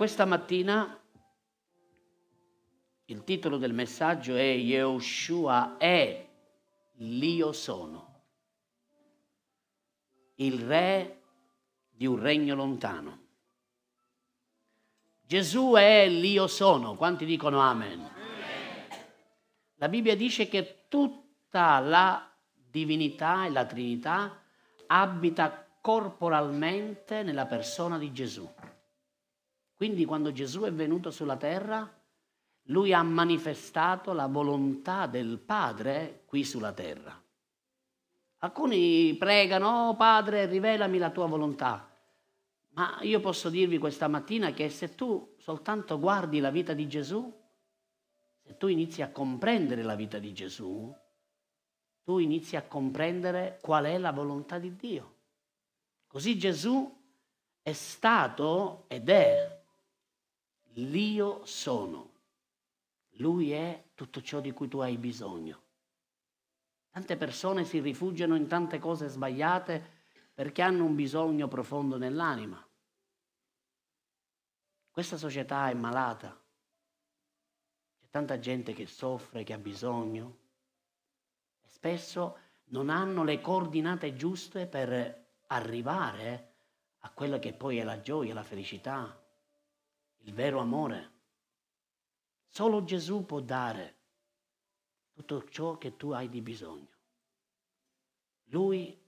Questa 0.00 0.24
mattina 0.24 0.98
il 3.04 3.22
titolo 3.22 3.58
del 3.58 3.74
messaggio 3.74 4.34
è 4.34 4.50
Yeshua 4.54 5.76
è 5.76 6.26
l'Io 6.94 7.52
sono, 7.52 8.22
il 10.36 10.58
re 10.58 11.20
di 11.90 12.06
un 12.06 12.18
regno 12.18 12.54
lontano. 12.54 13.26
Gesù 15.20 15.74
è 15.76 16.08
l'Io 16.08 16.46
sono, 16.46 16.94
quanti 16.94 17.26
dicono 17.26 17.60
amen? 17.60 18.10
La 19.74 19.88
Bibbia 19.90 20.16
dice 20.16 20.48
che 20.48 20.86
tutta 20.88 21.78
la 21.78 22.26
divinità 22.54 23.44
e 23.44 23.50
la 23.50 23.66
Trinità 23.66 24.42
abita 24.86 25.68
corporalmente 25.78 27.22
nella 27.22 27.44
persona 27.44 27.98
di 27.98 28.10
Gesù. 28.14 28.50
Quindi 29.80 30.04
quando 30.04 30.30
Gesù 30.30 30.64
è 30.64 30.72
venuto 30.74 31.10
sulla 31.10 31.38
terra, 31.38 31.90
lui 32.64 32.92
ha 32.92 33.02
manifestato 33.02 34.12
la 34.12 34.26
volontà 34.26 35.06
del 35.06 35.38
Padre 35.38 36.24
qui 36.26 36.44
sulla 36.44 36.74
terra. 36.74 37.18
Alcuni 38.40 39.14
pregano, 39.14 39.88
oh 39.88 39.96
Padre, 39.96 40.44
rivelami 40.44 40.98
la 40.98 41.08
tua 41.08 41.24
volontà. 41.24 41.90
Ma 42.72 42.98
io 43.00 43.20
posso 43.20 43.48
dirvi 43.48 43.78
questa 43.78 44.06
mattina 44.06 44.52
che 44.52 44.68
se 44.68 44.94
tu 44.94 45.36
soltanto 45.38 45.98
guardi 45.98 46.40
la 46.40 46.50
vita 46.50 46.74
di 46.74 46.86
Gesù, 46.86 47.34
se 48.42 48.58
tu 48.58 48.66
inizi 48.66 49.00
a 49.00 49.10
comprendere 49.10 49.82
la 49.82 49.94
vita 49.94 50.18
di 50.18 50.34
Gesù, 50.34 50.94
tu 52.02 52.18
inizi 52.18 52.54
a 52.54 52.64
comprendere 52.64 53.58
qual 53.62 53.86
è 53.86 53.96
la 53.96 54.12
volontà 54.12 54.58
di 54.58 54.76
Dio. 54.76 55.14
Così 56.06 56.36
Gesù 56.36 56.98
è 57.62 57.72
stato 57.72 58.84
ed 58.86 59.08
è 59.08 59.58
l'io 60.74 61.44
sono. 61.44 62.08
Lui 63.14 63.52
è 63.52 63.90
tutto 63.94 64.22
ciò 64.22 64.40
di 64.40 64.52
cui 64.52 64.68
tu 64.68 64.78
hai 64.78 64.96
bisogno. 64.96 65.62
Tante 66.90 67.16
persone 67.16 67.64
si 67.64 67.80
rifugiano 67.80 68.34
in 68.34 68.46
tante 68.46 68.78
cose 68.78 69.08
sbagliate 69.08 69.98
perché 70.34 70.62
hanno 70.62 70.84
un 70.84 70.94
bisogno 70.94 71.48
profondo 71.48 71.96
nell'anima. 71.96 72.64
Questa 74.90 75.16
società 75.16 75.68
è 75.68 75.74
malata. 75.74 76.28
C'è 78.00 78.06
tanta 78.10 78.38
gente 78.38 78.72
che 78.72 78.86
soffre, 78.86 79.44
che 79.44 79.52
ha 79.52 79.58
bisogno 79.58 80.38
e 81.60 81.68
spesso 81.68 82.38
non 82.70 82.88
hanno 82.88 83.22
le 83.22 83.40
coordinate 83.40 84.14
giuste 84.14 84.66
per 84.66 85.28
arrivare 85.48 86.54
a 87.00 87.10
quella 87.10 87.38
che 87.38 87.52
poi 87.52 87.78
è 87.78 87.84
la 87.84 88.00
gioia, 88.00 88.34
la 88.34 88.42
felicità, 88.42 89.19
il 90.20 90.32
vero 90.34 90.58
amore. 90.58 91.18
Solo 92.46 92.84
Gesù 92.84 93.24
può 93.24 93.40
dare 93.40 93.98
tutto 95.12 95.48
ciò 95.48 95.78
che 95.78 95.96
tu 95.96 96.10
hai 96.10 96.28
di 96.28 96.40
bisogno. 96.40 96.88
Lui 98.44 98.98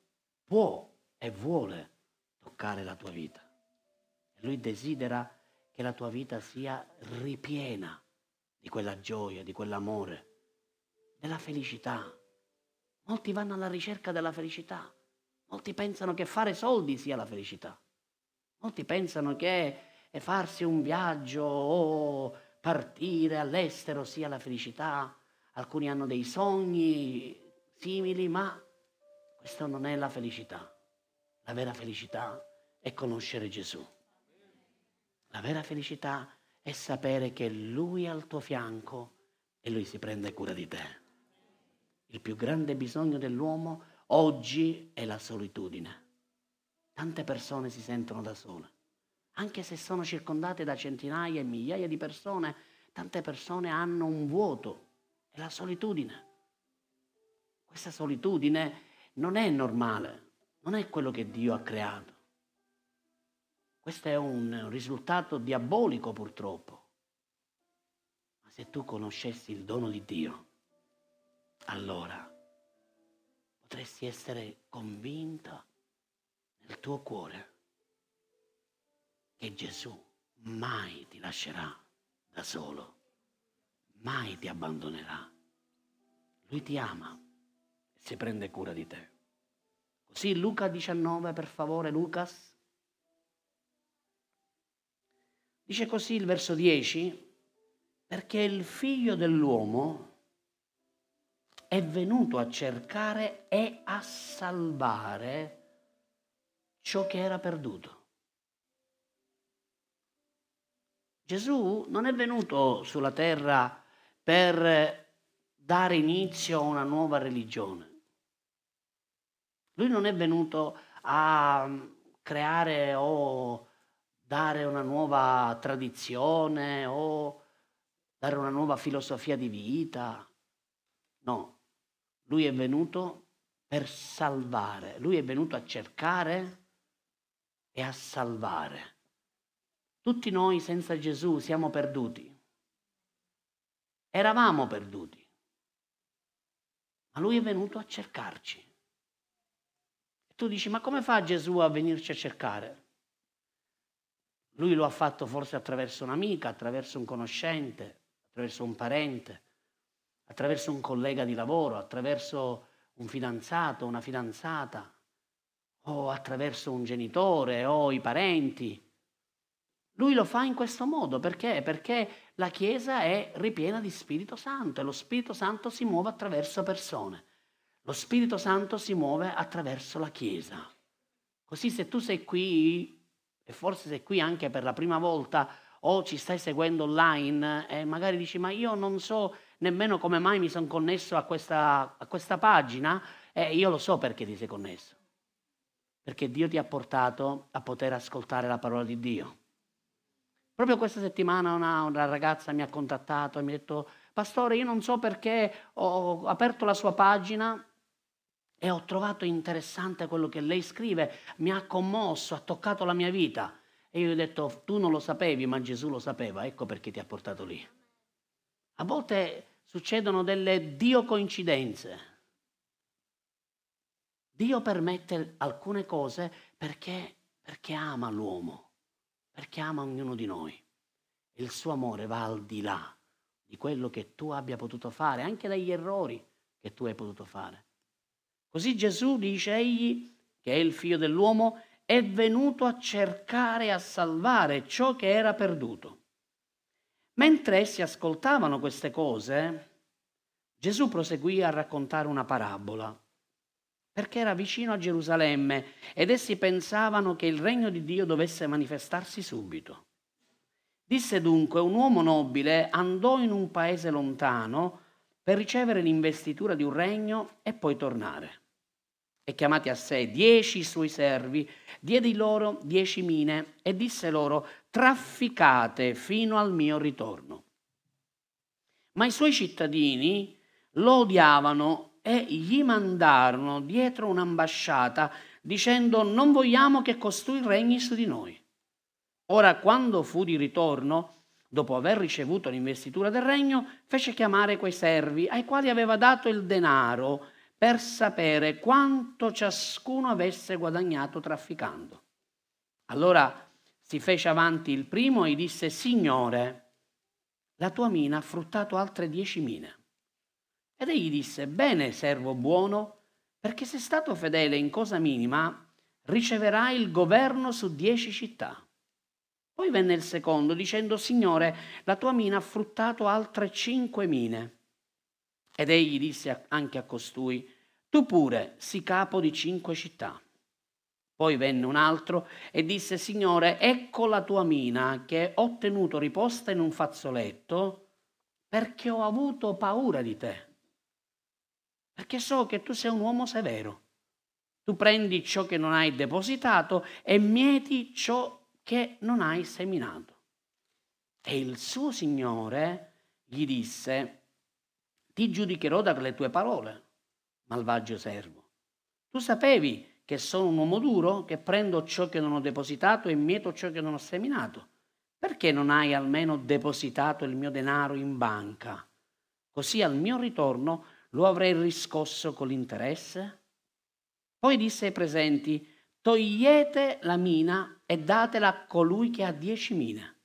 può 0.45 0.89
e 1.19 1.31
vuole 1.31 1.91
toccare 2.39 2.85
la 2.85 2.95
tua 2.95 3.11
vita. 3.11 3.41
Lui 4.41 4.61
desidera 4.61 5.29
che 5.73 5.83
la 5.83 5.93
tua 5.93 6.09
vita 6.09 6.39
sia 6.41 6.87
ripiena 7.21 8.01
di 8.59 8.69
quella 8.69 9.01
gioia, 9.01 9.43
di 9.43 9.53
quell'amore, 9.53 10.27
della 11.19 11.39
felicità. 11.39 12.17
Molti 13.05 13.33
vanno 13.33 13.55
alla 13.55 13.69
ricerca 13.69 14.13
della 14.13 14.33
felicità. 14.33 14.93
Molti 15.47 15.75
pensano 15.75 16.15
che 16.15 16.25
fare 16.25 16.55
soldi 16.55 16.97
sia 16.97 17.17
la 17.17 17.27
felicità. 17.27 17.79
Molti 18.59 18.85
pensano 18.85 19.35
che 19.35 19.92
e 20.15 20.21
farsi 20.21 20.63
un 20.63 20.83
viaggio 20.83 21.43
o 21.43 22.37
partire 22.61 23.39
all'estero 23.39 24.05
sia 24.05 24.29
la 24.29 24.39
felicità. 24.39 25.17
Alcuni 25.53 25.89
hanno 25.89 26.07
dei 26.07 26.23
sogni 26.23 27.35
simili, 27.79 28.29
ma 28.29 28.63
questa 29.39 29.65
non 29.65 29.87
è 29.87 29.97
la 29.97 30.11
felicità. 30.11 30.71
La 31.45 31.55
vera 31.55 31.72
felicità 31.72 32.45
è 32.78 32.93
conoscere 32.93 33.49
Gesù. 33.49 33.83
La 35.28 35.41
vera 35.41 35.62
felicità 35.62 36.28
è 36.61 36.72
sapere 36.72 37.33
che 37.33 37.49
Lui 37.49 38.05
è 38.05 38.09
al 38.09 38.27
tuo 38.27 38.41
fianco 38.41 39.15
e 39.62 39.71
Lui 39.71 39.87
si 39.87 39.99
prende 39.99 40.34
cura 40.34 40.53
di 40.53 40.69
te. 40.69 41.01
Il 42.09 42.21
più 42.21 42.37
grande 42.37 42.77
bisogno 42.77 43.17
dell'uomo 43.17 43.83
oggi 44.09 44.91
è 44.93 45.06
la 45.06 45.19
solitudine. 45.19 46.01
Tante 46.93 47.25
persone 47.25 47.71
si 47.71 47.81
sentono 47.81 48.21
da 48.21 48.34
sole 48.34 48.81
anche 49.34 49.62
se 49.62 49.76
sono 49.76 50.04
circondate 50.04 50.65
da 50.65 50.76
centinaia 50.76 51.41
e 51.41 51.44
migliaia 51.44 51.88
di 51.88 51.97
persone, 51.97 52.54
tante 52.93 53.22
persone 53.22 53.70
hanno 53.70 54.06
un 54.06 54.26
vuoto, 54.26 54.91
è 55.31 55.38
la 55.38 55.48
solitudine. 55.48 56.31
Questa 57.65 57.91
solitudine 57.91 58.91
non 59.15 59.37
è 59.37 59.48
normale, 59.48 60.32
non 60.60 60.75
è 60.75 60.88
quello 60.91 61.10
che 61.10 61.31
Dio 61.31 61.54
ha 61.54 61.60
creato. 61.60 62.12
Questo 63.81 64.09
è 64.09 64.16
un 64.16 64.69
risultato 64.69 65.38
diabolico 65.38 66.12
purtroppo. 66.12 66.91
Ma 68.42 68.50
se 68.50 68.69
tu 68.71 68.84
conoscessi 68.84 69.53
il 69.53 69.65
dono 69.65 69.88
di 69.88 70.04
Dio, 70.04 70.47
allora 71.66 72.31
potresti 73.60 74.06
essere 74.06 74.65
convinta 74.69 75.65
nel 76.59 76.78
tuo 76.78 77.00
cuore 77.00 77.52
che 79.42 79.54
Gesù 79.54 79.92
mai 80.42 81.04
ti 81.08 81.19
lascerà 81.19 81.76
da 82.30 82.44
solo, 82.44 82.98
mai 84.03 84.38
ti 84.38 84.47
abbandonerà. 84.47 85.28
Lui 86.47 86.62
ti 86.62 86.78
ama 86.78 87.20
e 87.92 87.98
si 87.98 88.16
prende 88.16 88.53
cura 88.53 88.72
di 88.72 88.86
te. 88.86 89.10
Così 90.06 90.36
Luca 90.36 90.69
19, 90.69 91.32
per 91.32 91.47
favore, 91.47 91.91
Lucas. 91.91 92.54
Dice 95.64 95.86
così 95.86 96.14
il 96.14 96.24
verso 96.24 96.54
10, 96.54 97.34
perché 98.06 98.38
il 98.42 98.62
figlio 98.62 99.16
dell'uomo 99.16 100.10
è 101.66 101.82
venuto 101.82 102.38
a 102.38 102.48
cercare 102.48 103.48
e 103.48 103.80
a 103.82 104.00
salvare 104.03 105.62
ciò 106.80 107.09
che 107.09 107.19
era 107.19 107.41
perduto. 107.41 108.02
Gesù 111.32 111.87
non 111.88 112.04
è 112.04 112.12
venuto 112.12 112.82
sulla 112.82 113.10
terra 113.10 113.82
per 114.22 115.15
dare 115.54 115.97
inizio 115.97 116.59
a 116.59 116.62
una 116.62 116.82
nuova 116.82 117.16
religione. 117.16 118.03
Lui 119.76 119.88
non 119.88 120.04
è 120.04 120.15
venuto 120.15 120.76
a 121.00 121.71
creare 122.21 122.92
o 122.94 123.66
dare 124.21 124.65
una 124.65 124.82
nuova 124.82 125.56
tradizione 125.59 126.84
o 126.84 127.42
dare 128.19 128.37
una 128.37 128.50
nuova 128.50 128.76
filosofia 128.76 129.34
di 129.34 129.48
vita. 129.48 130.28
No, 131.21 131.60
lui 132.25 132.44
è 132.44 132.53
venuto 132.53 133.28
per 133.66 133.88
salvare, 133.88 134.98
lui 134.98 135.16
è 135.16 135.25
venuto 135.25 135.56
a 135.56 135.65
cercare 135.65 136.66
e 137.72 137.81
a 137.81 137.92
salvare. 137.92 138.91
Tutti 140.03 140.31
noi 140.31 140.59
senza 140.59 140.99
Gesù 140.99 141.39
siamo 141.39 141.71
perduti. 141.71 142.29
Eravamo 144.11 144.67
perduti. 144.67 145.25
Ma 147.13 147.21
lui 147.21 147.37
è 147.37 147.41
venuto 147.41 147.79
a 147.79 147.87
cercarci. 147.87 148.59
E 150.27 150.35
tu 150.35 150.49
dici, 150.49 150.69
ma 150.69 150.81
come 150.81 151.03
fa 151.03 151.23
Gesù 151.23 151.59
a 151.59 151.69
venirci 151.69 152.11
a 152.11 152.17
cercare? 152.17 152.89
Lui 154.57 154.75
lo 154.75 154.85
ha 154.85 154.91
fatto 154.91 155.25
forse 155.25 155.55
attraverso 155.55 156.03
un'amica, 156.03 156.49
attraverso 156.49 156.98
un 156.98 157.05
conoscente, 157.05 158.01
attraverso 158.31 158.65
un 158.65 158.75
parente, 158.75 159.45
attraverso 160.25 160.72
un 160.72 160.81
collega 160.81 161.25
di 161.25 161.34
lavoro, 161.34 161.77
attraverso 161.77 162.71
un 162.95 163.07
fidanzato, 163.07 163.87
una 163.87 164.01
fidanzata, 164.01 164.93
o 165.83 166.10
attraverso 166.10 166.72
un 166.72 166.83
genitore 166.83 167.65
o 167.65 167.93
i 167.93 168.01
parenti 168.01 168.91
lui 169.97 170.15
lo 170.15 170.24
fa 170.24 170.44
in 170.44 170.54
questo 170.54 170.86
modo 170.86 171.21
perché? 171.21 171.60
Perché 171.62 172.09
la 172.36 172.48
Chiesa 172.48 173.03
è 173.03 173.33
ripiena 173.36 173.80
di 173.80 173.91
Spirito 173.91 174.36
Santo 174.36 174.80
e 174.80 174.84
lo 174.84 174.92
Spirito 174.92 175.33
Santo 175.33 175.68
si 175.68 175.84
muove 175.84 176.09
attraverso 176.09 176.62
persone. 176.62 177.24
Lo 177.83 177.92
Spirito 177.92 178.39
Santo 178.39 178.78
si 178.78 178.94
muove 178.94 179.33
attraverso 179.33 179.98
la 179.98 180.10
Chiesa. 180.10 180.66
Così 181.44 181.68
se 181.68 181.89
tu 181.89 181.98
sei 181.98 182.24
qui, 182.24 182.98
e 183.44 183.53
forse 183.53 183.89
sei 183.89 184.03
qui 184.03 184.21
anche 184.21 184.48
per 184.48 184.62
la 184.62 184.72
prima 184.72 184.98
volta, 184.98 185.48
o 185.80 186.03
ci 186.04 186.16
stai 186.16 186.38
seguendo 186.38 186.84
online 186.84 187.68
e 187.68 187.84
magari 187.84 188.16
dici 188.16 188.38
ma 188.38 188.50
io 188.50 188.74
non 188.74 189.00
so 189.00 189.34
nemmeno 189.59 189.98
come 189.98 190.21
mai 190.21 190.38
mi 190.38 190.48
sono 190.48 190.66
connesso 190.66 191.16
a 191.16 191.24
questa, 191.24 191.97
a 191.98 192.06
questa 192.06 192.38
pagina, 192.38 193.03
eh, 193.33 193.54
io 193.54 193.68
lo 193.68 193.78
so 193.78 193.98
perché 193.98 194.24
ti 194.24 194.36
sei 194.36 194.47
connesso. 194.47 194.97
Perché 196.03 196.30
Dio 196.30 196.48
ti 196.48 196.56
ha 196.56 196.65
portato 196.65 197.48
a 197.50 197.60
poter 197.60 197.92
ascoltare 197.92 198.48
la 198.48 198.59
parola 198.59 198.84
di 198.84 198.98
Dio. 198.98 199.41
Proprio 200.54 200.77
questa 200.77 201.01
settimana 201.01 201.54
una, 201.54 201.83
una 201.83 202.04
ragazza 202.04 202.53
mi 202.53 202.63
ha 202.63 202.69
contattato 202.69 203.39
e 203.39 203.43
mi 203.43 203.54
ha 203.54 203.59
detto, 203.59 203.89
pastore, 204.13 204.57
io 204.57 204.65
non 204.65 204.83
so 204.83 204.99
perché 204.99 205.71
ho 205.75 206.27
aperto 206.27 206.65
la 206.65 206.75
sua 206.75 206.93
pagina 206.93 207.65
e 208.59 208.71
ho 208.71 208.84
trovato 208.84 209.25
interessante 209.25 210.07
quello 210.07 210.28
che 210.28 210.41
lei 210.41 210.63
scrive, 210.63 211.19
mi 211.39 211.51
ha 211.51 211.66
commosso, 211.66 212.34
ha 212.34 212.39
toccato 212.39 212.84
la 212.84 212.93
mia 212.93 213.10
vita. 213.10 213.59
E 213.91 214.01
io 214.01 214.09
gli 214.09 214.13
ho 214.13 214.15
detto, 214.15 214.63
tu 214.65 214.78
non 214.78 214.91
lo 214.91 215.01
sapevi, 215.01 215.47
ma 215.47 215.60
Gesù 215.60 215.89
lo 215.89 215.99
sapeva, 215.99 216.47
ecco 216.47 216.65
perché 216.65 216.91
ti 216.91 217.01
ha 217.01 217.05
portato 217.05 217.45
lì. 217.45 217.66
A 218.77 218.84
volte 218.84 219.63
succedono 219.65 220.22
delle 220.22 220.77
Dio 220.77 221.05
coincidenze. 221.05 221.98
Dio 224.31 224.60
permette 224.60 225.34
alcune 225.39 225.84
cose 225.84 226.33
perché, 226.57 227.16
perché 227.43 227.75
ama 227.75 228.10
l'uomo, 228.10 228.72
perché 229.33 229.61
ama 229.61 229.83
ognuno 229.83 230.15
di 230.15 230.27
noi. 230.27 230.57
Il 231.34 231.51
suo 231.51 231.73
amore 231.73 232.07
va 232.07 232.25
al 232.25 232.45
di 232.45 232.61
là 232.61 232.95
di 233.45 233.57
quello 233.57 233.91
che 233.91 234.15
tu 234.15 234.31
abbia 234.31 234.57
potuto 234.57 234.91
fare, 234.91 235.23
anche 235.23 235.49
dagli 235.49 235.71
errori 235.71 236.25
che 236.59 236.73
tu 236.73 236.84
hai 236.84 236.95
potuto 236.95 237.25
fare. 237.25 237.67
Così 238.49 238.77
Gesù 238.77 239.19
dice 239.19 239.55
egli, 239.55 240.15
che 240.41 240.53
è 240.53 240.57
il 240.57 240.73
figlio 240.73 240.97
dell'uomo, 240.97 241.61
è 241.84 242.03
venuto 242.03 242.65
a 242.65 242.79
cercare 242.79 243.67
e 243.67 243.71
a 243.71 243.79
salvare 243.79 244.67
ciò 244.67 244.97
che 244.97 245.11
era 245.11 245.34
perduto. 245.34 246.01
Mentre 247.15 247.59
essi 247.59 247.83
ascoltavano 247.83 248.59
queste 248.59 248.91
cose, 248.91 249.71
Gesù 250.57 250.89
proseguì 250.89 251.43
a 251.43 251.51
raccontare 251.51 252.09
una 252.09 252.25
parabola, 252.25 252.99
perché 253.92 254.21
era 254.21 254.34
vicino 254.34 254.72
a 254.72 254.78
Gerusalemme 254.78 255.65
ed 255.94 256.11
essi 256.11 256.37
pensavano 256.37 257.14
che 257.14 257.26
il 257.26 257.38
regno 257.38 257.71
di 257.71 257.85
Dio 257.85 258.06
dovesse 258.06 258.47
manifestarsi 258.47 259.23
subito. 259.23 259.85
Disse 260.85 261.21
dunque, 261.21 261.61
un 261.61 261.75
uomo 261.75 262.02
nobile 262.02 262.68
andò 262.71 263.21
in 263.21 263.30
un 263.30 263.50
paese 263.50 263.90
lontano 263.90 264.80
per 265.23 265.37
ricevere 265.37 265.80
l'investitura 265.80 266.54
di 266.54 266.62
un 266.62 266.73
regno 266.73 267.37
e 267.42 267.52
poi 267.52 267.76
tornare 267.76 268.42
e 269.25 269.35
chiamati 269.35 269.68
a 269.68 269.75
sé 269.75 270.11
dieci 270.11 270.64
suoi 270.64 270.88
servi, 270.88 271.49
diede 271.80 272.12
loro 272.14 272.59
dieci 272.62 273.02
mine 273.02 273.54
e 273.62 273.76
disse 273.76 274.11
loro, 274.11 274.47
trafficate 274.71 275.95
fino 275.95 276.38
al 276.38 276.52
mio 276.52 276.78
ritorno. 276.78 277.45
Ma 278.95 279.06
i 279.06 279.11
suoi 279.11 279.33
cittadini 279.33 280.37
lo 280.73 280.95
odiavano 281.00 281.91
e 282.02 282.25
gli 282.25 282.62
mandarono 282.64 283.61
dietro 283.61 284.09
un'ambasciata 284.09 285.11
dicendo 285.40 286.02
non 286.02 286.33
vogliamo 286.33 286.83
che 286.83 286.99
costui 286.99 287.40
regni 287.43 287.78
su 287.78 287.95
di 287.95 288.07
noi. 288.07 288.38
Ora, 289.26 289.57
quando 289.57 290.02
fu 290.02 290.25
di 290.25 290.37
ritorno, 290.37 291.23
dopo 291.49 291.76
aver 291.76 291.99
ricevuto 291.99 292.50
l'investitura 292.50 293.09
del 293.09 293.23
regno, 293.23 293.66
fece 293.87 294.12
chiamare 294.12 294.57
quei 294.57 294.73
servi 294.73 295.26
ai 295.28 295.45
quali 295.45 295.71
aveva 295.71 295.97
dato 295.97 296.28
il 296.28 296.45
denaro 296.45 297.26
per 297.57 297.78
sapere 297.78 298.59
quanto 298.59 299.31
ciascuno 299.31 300.09
avesse 300.09 300.57
guadagnato 300.57 301.21
trafficando. 301.21 302.02
Allora 302.87 303.49
si 303.81 304.00
fece 304.00 304.28
avanti 304.28 304.73
il 304.73 304.87
primo 304.87 305.25
e 305.25 305.35
disse, 305.35 305.71
Signore, 305.71 306.73
la 307.57 307.71
tua 307.71 307.88
mina 307.88 308.16
ha 308.16 308.23
fruttato 308.23 308.76
altre 308.76 309.09
dieci 309.09 309.40
mine. 309.40 309.82
Ed 310.83 310.88
egli 310.88 311.11
disse, 311.11 311.47
Bene, 311.47 311.93
servo 311.93 312.35
buono, 312.35 313.02
perché 313.38 313.64
sei 313.64 313.79
stato 313.79 314.17
fedele 314.17 314.57
in 314.57 314.69
cosa 314.69 314.99
minima, 314.99 315.64
riceverai 316.07 316.75
il 316.75 316.90
governo 316.90 317.52
su 317.52 317.76
dieci 317.76 318.11
città. 318.11 318.61
Poi 319.55 319.71
venne 319.71 319.95
il 319.95 320.02
secondo, 320.02 320.55
dicendo, 320.55 320.97
Signore, 320.97 321.57
la 321.85 321.95
tua 321.95 322.11
mina 322.11 322.38
ha 322.38 322.40
fruttato 322.40 323.07
altre 323.07 323.52
cinque 323.52 324.09
mine. 324.09 324.59
Ed 325.55 325.71
egli 325.71 326.00
disse 326.00 326.47
anche 326.49 326.79
a 326.79 326.83
costui, 326.83 327.49
tu 327.88 328.05
pure 328.05 328.55
sii 328.57 328.83
capo 328.83 329.21
di 329.21 329.33
cinque 329.33 329.76
città. 329.76 330.21
Poi 331.14 331.37
venne 331.37 331.64
un 331.64 331.76
altro 331.76 332.26
e 332.50 332.64
disse, 332.64 332.99
Signore, 332.99 333.61
ecco 333.61 334.07
la 334.07 334.25
tua 334.25 334.43
mina 334.43 335.05
che 335.07 335.31
ho 335.37 335.59
tenuto 335.59 335.99
riposta 335.99 336.50
in 336.50 336.59
un 336.59 336.73
fazzoletto 336.73 337.90
perché 338.49 338.90
ho 338.90 339.05
avuto 339.05 339.55
paura 339.55 340.02
di 340.02 340.17
te. 340.17 340.50
Perché 341.92 342.18
so 342.18 342.47
che 342.47 342.62
tu 342.62 342.73
sei 342.73 342.90
un 342.90 343.00
uomo 343.00 343.26
severo. 343.26 343.80
Tu 344.64 344.76
prendi 344.76 345.25
ciò 345.25 345.44
che 345.44 345.56
non 345.56 345.73
hai 345.73 345.94
depositato 345.94 346.85
e 347.02 347.18
mieti 347.18 347.94
ciò 347.94 348.49
che 348.62 348.97
non 349.00 349.21
hai 349.21 349.44
seminato. 349.44 350.21
E 351.21 351.38
il 351.38 351.59
suo 351.59 351.90
Signore 351.90 352.92
gli 353.25 353.44
disse, 353.44 354.23
ti 355.12 355.30
giudicherò 355.30 355.83
dalle 355.83 356.14
tue 356.14 356.30
parole, 356.30 356.85
malvagio 357.47 357.99
servo. 357.99 358.45
Tu 359.11 359.18
sapevi 359.18 360.00
che 360.04 360.18
sono 360.18 360.49
un 360.49 360.59
uomo 360.59 360.78
duro, 360.78 361.25
che 361.25 361.38
prendo 361.38 361.85
ciò 361.85 362.09
che 362.09 362.21
non 362.21 362.33
ho 362.33 362.40
depositato 362.40 363.09
e 363.09 363.14
mieto 363.14 363.52
ciò 363.52 363.71
che 363.71 363.80
non 363.80 363.95
ho 363.95 363.99
seminato. 363.99 364.68
Perché 365.18 365.52
non 365.52 365.71
hai 365.71 365.95
almeno 365.95 366.37
depositato 366.37 367.25
il 367.25 367.37
mio 367.37 367.50
denaro 367.50 367.95
in 367.95 368.18
banca? 368.18 368.87
Così 369.50 369.83
al 369.83 369.95
mio 369.95 370.18
ritorno 370.18 370.85
lo 371.12 371.26
avrei 371.26 371.54
riscosso 371.54 372.35
con 372.35 372.49
l'interesse? 372.49 373.40
Poi 374.38 374.56
disse 374.56 374.87
ai 374.87 374.92
presenti, 374.92 375.66
togliete 376.00 376.99
la 377.02 377.16
mina 377.16 377.80
e 377.87 377.99
datela 377.99 378.49
a 378.49 378.66
colui 378.66 379.11
che 379.11 379.25
ha 379.25 379.32
dieci 379.32 379.75
mine. 379.75 380.20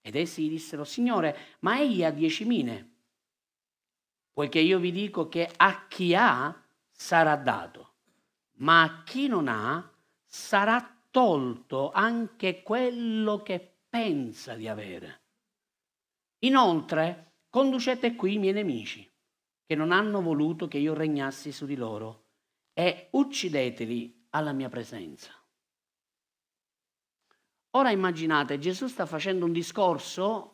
Ed 0.00 0.16
essi 0.16 0.48
dissero, 0.48 0.84
Signore, 0.84 1.56
ma 1.60 1.78
egli 1.78 2.02
ha 2.02 2.10
dieci 2.10 2.44
mine 2.44 2.92
poiché 4.32 4.60
io 4.60 4.78
vi 4.78 4.92
dico 4.92 5.28
che 5.28 5.50
a 5.56 5.86
chi 5.86 6.14
ha 6.14 6.58
sarà 6.90 7.36
dato, 7.36 7.94
ma 8.58 8.82
a 8.82 9.02
chi 9.04 9.28
non 9.28 9.48
ha 9.48 9.90
sarà 10.24 10.98
tolto 11.10 11.90
anche 11.92 12.62
quello 12.62 13.42
che 13.42 13.76
pensa 13.88 14.54
di 14.54 14.68
avere. 14.68 15.20
Inoltre, 16.40 17.34
conducete 17.50 18.16
qui 18.16 18.34
i 18.34 18.38
miei 18.38 18.54
nemici, 18.54 19.08
che 19.66 19.74
non 19.74 19.92
hanno 19.92 20.20
voluto 20.20 20.68
che 20.68 20.78
io 20.78 20.94
regnassi 20.94 21.52
su 21.52 21.66
di 21.66 21.76
loro, 21.76 22.24
e 22.72 23.08
uccideteli 23.12 24.26
alla 24.30 24.52
mia 24.52 24.68
presenza. 24.68 25.32
Ora 27.70 27.90
immaginate, 27.90 28.58
Gesù 28.58 28.86
sta 28.86 29.06
facendo 29.06 29.44
un 29.44 29.52
discorso 29.52 30.52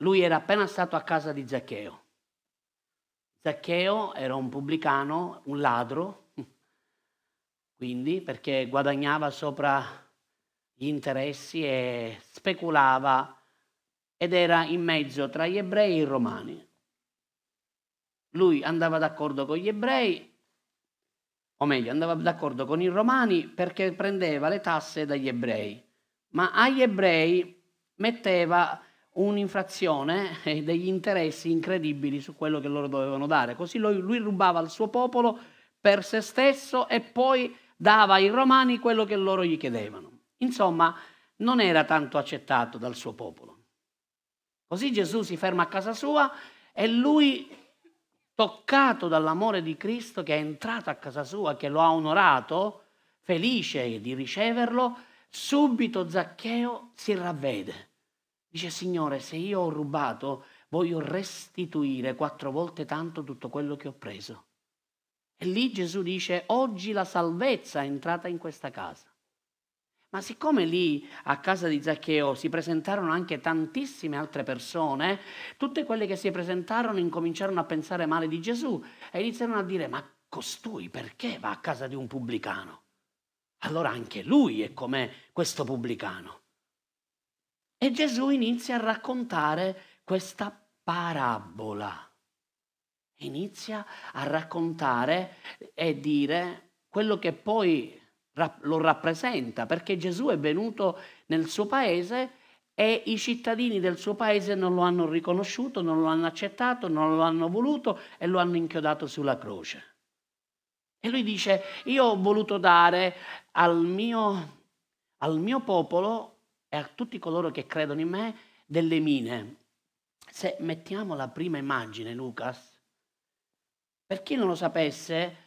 lui 0.00 0.20
era 0.20 0.36
appena 0.36 0.66
stato 0.66 0.94
a 0.96 1.02
casa 1.02 1.32
di 1.32 1.46
Zaccheo. 1.46 2.04
Zaccheo 3.40 4.12
era 4.14 4.34
un 4.34 4.48
pubblicano, 4.48 5.40
un 5.44 5.60
ladro, 5.60 6.32
quindi 7.76 8.20
perché 8.20 8.66
guadagnava 8.68 9.30
sopra 9.30 9.82
gli 10.74 10.86
interessi 10.86 11.64
e 11.64 12.18
speculava 12.20 13.40
ed 14.18 14.32
era 14.34 14.64
in 14.64 14.82
mezzo 14.82 15.30
tra 15.30 15.46
gli 15.46 15.56
ebrei 15.56 15.98
e 15.98 16.02
i 16.02 16.04
romani. 16.04 16.68
Lui 18.36 18.62
andava 18.62 18.98
d'accordo 18.98 19.46
con 19.46 19.56
gli 19.56 19.68
ebrei, 19.68 20.34
o 21.58 21.64
meglio, 21.64 21.90
andava 21.90 22.14
d'accordo 22.14 22.66
con 22.66 22.80
i 22.82 22.88
romani 22.88 23.48
perché 23.48 23.92
prendeva 23.92 24.48
le 24.48 24.60
tasse 24.60 25.06
dagli 25.06 25.26
ebrei, 25.26 25.82
ma 26.30 26.52
agli 26.52 26.82
ebrei 26.82 27.62
metteva 27.96 28.80
un'infrazione 29.14 30.42
e 30.44 30.62
degli 30.62 30.86
interessi 30.86 31.50
incredibili 31.50 32.20
su 32.20 32.36
quello 32.36 32.60
che 32.60 32.68
loro 32.68 32.88
dovevano 32.88 33.26
dare. 33.26 33.54
Così 33.54 33.78
lui, 33.78 33.98
lui 33.98 34.18
rubava 34.18 34.58
al 34.58 34.70
suo 34.70 34.88
popolo 34.88 35.38
per 35.80 36.04
se 36.04 36.20
stesso 36.20 36.88
e 36.88 37.00
poi 37.00 37.56
dava 37.76 38.14
ai 38.14 38.28
romani 38.28 38.78
quello 38.78 39.04
che 39.04 39.16
loro 39.16 39.44
gli 39.44 39.56
chiedevano. 39.56 40.24
Insomma, 40.38 40.94
non 41.36 41.60
era 41.60 41.84
tanto 41.84 42.18
accettato 42.18 42.76
dal 42.76 42.94
suo 42.94 43.14
popolo. 43.14 43.64
Così 44.66 44.92
Gesù 44.92 45.22
si 45.22 45.36
ferma 45.36 45.62
a 45.62 45.68
casa 45.68 45.94
sua 45.94 46.30
e 46.72 46.86
lui, 46.88 47.48
toccato 48.36 49.08
dall'amore 49.08 49.62
di 49.62 49.76
Cristo 49.76 50.22
che 50.22 50.36
è 50.36 50.38
entrato 50.38 50.90
a 50.90 50.94
casa 50.94 51.24
sua, 51.24 51.56
che 51.56 51.68
lo 51.68 51.80
ha 51.80 51.92
onorato, 51.92 52.84
felice 53.22 54.00
di 54.00 54.14
riceverlo, 54.14 54.96
subito 55.28 56.08
Zaccheo 56.08 56.92
si 56.94 57.12
ravvede 57.14 57.94
Dice, 58.56 58.70
Signore, 58.70 59.20
se 59.20 59.36
io 59.36 59.60
ho 59.60 59.68
rubato, 59.68 60.46
voglio 60.68 60.98
restituire 60.98 62.14
quattro 62.14 62.50
volte 62.50 62.86
tanto 62.86 63.22
tutto 63.22 63.50
quello 63.50 63.76
che 63.76 63.88
ho 63.88 63.92
preso. 63.92 64.44
E 65.36 65.44
lì 65.44 65.70
Gesù 65.70 66.00
dice, 66.00 66.44
oggi 66.46 66.92
la 66.92 67.04
salvezza 67.04 67.82
è 67.82 67.84
entrata 67.84 68.28
in 68.28 68.38
questa 68.38 68.70
casa. 68.70 69.14
Ma 70.10 70.20
siccome 70.20 70.64
lì 70.64 71.06
a 71.24 71.38
casa 71.40 71.68
di 71.68 71.82
Zaccheo 71.82 72.34
si 72.34 72.48
presentarono 72.48 73.10
anche 73.10 73.40
tantissime 73.40 74.16
altre 74.16 74.44
persone, 74.44 75.20
tutte 75.56 75.84
quelle 75.84 76.06
che 76.06 76.16
si 76.16 76.30
presentarono 76.30 76.98
incominciarono 76.98 77.60
a 77.60 77.64
pensare 77.64 78.06
male 78.06 78.28
di 78.28 78.40
Gesù 78.40 78.82
e 79.10 79.20
iniziarono 79.20 79.58
a 79.58 79.64
dire, 79.64 79.88
ma 79.88 80.08
costui 80.28 80.88
perché 80.88 81.38
va 81.38 81.50
a 81.50 81.58
casa 81.58 81.86
di 81.86 81.94
un 81.94 82.06
pubblicano? 82.06 82.82
Allora 83.60 83.90
anche 83.90 84.22
lui 84.22 84.62
è 84.62 84.72
come 84.72 85.12
questo 85.32 85.64
pubblicano. 85.64 86.42
E 87.78 87.90
Gesù 87.90 88.30
inizia 88.30 88.76
a 88.76 88.82
raccontare 88.82 90.00
questa 90.04 90.66
parabola. 90.82 92.10
Inizia 93.20 93.84
a 94.12 94.22
raccontare 94.24 95.36
e 95.74 95.98
dire 95.98 96.74
quello 96.88 97.18
che 97.18 97.32
poi 97.32 98.00
lo 98.60 98.78
rappresenta, 98.78 99.66
perché 99.66 99.96
Gesù 99.96 100.26
è 100.26 100.38
venuto 100.38 100.98
nel 101.26 101.48
suo 101.48 101.66
paese 101.66 102.44
e 102.74 103.02
i 103.06 103.16
cittadini 103.18 103.80
del 103.80 103.96
suo 103.96 104.14
paese 104.14 104.54
non 104.54 104.74
lo 104.74 104.82
hanno 104.82 105.08
riconosciuto, 105.08 105.80
non 105.80 106.00
lo 106.00 106.06
hanno 106.06 106.26
accettato, 106.26 106.88
non 106.88 107.16
lo 107.16 107.22
hanno 107.22 107.48
voluto 107.48 107.98
e 108.18 108.26
lo 108.26 108.38
hanno 108.38 108.56
inchiodato 108.56 109.06
sulla 109.06 109.38
croce. 109.38 109.94
E 111.00 111.08
lui 111.08 111.22
dice, 111.22 111.62
io 111.84 112.04
ho 112.04 112.20
voluto 112.20 112.58
dare 112.58 113.14
al 113.52 113.78
mio, 113.78 114.60
al 115.18 115.38
mio 115.38 115.60
popolo 115.60 116.40
e 116.68 116.76
a 116.76 116.90
tutti 116.94 117.18
coloro 117.18 117.50
che 117.50 117.66
credono 117.66 118.00
in 118.00 118.08
me 118.08 118.36
delle 118.66 118.98
mine. 118.98 119.56
Se 120.30 120.56
mettiamo 120.60 121.14
la 121.14 121.28
prima 121.28 121.56
immagine, 121.56 122.12
Lucas, 122.12 122.78
per 124.04 124.22
chi 124.22 124.34
non 124.34 124.48
lo 124.48 124.54
sapesse, 124.54 125.44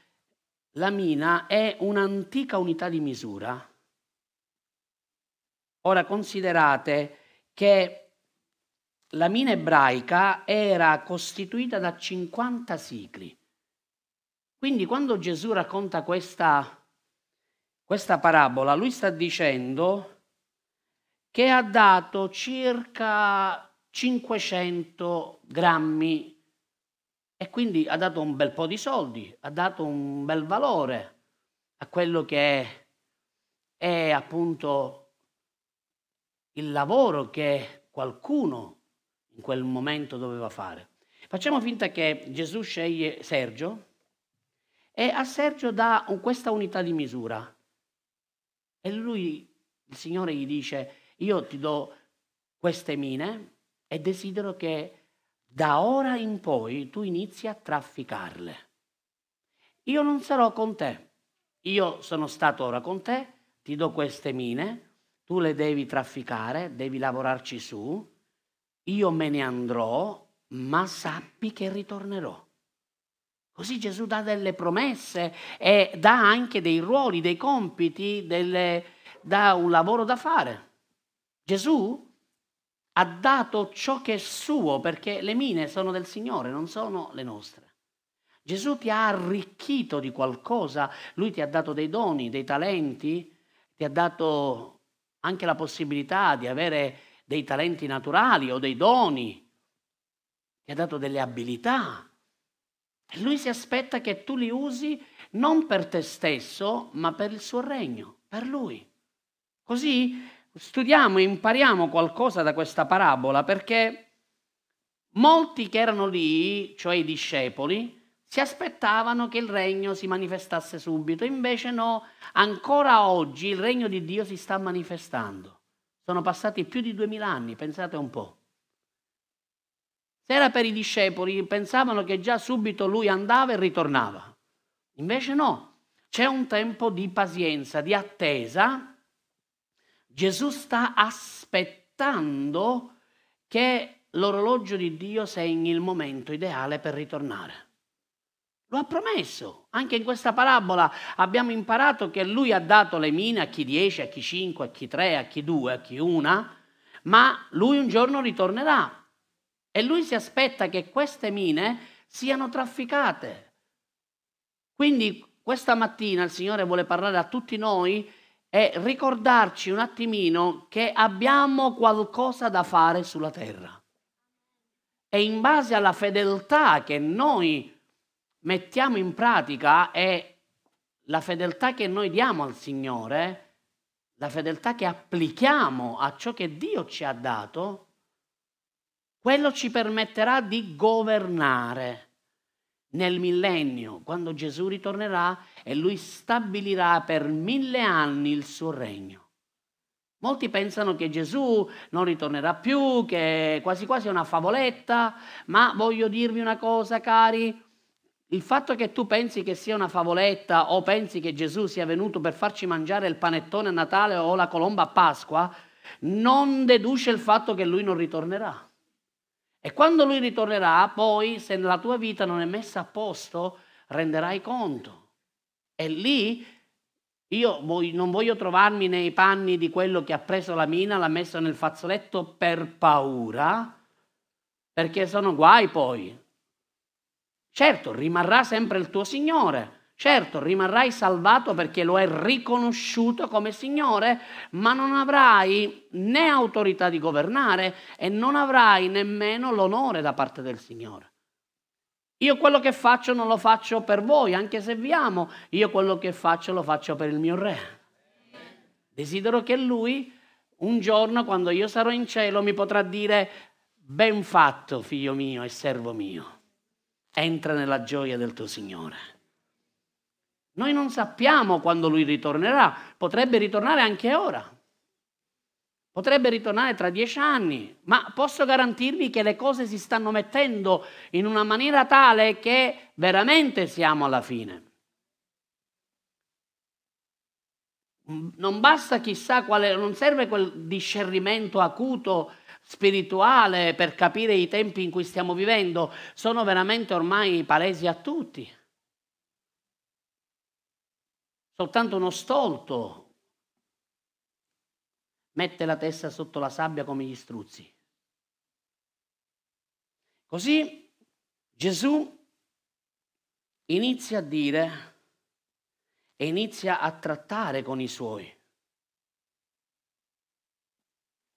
la 0.74 0.90
mina 0.90 1.48
è 1.48 1.78
un'antica 1.80 2.58
unità 2.58 2.90
di 2.90 3.00
misura. 3.00 3.68
Ora 5.82 6.06
considerate 6.06 7.18
che 7.54 8.12
la 9.14 9.28
mina 9.28 9.52
ebraica 9.52 10.46
era 10.46 11.02
costituita 11.02 11.80
da 11.80 11.98
50 11.98 12.78
sicli. 12.78 13.38
Quindi 14.58 14.86
quando 14.86 15.18
Gesù 15.18 15.52
racconta 15.54 16.04
questa, 16.04 16.86
questa 17.84 18.20
parabola, 18.20 18.76
lui 18.76 18.92
sta 18.92 19.10
dicendo 19.10 20.24
che 21.32 21.50
ha 21.50 21.64
dato 21.64 22.30
circa 22.30 23.74
500 23.90 25.42
grammi 25.44 26.38
e 27.41 27.50
quindi 27.50 27.88
ha 27.88 27.96
dato 27.96 28.19
un 28.19 28.36
bel 28.36 28.51
po' 28.51 28.67
di 28.67 28.75
soldi, 28.75 29.34
ha 29.39 29.50
dato 29.50 29.86
un 29.86 30.25
bel 30.25 30.46
valore 30.46 31.19
a 31.77 31.88
quello 31.88 32.25
che 32.25 32.62
è, 32.62 32.88
è 33.77 34.10
appunto 34.10 35.13
il 36.58 36.74
lavoro 36.74 37.29
che 37.29 37.88
qualcuno 37.91 38.81
in 39.29 39.41
quel 39.41 39.63
momento 39.63 40.17
doveva 40.17 40.50
fare. 40.50 40.89
Facciamo 41.29 41.62
finta 41.62 41.88
che 41.91 42.25
Gesù 42.27 42.60
sceglie 42.60 43.24
Sergio 43.24 43.86
e 44.91 45.08
a 45.08 45.24
Sergio 45.24 45.72
dà 45.72 46.05
questa 46.22 46.51
unità 46.51 46.81
di 46.81 46.91
misura 46.91 47.55
e 48.81 48.91
lui, 48.91 49.50
il 49.86 49.96
Signore 49.96 50.36
gli 50.36 50.46
dice, 50.46 51.13
io 51.19 51.46
ti 51.46 51.58
do 51.58 51.96
queste 52.58 52.98
mine 52.98 53.53
e 53.88 54.00
desidero 54.01 54.58
che 54.58 54.99
da 55.51 55.82
ora 55.82 56.15
in 56.15 56.39
poi 56.39 56.89
tu 56.91 57.01
inizi 57.01 57.48
a 57.48 57.56
trafficarle. 57.56 58.68
Io 59.84 60.03
non 60.03 60.22
sarò 60.22 60.53
con 60.53 60.75
te. 60.75 61.08
Io 61.62 62.01
sono 62.01 62.27
stato 62.27 62.63
ora 62.63 62.79
con 62.82 63.01
te, 63.01 63.34
ti 63.63 63.75
do 63.75 63.91
queste 63.91 64.32
mine, 64.32 64.91
tu 65.25 65.39
le 65.39 65.56
devi 65.56 65.86
trafficare, 65.86 66.75
devi 66.75 67.00
lavorarci 67.00 67.60
su, 67.60 68.18
io 68.84 69.12
me 69.12 69.29
ne 69.29 69.41
andrò, 69.41 70.25
ma 70.50 70.86
sappi 70.86 71.51
che 71.51 71.70
ritornerò. 71.70 72.48
Così 73.51 73.77
Gesù 73.77 74.06
dà 74.06 74.22
delle 74.22 74.53
promesse 74.53 75.36
e 75.58 75.91
dà 75.98 76.18
anche 76.18 76.62
dei 76.62 76.79
ruoli, 76.79 77.20
dei 77.20 77.36
compiti, 77.36 78.25
delle, 78.25 78.86
dà 79.22 79.53
un 79.56 79.70
lavoro 79.70 80.06
da 80.06 80.15
fare. 80.15 80.68
Gesù 81.44 82.09
ha 82.93 83.05
dato 83.05 83.72
ciò 83.72 84.01
che 84.01 84.15
è 84.15 84.17
suo 84.17 84.79
perché 84.79 85.22
le 85.22 85.34
mine 85.34 85.67
sono 85.67 85.91
del 85.91 86.05
Signore, 86.05 86.50
non 86.50 86.67
sono 86.67 87.12
le 87.13 87.24
nostre. 87.24 87.75
Gesù 88.41 88.77
ti 88.77 88.89
ha 88.89 89.08
arricchito 89.08 90.00
di 90.00 90.12
qualcosa, 90.12 90.91
lui 91.15 91.31
ti 91.31 91.41
ha 91.41 91.48
dato 91.48 91.72
dei 91.72 91.88
doni, 91.88 92.29
dei 92.29 92.43
talenti, 92.43 93.38
ti 93.75 93.84
ha 93.84 93.89
dato 93.89 94.81
anche 95.19 95.46
la 95.46 95.55
possibilità 95.55 96.36
di 96.36 96.48
avere 96.48 96.98
dei 97.25 97.43
talenti 97.43 97.86
naturali 97.86 98.50
o 98.50 98.58
dei 98.58 98.75
doni, 98.75 99.48
ti 100.63 100.72
ha 100.72 100.75
dato 100.75 100.98
delle 100.98 101.19
abilità. 101.19 102.10
E 103.12 103.19
lui 103.22 103.38
si 103.38 103.50
aspetta 103.50 104.01
che 104.01 104.24
tu 104.24 104.36
li 104.36 104.50
usi 104.50 105.03
non 105.31 105.65
per 105.67 105.88
te 105.88 106.01
stesso, 106.01 106.89
ma 106.93 107.13
per 107.13 107.31
il 107.31 107.39
suo 107.39 107.62
regno, 107.62 108.22
per 108.27 108.46
lui. 108.46 108.88
Così 109.63 110.27
studiamo 110.60 111.20
e 111.20 111.24
impariamo 111.24 111.88
qualcosa 111.88 112.44
da 112.44 112.54
questa 112.54 112.86
parabola 112.86 113.46
perché 113.46 114.12
molti 115.12 115.70
che 115.70 115.80
erano 115.80 116.06
lì, 116.06 116.75
cioè 116.78 116.96
i 116.96 117.06
discepoli, 117.06 117.98
si 118.28 118.42
aspettavano 118.42 119.30
che 119.30 119.38
il 119.38 119.50
regno 119.50 119.94
si 119.94 120.06
manifestasse 120.06 120.78
subito, 120.78 121.24
invece 121.24 121.72
no, 121.72 122.04
ancora 122.34 123.08
oggi 123.08 123.48
il 123.48 123.58
regno 123.58 123.88
di 123.88 124.04
Dio 124.04 124.25
si 124.25 124.36
sta 124.36 124.58
manifestando. 124.58 125.62
Sono 126.06 126.22
passati 126.22 126.66
più 126.66 126.82
di 126.82 126.94
duemila 126.94 127.25
anni, 127.25 127.56
pensate 127.56 127.96
un 127.96 128.10
po'. 128.10 128.38
Se 130.28 130.36
era 130.36 130.50
per 130.50 130.66
i 130.66 130.74
discepoli, 130.74 131.42
pensavano 131.48 132.04
che 132.04 132.20
già 132.20 132.38
subito 132.38 132.86
lui 132.86 133.08
andava 133.08 133.54
e 133.54 133.58
ritornava. 133.58 134.32
Invece 134.98 135.34
no, 135.34 135.84
c'è 136.10 136.25
un 136.25 136.48
tempo 136.48 136.89
di 136.92 137.10
pazienza, 137.10 137.82
di 137.82 137.94
attesa, 137.94 138.88
Gesù 140.20 140.50
sta 140.50 140.96
aspettando 140.96 142.96
che 143.48 144.02
l'orologio 144.10 144.76
di 144.76 144.98
Dio 144.98 145.26
segni 145.26 145.70
il 145.70 145.80
momento 145.80 146.34
ideale 146.34 146.80
per 146.80 146.94
ritornare. 146.94 147.68
Lo 148.68 148.80
ha 148.80 148.84
promesso. 148.84 149.68
Anche 149.70 149.96
in 149.96 150.04
questa 150.04 150.34
parabola 150.34 150.92
abbiamo 151.16 151.52
imparato 151.52 152.10
che 152.10 152.26
lui 152.26 152.52
ha 152.52 152.60
dato 152.60 152.98
le 152.98 153.12
mine 153.12 153.40
a 153.40 153.48
chi 153.48 153.64
dieci, 153.64 154.02
a 154.02 154.08
chi 154.08 154.22
cinque, 154.22 154.66
a 154.66 154.72
chi 154.72 154.90
tre, 154.90 155.16
a 155.16 155.24
chi 155.24 155.42
due, 155.42 155.72
a 155.72 155.80
chi 155.80 156.00
una, 156.00 156.54
ma 157.04 157.48
lui 157.52 157.78
un 157.78 157.88
giorno 157.88 158.20
ritornerà. 158.20 159.10
E 159.72 159.82
lui 159.84 160.04
si 160.04 160.16
aspetta 160.16 160.68
che 160.68 160.90
queste 160.90 161.32
mine 161.32 161.80
siano 162.08 162.50
trafficate. 162.50 163.54
Quindi 164.76 165.26
questa 165.42 165.76
mattina 165.76 166.24
il 166.24 166.30
Signore 166.30 166.66
vuole 166.66 166.84
parlare 166.84 167.16
a 167.16 167.24
tutti 167.24 167.56
noi 167.56 168.18
è 168.50 168.74
ricordarci 168.77 169.70
un 169.70 169.77
attimino 169.77 170.65
che 170.70 170.91
abbiamo 170.91 171.75
qualcosa 171.75 172.50
da 172.50 172.63
fare 172.63 173.03
sulla 173.03 173.29
terra. 173.29 173.79
E 175.08 175.24
in 175.24 175.39
base 175.39 175.75
alla 175.75 175.94
fedeltà 175.94 176.84
che 176.84 176.98
noi 176.98 177.79
mettiamo 178.39 178.98
in 178.98 179.13
pratica 179.13 179.91
e 179.91 180.41
la 181.03 181.22
fedeltà 181.22 181.74
che 181.74 181.88
noi 181.88 182.10
diamo 182.10 182.44
al 182.44 182.56
Signore, 182.56 183.56
la 184.15 184.29
fedeltà 184.29 184.75
che 184.75 184.86
applichiamo 184.86 186.00
a 186.00 186.15
ciò 186.15 186.34
che 186.34 186.58
Dio 186.58 186.86
ci 186.86 187.03
ha 187.03 187.13
dato, 187.13 187.88
quello 189.22 189.51
ci 189.51 189.70
permetterà 189.70 190.41
di 190.41 190.75
governare 190.75 192.09
nel 192.91 193.19
millennio, 193.19 194.01
quando 194.03 194.34
Gesù 194.34 194.67
ritornerà 194.67 195.38
e 195.63 195.75
lui 195.75 195.98
stabilirà 195.98 197.01
per 197.01 197.27
mille 197.27 197.81
anni 197.81 198.31
il 198.31 198.46
suo 198.46 198.72
regno. 198.72 199.27
Molti 200.22 200.50
pensano 200.50 200.96
che 200.96 201.10
Gesù 201.10 201.69
non 201.91 202.03
ritornerà 202.03 202.55
più, 202.55 203.05
che 203.05 203.62
quasi 203.63 203.86
quasi 203.86 204.08
è 204.08 204.12
una 204.12 204.25
favoletta, 204.25 205.15
ma 205.46 205.74
voglio 205.75 206.10
dirvi 206.10 206.41
una 206.41 206.58
cosa, 206.58 207.00
cari, 207.00 207.67
il 208.31 208.41
fatto 208.41 208.75
che 208.75 208.91
tu 208.91 209.08
pensi 209.08 209.43
che 209.43 209.55
sia 209.55 209.75
una 209.75 209.88
favoletta 209.88 210.72
o 210.74 210.84
pensi 210.84 211.19
che 211.19 211.34
Gesù 211.34 211.65
sia 211.65 211.86
venuto 211.86 212.19
per 212.19 212.34
farci 212.34 212.67
mangiare 212.67 213.08
il 213.08 213.15
panettone 213.15 213.69
a 213.69 213.72
Natale 213.72 214.17
o 214.17 214.36
la 214.36 214.48
colomba 214.48 214.84
a 214.84 214.88
Pasqua, 214.88 215.51
non 216.01 216.65
deduce 216.65 217.10
il 217.10 217.17
fatto 217.17 217.55
che 217.55 217.65
lui 217.65 217.81
non 217.81 217.96
ritornerà. 217.96 218.69
E 219.62 219.74
quando 219.74 220.06
lui 220.06 220.20
ritornerà, 220.20 220.88
poi, 220.89 221.39
se 221.39 221.58
la 221.58 221.78
tua 221.78 221.98
vita 221.98 222.25
non 222.25 222.39
è 222.39 222.46
messa 222.46 222.82
a 222.82 222.86
posto, 222.86 223.60
renderai 223.88 224.42
conto. 224.42 225.12
E 225.75 225.88
lì 225.88 226.46
io 227.32 227.60
non 227.62 228.10
voglio 228.10 228.36
trovarmi 228.36 228.88
nei 228.88 229.12
panni 229.12 229.58
di 229.58 229.70
quello 229.70 230.04
che 230.04 230.13
ha 230.13 230.20
preso 230.20 230.56
la 230.56 230.66
mina, 230.66 230.98
l'ha 230.98 231.08
messa 231.08 231.39
nel 231.39 231.56
fazzoletto 231.56 232.25
per 232.25 232.78
paura, 232.78 233.78
perché 234.72 235.06
sono 235.06 235.36
guai 235.36 235.68
poi. 235.68 236.18
Certo, 237.51 237.92
rimarrà 237.92 238.44
sempre 238.44 238.80
il 238.80 238.89
tuo 238.89 239.04
Signore, 239.04 239.78
Certo, 240.00 240.41
rimarrai 240.41 240.94
salvato 240.94 241.53
perché 241.53 241.84
lo 241.84 241.98
hai 241.98 242.08
riconosciuto 242.10 243.27
come 243.27 243.51
Signore, 243.51 244.22
ma 244.51 244.72
non 244.72 244.94
avrai 244.94 245.88
né 245.89 246.25
autorità 246.25 246.88
di 246.88 247.00
governare 247.00 247.75
e 247.98 248.08
non 248.08 248.38
avrai 248.38 248.88
nemmeno 248.88 249.51
l'onore 249.51 250.00
da 250.00 250.13
parte 250.13 250.41
del 250.41 250.58
Signore. 250.58 251.12
Io 252.20 252.38
quello 252.38 252.62
che 252.62 252.72
faccio 252.72 253.12
non 253.12 253.27
lo 253.27 253.36
faccio 253.36 253.82
per 253.82 254.01
voi, 254.01 254.34
anche 254.34 254.62
se 254.62 254.74
vi 254.75 254.94
amo, 254.94 255.29
io 255.50 255.70
quello 255.70 255.98
che 255.98 256.13
faccio 256.13 256.53
lo 256.53 256.63
faccio 256.63 256.96
per 256.96 257.10
il 257.10 257.20
mio 257.20 257.36
Re. 257.36 257.58
Desidero 258.94 259.44
che 259.44 259.58
Lui 259.58 260.18
un 260.60 260.79
giorno 260.79 261.25
quando 261.25 261.50
io 261.50 261.68
sarò 261.68 261.91
in 261.91 262.08
cielo 262.08 262.41
mi 262.41 262.53
potrà 262.53 262.84
dire 262.84 263.29
ben 263.75 264.24
fatto 264.24 264.82
figlio 264.82 265.13
mio 265.13 265.44
e 265.44 265.50
servo 265.50 265.91
mio, 265.91 266.39
entra 267.13 267.53
nella 267.53 267.84
gioia 267.84 268.15
del 268.15 268.32
tuo 268.32 268.48
Signore. 268.48 269.19
Noi 270.60 270.74
non 270.74 270.89
sappiamo 270.89 271.62
quando 271.62 271.88
lui 271.88 272.04
ritornerà, 272.04 272.75
potrebbe 272.98 273.38
ritornare 273.38 273.80
anche 273.80 274.13
ora. 274.13 274.46
Potrebbe 275.89 276.30
ritornare 276.30 276.74
tra 276.74 276.89
dieci 276.89 277.18
anni, 277.18 277.80
ma 277.84 278.12
posso 278.13 278.44
garantirvi 278.44 279.10
che 279.10 279.24
le 279.24 279.38
cose 279.38 279.66
si 279.66 279.78
stanno 279.78 280.12
mettendo 280.12 280.86
in 281.12 281.25
una 281.25 281.44
maniera 281.44 281.86
tale 281.86 282.39
che 282.39 282.92
veramente 282.96 283.68
siamo 283.68 284.04
alla 284.04 284.22
fine. 284.22 284.63
Non 288.36 288.60
basta 288.60 289.00
chissà 289.00 289.46
quale, 289.46 289.74
non 289.75 289.94
serve 289.94 290.28
quel 290.28 290.66
discernimento 290.68 291.62
acuto 291.62 292.34
spirituale 292.62 293.75
per 293.75 293.96
capire 293.96 294.34
i 294.34 294.50
tempi 294.50 294.84
in 294.84 294.92
cui 294.92 295.06
stiamo 295.06 295.34
vivendo, 295.34 295.94
sono 296.13 296.44
veramente 296.44 296.94
ormai 296.94 297.46
palesi 297.46 297.88
a 297.88 297.94
tutti. 297.94 298.58
Soltanto 301.60 301.98
uno 301.98 302.10
stolto 302.10 303.16
mette 305.34 305.66
la 305.66 305.75
testa 305.75 306.10
sotto 306.10 306.39
la 306.39 306.50
sabbia 306.50 306.86
come 306.86 307.04
gli 307.04 307.16
struzzi. 307.16 307.70
Così 310.25 310.89
Gesù 311.51 312.18
inizia 313.66 314.20
a 314.20 314.22
dire 314.22 315.01
e 316.16 316.28
inizia 316.28 316.80
a 316.80 316.98
trattare 316.98 317.62
con 317.62 317.82
i 317.82 317.89
suoi. 317.89 318.34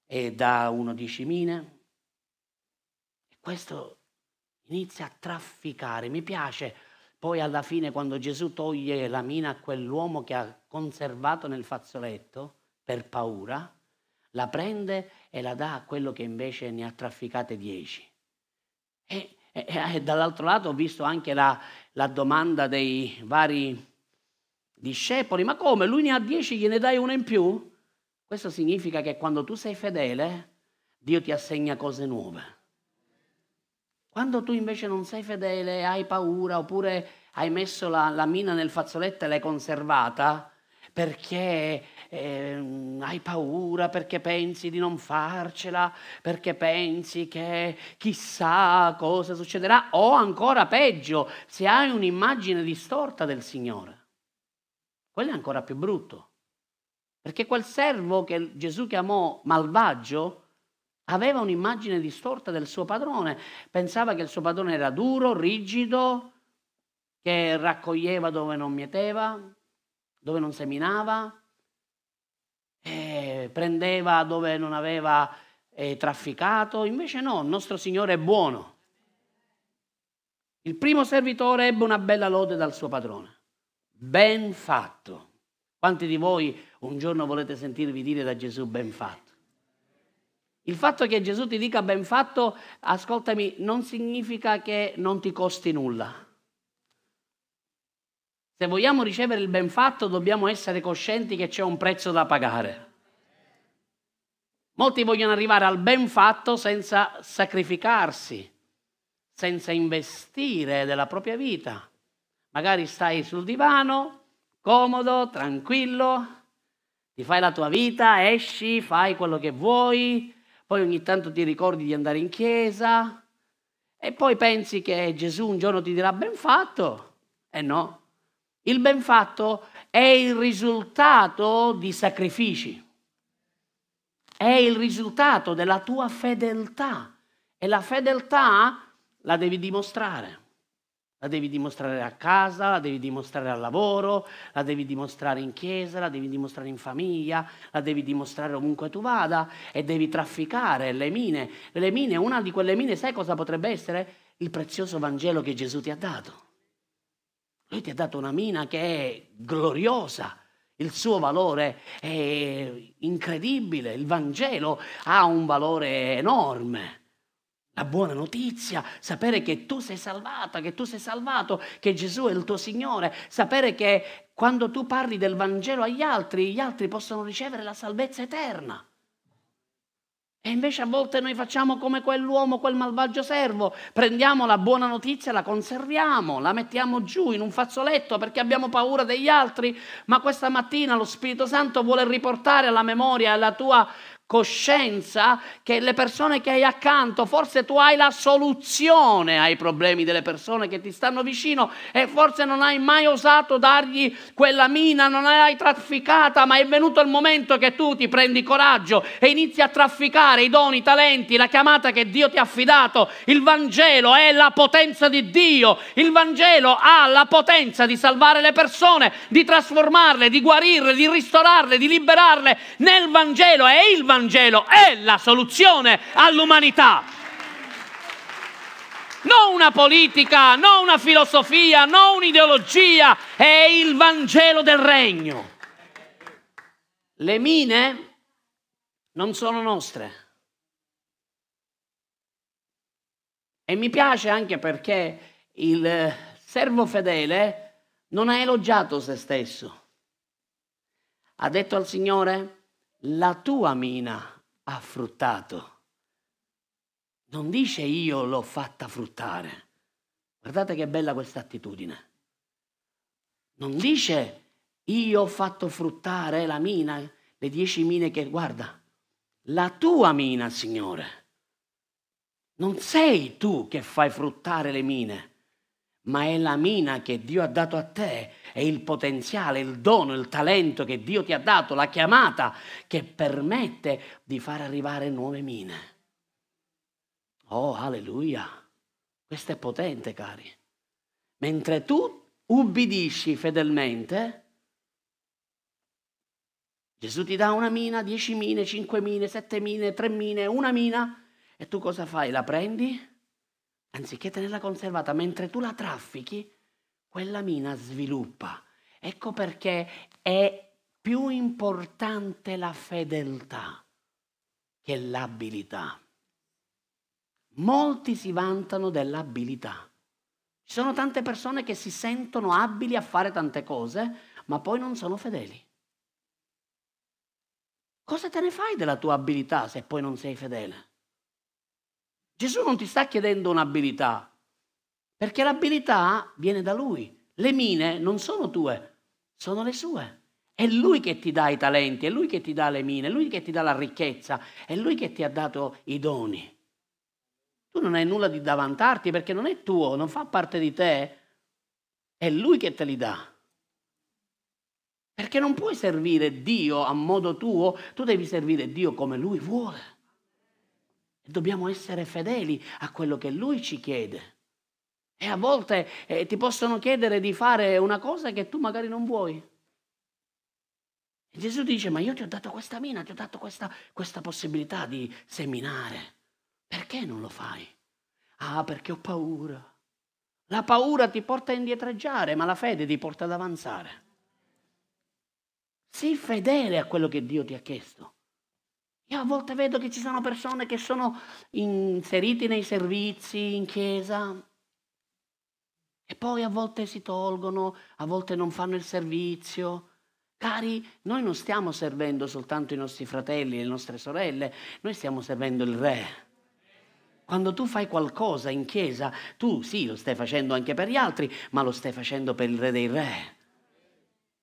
E 0.07 0.35
da 0.37 0.71
uno 0.71 0.95
dieci 0.95 1.25
mine, 1.25 1.87
e 3.27 3.39
questo 3.41 4.03
inizia 4.67 5.07
a 5.07 5.17
trafficare. 5.19 6.09
Mi 6.09 6.23
piace 6.23 6.92
poi 7.23 7.39
alla 7.39 7.63
fine 7.63 7.93
quando 7.93 8.19
Gesù 8.19 8.53
toglie 8.53 9.07
la 9.07 9.23
mina 9.23 9.51
a 9.51 9.55
quell'uomo 9.55 10.25
che 10.25 10.35
ha 10.35 10.59
conservato 10.67 11.47
nel 11.47 11.63
fazzoletto 11.63 12.57
per 12.83 13.09
paura, 13.09 13.73
la 14.31 14.49
prende 14.49 15.09
e 15.31 15.41
la 15.41 15.55
dà 15.55 15.75
a 15.75 15.85
quello 15.85 16.11
che 16.11 16.25
invece 16.25 16.73
ne 16.73 16.85
ha 16.85 16.91
trafficate 16.91 17.57
dieci. 17.57 18.05
E, 19.07 19.37
e, 19.53 19.67
e 19.95 20.03
dall'altro 20.03 20.47
lato 20.47 20.71
ho 20.71 20.73
visto 20.73 21.05
anche 21.05 21.33
la, 21.33 21.61
la 21.93 22.09
domanda 22.09 22.67
dei 22.67 23.17
vari 23.23 23.93
discepoli, 24.75 25.45
ma 25.45 25.55
come? 25.55 25.87
Lui 25.87 26.03
ne 26.03 26.11
ha 26.11 26.19
dieci, 26.19 26.59
gliene 26.59 26.81
dai 26.81 26.97
uno 26.97 27.13
in 27.13 27.23
più? 27.23 27.73
Questo 28.27 28.51
significa 28.51 29.01
che 29.01 29.17
quando 29.17 29.45
tu 29.45 29.55
sei 29.55 29.77
fedele, 29.77 30.55
Dio 30.99 31.23
ti 31.23 31.31
assegna 31.31 31.77
cose 31.77 32.05
nuove. 32.05 32.62
Quando 34.13 34.43
tu 34.43 34.53
invece 34.53 34.87
non 34.87 35.07
sei 35.07 35.23
fedele, 35.23 35.87
hai 35.87 36.05
paura, 36.05 36.59
oppure 36.59 37.09
hai 37.33 37.49
messo 37.49 37.89
la, 37.89 38.11
la 38.11 38.27
mina 38.27 38.53
nel 38.53 38.69
fazzoletto 38.69 39.25
e 39.25 39.29
l'hai 39.29 39.41
conservata, 39.41 40.53
perché 40.93 41.83
eh, 42.11 42.99
hai 43.01 43.21
paura, 43.21 43.89
perché 43.89 44.21
pensi 44.21 44.69
di 44.69 44.79
non 44.79 44.99
farcela, 44.99 45.91
perché 46.21 46.53
pensi 46.55 47.27
che 47.27 47.75
chissà 47.97 48.95
cosa 48.99 49.33
succederà, 49.33 49.89
o 49.93 50.13
ancora 50.13 50.67
peggio, 50.67 51.31
se 51.47 51.67
hai 51.67 51.89
un'immagine 51.89 52.63
distorta 52.63 53.25
del 53.25 53.43
Signore. 53.43 54.09
Quello 55.11 55.31
è 55.31 55.33
ancora 55.33 55.63
più 55.63 55.75
brutto. 55.75 56.33
Perché 57.23 57.47
quel 57.47 57.65
servo 57.65 58.25
che 58.25 58.59
Gesù 58.59 58.87
chiamò 58.87 59.41
malvagio 59.45 60.49
aveva 61.05 61.41
un'immagine 61.41 62.01
distorta 62.01 62.51
del 62.51 62.67
suo 62.67 62.85
padrone, 62.85 63.39
pensava 63.71 64.15
che 64.15 64.23
il 64.23 64.29
suo 64.29 64.41
padrone 64.41 64.75
era 64.75 64.91
duro, 64.91 65.37
rigido, 65.37 66.33
che 67.21 67.57
raccoglieva 67.57 68.31
dove 68.31 68.57
non 68.57 68.73
mieteva, 68.73 69.41
dove 70.19 70.39
non 70.39 70.53
seminava, 70.53 71.43
prendeva 73.53 74.25
dove 74.25 74.57
non 74.59 74.73
aveva 74.73 75.31
eh, 75.71 75.97
trafficato. 75.97 76.85
Invece 76.85 77.21
no, 77.21 77.43
il 77.43 77.49
nostro 77.49 77.77
Signore 77.77 78.15
è 78.15 78.19
buono. 78.19 78.71
Il 80.63 80.77
primo 80.77 81.05
servitore 81.05 81.69
ebbe 81.69 81.85
una 81.85 81.99
bella 81.99 82.29
lode 82.29 82.57
dal 82.57 82.75
suo 82.75 82.89
padrone. 82.89 83.41
Ben 83.91 84.53
fatto. 84.53 85.31
Quanti 85.79 86.07
di 86.07 86.17
voi 86.17 86.57
un 86.81 86.99
giorno 86.99 87.27
volete 87.27 87.57
sentirvi 87.57 88.03
dire 88.03 88.23
da 88.23 88.37
Gesù 88.37 88.67
ben 88.67 88.91
fatto? 88.91 89.32
Il 90.65 90.77
fatto 90.77 91.07
che 91.07 91.21
Gesù 91.21 91.47
ti 91.47 91.59
dica 91.59 91.83
ben 91.83 92.05
fatto, 92.05 92.57
ascoltami, 92.81 93.57
non 93.59 93.83
significa 93.83 94.63
che 94.63 94.95
non 94.97 95.21
ti 95.21 95.33
costi 95.33 95.73
nulla. 95.73 96.15
Se 98.57 98.67
vogliamo 98.69 99.03
ricevere 99.03 99.41
il 99.41 99.49
ben 99.49 99.69
fatto 99.69 100.07
dobbiamo 100.07 100.47
essere 100.47 100.81
coscienti 100.81 101.35
che 101.35 101.49
c'è 101.49 101.63
un 101.63 101.77
prezzo 101.77 102.13
da 102.13 102.27
pagare. 102.27 102.91
Molti 104.75 105.03
vogliono 105.03 105.33
arrivare 105.33 105.65
al 105.65 105.79
ben 105.79 106.07
fatto 106.07 106.57
senza 106.57 107.19
sacrificarsi, 107.21 108.49
senza 109.33 109.73
investire 109.73 110.85
della 110.85 111.07
propria 111.07 111.37
vita. 111.37 111.91
Magari 112.51 112.87
stai 112.87 113.25
sul 113.25 113.43
divano, 113.43 114.21
comodo, 114.61 115.29
tranquillo, 115.31 116.27
ti 117.15 117.25
fai 117.25 117.41
la 117.41 117.51
tua 117.51 117.69
vita, 117.69 118.31
esci, 118.31 118.81
fai 118.81 119.17
quello 119.17 119.39
che 119.39 119.51
vuoi, 119.51 120.33
poi 120.67 120.81
ogni 120.81 121.03
tanto 121.03 121.31
ti 121.31 121.43
ricordi 121.43 121.85
di 121.85 121.95
andare 121.95 122.19
in 122.19 122.29
chiesa 122.29 123.25
e 123.99 124.13
poi 124.13 124.37
pensi 124.37 124.83
che 124.83 125.15
Gesù 125.15 125.49
un 125.49 125.59
giorno 125.59 125.81
ti 125.81 125.95
dirà 125.95 126.13
ben 126.13 126.35
fatto. 126.35 127.15
E 127.51 127.59
eh 127.59 127.63
no, 127.63 128.01
il 128.63 128.81
ben 128.81 129.01
fatto 129.01 129.67
è 129.91 129.99
il 129.99 130.35
risultato 130.35 131.73
di 131.73 131.93
sacrifici, 131.93 132.85
è 134.37 134.53
il 134.53 134.77
risultato 134.77 135.55
della 135.55 135.81
tua 135.81 136.09
fedeltà 136.09 137.15
e 137.59 137.67
la 137.67 137.81
fedeltà 137.81 138.93
la 139.23 139.37
devi 139.37 139.59
dimostrare. 139.59 140.42
La 141.23 141.29
devi 141.29 141.49
dimostrare 141.49 142.03
a 142.03 142.11
casa, 142.11 142.71
la 142.71 142.81
devi 142.81 142.99
dimostrare 142.99 143.49
al 143.49 143.61
lavoro, 143.61 144.27
la 144.55 144.65
devi 144.65 144.85
dimostrare 144.85 145.39
in 145.39 145.53
chiesa, 145.53 146.01
la 146.01 146.09
devi 146.09 146.29
dimostrare 146.29 146.69
in 146.69 146.77
famiglia, 146.77 147.49
la 147.71 147.81
devi 147.81 148.03
dimostrare 148.03 148.55
ovunque 148.55 148.91
tu 148.91 149.01
vada 149.01 149.49
e 149.71 149.85
devi 149.85 150.09
trafficare 150.09 150.91
le 150.91 151.11
mine. 151.11 151.49
Le 151.71 151.93
mine, 151.93 152.17
una 152.17 152.43
di 152.43 152.51
quelle 152.51 152.75
mine, 152.75 152.97
sai 152.97 153.13
cosa 153.13 153.37
potrebbe 153.37 153.69
essere? 153.69 154.15
Il 154.39 154.51
prezioso 154.51 154.99
Vangelo 154.99 155.43
che 155.43 155.55
Gesù 155.55 155.81
ti 155.81 155.91
ha 155.91 155.97
dato. 155.97 156.33
Lui 157.69 157.83
ti 157.83 157.91
ha 157.91 157.95
dato 157.95 158.19
una 158.19 158.33
mina 158.33 158.67
che 158.67 158.81
è 158.81 159.27
gloriosa, 159.37 160.37
il 160.75 160.91
suo 160.91 161.21
valore 161.21 161.83
è 162.01 162.73
incredibile, 162.99 163.93
il 163.93 164.07
Vangelo 164.07 164.81
ha 165.05 165.25
un 165.25 165.47
valore 165.47 166.17
enorme. 166.17 167.02
La 167.75 167.85
buona 167.87 168.13
notizia, 168.13 168.85
sapere 169.01 169.41
che 169.41 169.65
tu 169.65 169.81
sei 169.81 169.97
salvata, 169.97 170.61
che 170.61 170.75
tu 170.75 170.85
sei 170.85 170.99
salvato, 170.99 171.63
che 171.81 171.95
Gesù 171.95 172.27
è 172.27 172.33
il 172.33 172.45
tuo 172.45 172.59
Signore, 172.59 173.15
sapere 173.29 173.75
che 173.75 174.29
quando 174.35 174.71
tu 174.71 174.87
parli 174.87 175.17
del 175.17 175.37
Vangelo 175.37 175.83
agli 175.83 176.03
altri, 176.03 176.53
gli 176.53 176.61
altri 176.61 176.89
possono 176.89 177.23
ricevere 177.23 177.63
la 177.63 177.73
salvezza 177.73 178.23
eterna. 178.23 178.85
E 180.45 180.51
invece 180.51 180.83
a 180.83 180.87
volte 180.87 181.21
noi 181.21 181.35
facciamo 181.35 181.79
come 181.79 182.03
quell'uomo, 182.03 182.59
quel 182.59 182.75
malvagio 182.75 183.23
servo, 183.23 183.73
prendiamo 183.93 184.45
la 184.45 184.59
buona 184.59 184.89
notizia, 184.89 185.31
la 185.31 185.43
conserviamo, 185.45 186.41
la 186.41 186.53
mettiamo 186.53 187.05
giù 187.05 187.31
in 187.31 187.41
un 187.41 187.53
fazzoletto 187.53 188.19
perché 188.19 188.41
abbiamo 188.41 188.69
paura 188.69 189.05
degli 189.05 189.29
altri, 189.29 189.79
ma 190.07 190.21
questa 190.21 190.49
mattina 190.49 190.97
lo 190.97 191.05
Spirito 191.05 191.47
Santo 191.47 191.85
vuole 191.85 192.05
riportare 192.05 192.67
alla 192.67 192.83
memoria 192.83 193.37
la 193.37 193.53
tua 193.53 193.89
coscienza 194.33 195.39
che 195.63 195.79
le 195.79 195.93
persone 195.93 196.41
che 196.41 196.49
hai 196.49 196.65
accanto, 196.65 197.27
forse 197.27 197.67
tu 197.67 197.77
hai 197.77 197.97
la 197.97 198.11
soluzione 198.11 199.39
ai 199.39 199.57
problemi 199.57 200.05
delle 200.05 200.23
persone 200.23 200.69
che 200.69 200.81
ti 200.81 200.91
stanno 200.91 201.23
vicino 201.23 201.71
e 201.93 202.07
forse 202.07 202.47
non 202.47 202.63
hai 202.63 202.79
mai 202.79 203.05
osato 203.05 203.59
dargli 203.59 204.17
quella 204.33 204.69
mina, 204.69 205.09
non 205.09 205.25
l'hai 205.25 205.55
trafficata, 205.57 206.47
ma 206.47 206.57
è 206.57 206.67
venuto 206.67 207.03
il 207.03 207.09
momento 207.09 207.59
che 207.59 207.75
tu 207.75 207.95
ti 207.95 208.09
prendi 208.09 208.43
coraggio 208.43 209.05
e 209.19 209.29
inizi 209.29 209.61
a 209.61 209.69
trafficare 209.69 210.43
i 210.43 210.49
doni, 210.49 210.79
i 210.79 210.83
talenti, 210.83 211.37
la 211.37 211.49
chiamata 211.49 211.91
che 211.91 212.09
Dio 212.09 212.31
ti 212.31 212.39
ha 212.39 212.43
affidato. 212.43 213.11
Il 213.27 213.43
Vangelo 213.43 214.15
è 214.15 214.33
la 214.33 214.51
potenza 214.55 215.11
di 215.11 215.29
Dio, 215.29 215.79
il 215.97 216.11
Vangelo 216.11 216.75
ha 216.81 217.07
la 217.07 217.27
potenza 217.27 217.85
di 217.85 217.99
salvare 217.99 218.41
le 218.41 218.53
persone, 218.53 219.13
di 219.29 219.45
trasformarle, 219.45 220.31
di 220.31 220.41
guarirle, 220.41 220.95
di 220.95 221.07
ristorarle, 221.07 221.77
di 221.77 221.87
liberarle. 221.87 222.59
Nel 222.79 223.11
Vangelo 223.11 223.67
è 223.67 223.91
il 223.95 224.05
Vangelo 224.05 224.12
Vangelo 224.13 224.67
è 224.67 224.95
la 224.97 225.17
soluzione 225.17 225.99
all'umanità. 226.13 227.03
Non 229.23 229.55
una 229.55 229.71
politica, 229.71 230.55
non 230.55 230.83
una 230.83 230.99
filosofia, 230.99 231.87
non 231.87 232.17
un'ideologia, 232.17 233.17
è 233.37 233.67
il 233.71 233.97
Vangelo 233.97 234.61
del 234.63 234.77
Regno. 234.77 235.51
Le 237.15 237.39
mine 237.39 238.17
non 239.13 239.33
sono 239.33 239.63
nostre. 239.63 240.21
E 243.65 243.75
mi 243.77 243.89
piace 243.89 244.29
anche 244.29 244.59
perché 244.59 245.47
il 245.53 246.15
servo 246.45 246.85
fedele 246.85 247.87
non 248.09 248.29
ha 248.29 248.37
elogiato 248.37 249.01
se 249.01 249.17
stesso. 249.17 249.81
Ha 251.37 251.49
detto 251.49 251.77
al 251.77 251.87
Signore, 251.87 252.62
la 253.05 253.35
tua 253.35 253.75
mina 253.75 254.45
ha 254.65 254.81
fruttato. 254.81 255.81
Non 257.27 257.51
dice 257.51 257.83
io 257.83 258.25
l'ho 258.25 258.43
fatta 258.43 258.87
fruttare. 258.89 259.71
Guardate 260.41 260.75
che 260.75 260.87
bella 260.87 261.15
questa 261.15 261.41
attitudine. 261.41 262.11
Non 263.55 263.77
dice 263.77 264.41
io 264.85 265.21
ho 265.23 265.27
fatto 265.27 265.69
fruttare 265.69 266.47
la 266.47 266.59
mina, 266.59 266.99
le 266.99 267.49
dieci 267.49 267.85
mine 267.85 268.11
che 268.11 268.29
guarda, 268.29 268.81
la 269.47 269.71
tua 269.71 270.13
mina, 270.13 270.51
Signore. 270.51 271.21
Non 272.57 272.79
sei 272.79 273.37
tu 273.37 273.67
che 273.67 273.83
fai 273.83 274.11
fruttare 274.11 274.71
le 274.71 274.83
mine, 274.83 275.32
ma 276.03 276.25
è 276.25 276.37
la 276.39 276.57
mina 276.57 277.03
che 277.03 277.23
Dio 277.23 277.43
ha 277.43 277.47
dato 277.47 277.77
a 277.77 277.85
te, 277.85 278.33
è 278.53 278.61
il 278.61 278.81
potenziale, 278.81 279.61
il 279.61 279.81
dono, 279.81 280.15
il 280.15 280.29
talento 280.29 280.85
che 280.85 281.03
Dio 281.03 281.23
ti 281.23 281.33
ha 281.33 281.39
dato, 281.39 281.75
la 281.75 281.89
chiamata 281.89 282.55
che 282.87 283.05
permette 283.05 284.21
di 284.25 284.41
far 284.41 284.63
arrivare 284.63 285.11
nuove 285.11 285.43
mine. 285.43 285.91
Oh, 287.49 287.75
alleluia! 287.75 288.49
Questo 289.27 289.53
è 289.53 289.57
potente, 289.57 290.13
cari. 290.13 290.51
Mentre 291.39 291.85
tu 291.85 292.31
ubbidisci 292.47 293.37
fedelmente, 293.37 294.41
Gesù 296.99 297.25
ti 297.25 297.37
dà 297.37 297.53
una 297.53 297.69
mina, 297.69 298.03
dieci 298.03 298.35
mine, 298.35 298.65
cinque 298.65 299.01
mine, 299.01 299.27
sette 299.27 299.61
mine, 299.61 299.93
tre 299.93 300.09
mine, 300.09 300.47
una 300.47 300.71
mina, 300.71 301.27
e 301.57 301.67
tu 301.69 301.79
cosa 301.79 302.07
fai? 302.07 302.31
La 302.31 302.45
prendi? 302.45 303.12
Anziché 303.95 304.31
tenerla 304.31 304.59
conservata, 304.59 305.13
mentre 305.13 305.51
tu 305.51 305.61
la 305.61 305.75
traffichi, 305.75 306.51
quella 307.09 307.43
mina 307.43 307.75
sviluppa. 307.75 308.63
Ecco 308.99 309.33
perché 309.33 309.87
è 310.23 310.77
più 311.01 311.29
importante 311.29 312.57
la 312.57 312.73
fedeltà 312.73 313.85
che 314.81 314.97
l'abilità. 314.97 316.01
Molti 317.57 318.15
si 318.15 318.33
vantano 318.33 318.89
dell'abilità. 318.89 319.91
Ci 320.65 320.73
sono 320.73 320.95
tante 320.95 321.21
persone 321.21 321.63
che 321.63 321.75
si 321.75 321.91
sentono 321.91 322.53
abili 322.53 322.97
a 322.97 323.03
fare 323.03 323.31
tante 323.31 323.63
cose, 323.63 324.17
ma 324.47 324.59
poi 324.61 324.79
non 324.79 324.97
sono 324.97 325.19
fedeli. 325.19 325.61
Cosa 328.05 328.31
te 328.31 328.41
ne 328.41 328.51
fai 328.51 328.75
della 328.77 328.97
tua 328.97 329.15
abilità 329.15 329.69
se 329.69 329.83
poi 329.83 330.01
non 330.01 330.17
sei 330.17 330.35
fedele? 330.35 330.92
Gesù 332.43 332.65
non 332.65 332.77
ti 332.77 332.87
sta 332.87 333.07
chiedendo 333.07 333.51
un'abilità, 333.51 334.29
perché 335.17 335.45
l'abilità 335.45 336.33
viene 336.39 336.61
da 336.61 336.73
Lui. 336.73 337.17
Le 337.35 337.53
mine 337.53 338.01
non 338.01 338.19
sono 338.19 338.51
tue, 338.51 338.97
sono 339.37 339.63
le 339.63 339.73
sue. 339.73 340.23
È 340.53 340.67
Lui 340.67 340.99
che 340.99 341.21
ti 341.21 341.31
dà 341.31 341.51
i 341.51 341.57
talenti, 341.57 342.07
è 342.07 342.11
Lui 342.11 342.27
che 342.27 342.41
ti 342.41 342.53
dà 342.53 342.69
le 342.69 342.83
mine, 342.83 343.07
è 343.07 343.11
Lui 343.13 343.29
che 343.29 343.43
ti 343.43 343.53
dà 343.53 343.63
la 343.63 343.79
ricchezza, 343.79 344.41
è 344.67 344.75
Lui 344.75 344.97
che 344.97 345.13
ti 345.13 345.23
ha 345.23 345.31
dato 345.31 345.77
i 345.85 346.01
doni. 346.01 346.53
Tu 347.71 347.81
non 347.81 347.95
hai 347.95 348.05
nulla 348.05 348.27
di 348.27 348.41
da 348.41 348.57
vantarti 348.57 349.13
perché 349.13 349.33
non 349.33 349.47
è 349.47 349.63
tuo, 349.63 349.95
non 349.95 350.09
fa 350.09 350.25
parte 350.25 350.59
di 350.59 350.73
te, 350.73 351.19
è 352.17 352.29
Lui 352.29 352.59
che 352.59 352.75
te 352.75 352.85
li 352.85 352.97
dà. 352.97 353.25
Perché 355.15 355.39
non 355.39 355.55
puoi 355.55 355.77
servire 355.77 356.43
Dio 356.43 356.83
a 356.83 356.93
modo 356.93 357.37
tuo, 357.37 357.79
tu 357.95 358.03
devi 358.03 358.27
servire 358.27 358.73
Dio 358.73 358.95
come 358.95 359.17
Lui 359.17 359.39
vuole. 359.39 359.92
Dobbiamo 361.33 361.69
essere 361.69 362.05
fedeli 362.05 362.63
a 362.81 362.93
quello 362.93 363.17
che 363.17 363.31
Lui 363.31 363.63
ci 363.63 363.81
chiede. 363.81 364.37
E 365.17 365.27
a 365.27 365.37
volte 365.37 365.89
eh, 366.07 366.27
ti 366.27 366.37
possono 366.37 366.79
chiedere 366.79 367.21
di 367.21 367.33
fare 367.33 367.79
una 367.79 367.99
cosa 367.99 368.33
che 368.33 368.49
tu 368.49 368.59
magari 368.59 368.89
non 368.89 369.05
vuoi. 369.05 369.43
E 371.31 371.39
Gesù 371.39 371.63
dice, 371.63 371.89
ma 371.89 372.01
io 372.01 372.13
ti 372.13 372.23
ho 372.23 372.29
dato 372.29 372.51
questa 372.51 372.79
mina, 372.79 373.03
ti 373.03 373.13
ho 373.13 373.15
dato 373.15 373.39
questa, 373.39 373.73
questa 373.95 374.21
possibilità 374.21 374.85
di 374.85 375.13
seminare. 375.25 376.17
Perché 376.67 377.07
non 377.07 377.21
lo 377.21 377.31
fai? 377.31 377.67
Ah, 378.39 378.63
perché 378.65 378.93
ho 378.93 378.99
paura. 378.99 379.65
La 380.47 380.63
paura 380.65 381.09
ti 381.09 381.23
porta 381.23 381.53
a 381.53 381.55
indietreggiare, 381.55 382.35
ma 382.35 382.45
la 382.45 382.55
fede 382.55 382.85
ti 382.85 382.99
porta 382.99 383.25
ad 383.25 383.33
avanzare. 383.33 384.05
Sii 385.89 386.15
fedele 386.15 386.79
a 386.79 386.85
quello 386.85 387.09
che 387.09 387.25
Dio 387.25 387.43
ti 387.43 387.55
ha 387.55 387.61
chiesto. 387.61 388.17
Io 389.13 389.21
a 389.21 389.25
volte 389.25 389.55
vedo 389.55 389.79
che 389.79 389.91
ci 389.91 390.01
sono 390.01 390.23
persone 390.23 390.65
che 390.65 390.79
sono 390.79 391.21
inseriti 391.51 392.47
nei 392.47 392.63
servizi 392.63 393.57
in 393.57 393.67
chiesa 393.67 394.35
e 396.07 396.15
poi 396.15 396.43
a 396.43 396.49
volte 396.49 396.87
si 396.87 397.03
tolgono, 397.03 397.77
a 397.97 398.07
volte 398.07 398.35
non 398.37 398.51
fanno 398.51 398.75
il 398.75 398.83
servizio. 398.83 399.91
Cari, 400.39 400.83
noi 401.03 401.23
non 401.23 401.35
stiamo 401.35 401.73
servendo 401.73 402.27
soltanto 402.27 402.73
i 402.73 402.79
nostri 402.79 403.05
fratelli 403.05 403.59
e 403.59 403.65
le 403.65 403.69
nostre 403.69 403.99
sorelle, 403.99 404.51
noi 404.81 404.95
stiamo 404.95 405.21
servendo 405.21 405.65
il 405.65 405.77
Re. 405.77 406.07
Quando 407.27 407.53
tu 407.53 407.67
fai 407.67 407.89
qualcosa 407.89 408.49
in 408.49 408.65
chiesa, 408.65 409.13
tu 409.37 409.61
sì, 409.61 409.85
lo 409.85 409.97
stai 409.97 410.15
facendo 410.15 410.55
anche 410.55 410.73
per 410.73 410.89
gli 410.89 410.97
altri, 410.97 411.31
ma 411.51 411.61
lo 411.61 411.71
stai 411.71 411.93
facendo 411.93 412.35
per 412.35 412.49
il 412.49 412.59
Re 412.59 412.71
dei 412.71 412.87
Re. 412.87 413.41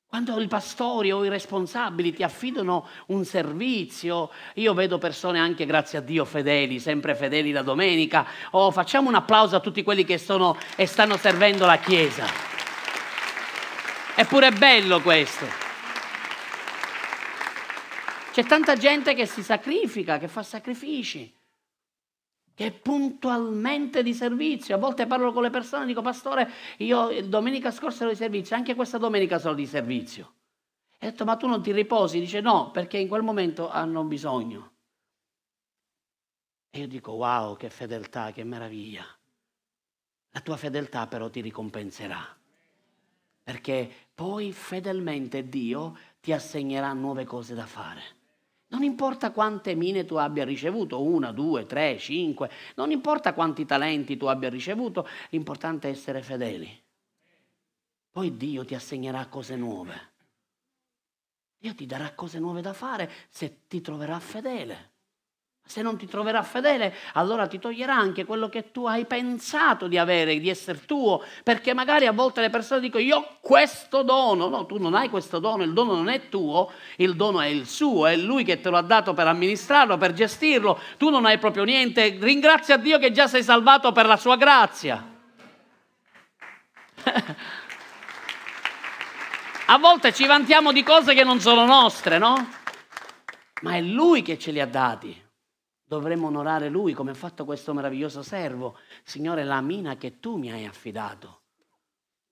Quando 0.10 0.42
i 0.42 0.48
pastori 0.48 1.12
o 1.12 1.24
i 1.24 1.30
responsabili 1.30 2.12
ti 2.12 2.24
affidano 2.24 2.88
un 3.10 3.26
servizio, 3.26 4.32
io 4.56 4.74
vedo 4.74 4.98
persone 4.98 5.38
anche, 5.38 5.68
grazie 5.68 6.00
a 6.00 6.02
Dio, 6.02 6.26
fedeli, 6.26 6.80
sempre 6.80 7.14
fedeli 7.14 7.52
la 7.52 7.62
domenica. 7.62 8.26
Oh, 8.52 8.72
facciamo 8.72 9.10
un 9.10 9.14
applauso 9.14 9.56
a 9.56 9.60
tutti 9.60 9.84
quelli 9.84 10.06
che 10.06 10.18
sono 10.18 10.58
e 10.76 10.88
stanno 10.88 11.16
servendo 11.16 11.68
la 11.68 11.78
Chiesa. 11.78 12.26
Eppure 14.16 14.48
è 14.48 14.52
bello 14.52 15.00
questo. 15.00 15.46
C'è 18.32 18.44
tanta 18.46 18.76
gente 18.76 19.14
che 19.14 19.28
si 19.28 19.44
sacrifica, 19.44 20.18
che 20.18 20.28
fa 20.28 20.42
sacrifici 20.42 21.39
che 22.60 22.66
è 22.66 22.72
puntualmente 22.74 24.04
di 24.04 24.14
servizio. 24.14 24.76
A 24.76 24.78
volte 24.78 25.08
parlo 25.08 25.32
con 25.32 25.44
le 25.44 25.50
persone 25.50 25.84
e 25.84 25.88
dico, 25.88 26.02
pastore, 26.02 26.52
io 26.80 27.26
domenica 27.26 27.72
scorsa 27.72 28.02
ero 28.02 28.10
di 28.10 28.18
servizio, 28.18 28.58
anche 28.58 28.76
questa 28.76 28.98
domenica 28.98 29.40
sono 29.40 29.54
di 29.54 29.66
servizio. 29.66 30.34
E 30.98 31.08
ho 31.08 31.10
detto, 31.12 31.24
ma 31.24 31.38
tu 31.38 31.48
non 31.48 31.64
ti 31.64 31.72
riposi? 31.72 32.20
Dice, 32.20 32.42
no, 32.42 32.70
perché 32.72 32.98
in 32.98 33.08
quel 33.08 33.22
momento 33.22 33.70
hanno 33.70 34.04
bisogno. 34.04 34.74
E 36.70 36.80
io 36.80 36.88
dico, 36.90 37.14
wow, 37.14 37.56
che 37.56 37.70
fedeltà, 37.70 38.34
che 38.34 38.44
meraviglia. 38.44 39.06
La 40.32 40.42
tua 40.42 40.58
fedeltà 40.58 41.08
però 41.08 41.30
ti 41.30 41.40
ricompenserà. 41.40 42.22
Perché 43.42 43.90
poi 44.14 44.52
fedelmente 44.52 45.48
Dio 45.48 45.98
ti 46.20 46.34
assegnerà 46.34 46.92
nuove 46.92 47.24
cose 47.24 47.56
da 47.56 47.66
fare. 47.66 48.19
Non 48.70 48.84
importa 48.84 49.32
quante 49.32 49.74
mine 49.74 50.06
tu 50.06 50.16
abbia 50.16 50.46
ricevuto, 50.46 51.02
una, 51.02 51.32
due, 51.32 51.66
tre, 51.66 51.98
cinque, 51.98 52.52
non 52.76 52.92
importa 52.92 53.34
quanti 53.34 53.66
talenti 53.66 54.16
tu 54.16 54.26
abbia 54.26 54.50
ricevuto, 54.50 55.08
l'importante 55.30 55.88
è 55.88 55.92
essere 55.92 56.22
fedeli. 56.22 56.84
Poi 58.12 58.38
Dio 58.38 58.66
ti 58.66 58.76
assegnerà 58.76 59.26
cose 59.28 59.56
nuove. 59.56 60.12
Dio 61.58 61.74
ti 61.76 61.86
darà 61.86 62.14
cose 62.14 62.40
nuove 62.40 62.62
da 62.62 62.74
fare 62.74 63.12
se 63.30 63.68
ti 63.68 63.82
troverà 63.82 64.20
fedele. 64.20 64.92
Se 65.70 65.84
non 65.84 65.98
ti 65.98 66.08
troverà 66.08 66.42
fedele, 66.42 66.96
allora 67.14 67.46
ti 67.46 67.60
toglierà 67.60 67.96
anche 67.96 68.26
quello 68.26 68.50
che 68.50 68.72
tu 68.72 68.88
hai 68.88 69.06
pensato 69.06 69.86
di 69.86 70.00
avere, 70.00 70.40
di 70.40 70.50
essere 70.50 70.84
tuo, 70.84 71.24
perché 71.44 71.76
magari 71.76 72.08
a 72.08 72.12
volte 72.12 72.42
le 72.42 72.50
persone 72.50 72.82
dicono 72.82 73.04
io 73.04 73.18
ho 73.18 73.38
questo 73.40 74.02
dono, 74.02 74.48
no, 74.48 74.66
tu 74.66 74.80
non 74.80 74.96
hai 74.96 75.10
questo 75.10 75.38
dono, 75.38 75.62
il 75.62 75.72
dono 75.72 75.94
non 75.94 76.10
è 76.10 76.28
tuo, 76.28 76.72
il 76.96 77.16
dono 77.16 77.40
è 77.40 77.46
il 77.46 77.68
suo, 77.68 78.08
è 78.08 78.16
lui 78.16 78.44
che 78.44 78.60
te 78.62 78.72
lo 78.72 78.78
ha 78.78 78.82
dato 78.82 79.14
per 79.14 79.28
amministrarlo, 79.28 80.00
per 80.00 80.14
gestirlo, 80.14 80.80
tu 80.98 81.12
non 81.12 81.26
hai 81.26 81.38
proprio 81.38 81.66
niente, 81.66 82.18
ringrazia 82.20 82.78
Dio 82.78 82.98
che 82.98 83.12
già 83.12 83.28
sei 83.28 83.44
salvato 83.44 83.92
per 83.92 84.08
la 84.08 84.18
sua 84.18 84.38
grazia. 84.38 85.06
a 89.68 89.78
volte 89.78 90.14
ci 90.14 90.26
vantiamo 90.26 90.72
di 90.72 90.82
cose 90.82 91.14
che 91.14 91.24
non 91.24 91.40
sono 91.40 91.64
nostre, 91.66 92.18
no? 92.18 92.50
Ma 93.62 93.76
è 93.76 93.82
lui 93.82 94.24
che 94.24 94.40
ce 94.40 94.50
li 94.50 94.60
ha 94.60 94.66
dati 94.66 95.28
dovremmo 95.90 96.28
onorare 96.28 96.70
Lui 96.70 96.94
come 96.94 97.12
ha 97.12 97.16
fatto 97.16 97.46
questo 97.46 97.74
meraviglioso 97.74 98.22
servo. 98.22 98.78
Signore, 99.04 99.44
la 99.44 99.60
mina 99.60 99.98
che 99.98 100.20
tu 100.20 100.38
mi 100.38 100.52
hai 100.52 100.68
affidato, 100.68 101.42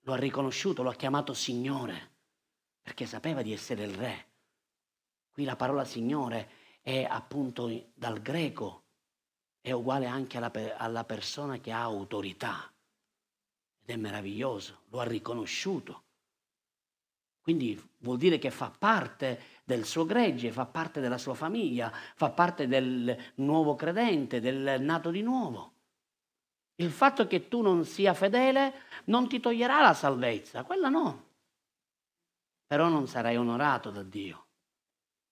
lo 0.02 0.12
ha 0.12 0.16
riconosciuto, 0.16 0.84
lo 0.84 0.90
ha 0.90 0.94
chiamato 0.94 1.34
Signore, 1.34 2.18
perché 2.80 3.04
sapeva 3.04 3.42
di 3.42 3.52
essere 3.52 3.82
il 3.82 3.94
Re. 3.94 4.26
Qui 5.32 5.42
la 5.42 5.56
parola 5.56 5.84
Signore 5.84 6.50
è 6.80 7.02
appunto 7.02 7.90
dal 7.94 8.22
greco, 8.22 8.84
è 9.60 9.72
uguale 9.72 10.06
anche 10.06 10.36
alla, 10.38 10.52
alla 10.76 11.04
persona 11.04 11.58
che 11.58 11.72
ha 11.72 11.82
autorità. 11.82 12.72
Ed 13.82 13.90
è 13.90 13.96
meraviglioso, 13.96 14.82
lo 14.90 15.00
ha 15.00 15.04
riconosciuto. 15.04 16.04
Quindi 17.40 17.76
vuol 17.98 18.18
dire 18.18 18.38
che 18.38 18.52
fa 18.52 18.70
parte 18.70 19.57
del 19.68 19.84
suo 19.84 20.06
gregge, 20.06 20.50
fa 20.50 20.64
parte 20.64 20.98
della 20.98 21.18
sua 21.18 21.34
famiglia, 21.34 21.92
fa 21.92 22.30
parte 22.30 22.66
del 22.66 23.14
nuovo 23.34 23.74
credente, 23.74 24.40
del 24.40 24.80
nato 24.80 25.10
di 25.10 25.20
nuovo. 25.20 25.74
Il 26.76 26.90
fatto 26.90 27.26
che 27.26 27.48
tu 27.48 27.60
non 27.60 27.84
sia 27.84 28.14
fedele 28.14 28.72
non 29.04 29.28
ti 29.28 29.40
toglierà 29.40 29.82
la 29.82 29.92
salvezza, 29.92 30.64
quella 30.64 30.88
no. 30.88 31.26
Però 32.66 32.88
non 32.88 33.06
sarai 33.06 33.36
onorato 33.36 33.90
da 33.90 34.02
Dio. 34.02 34.46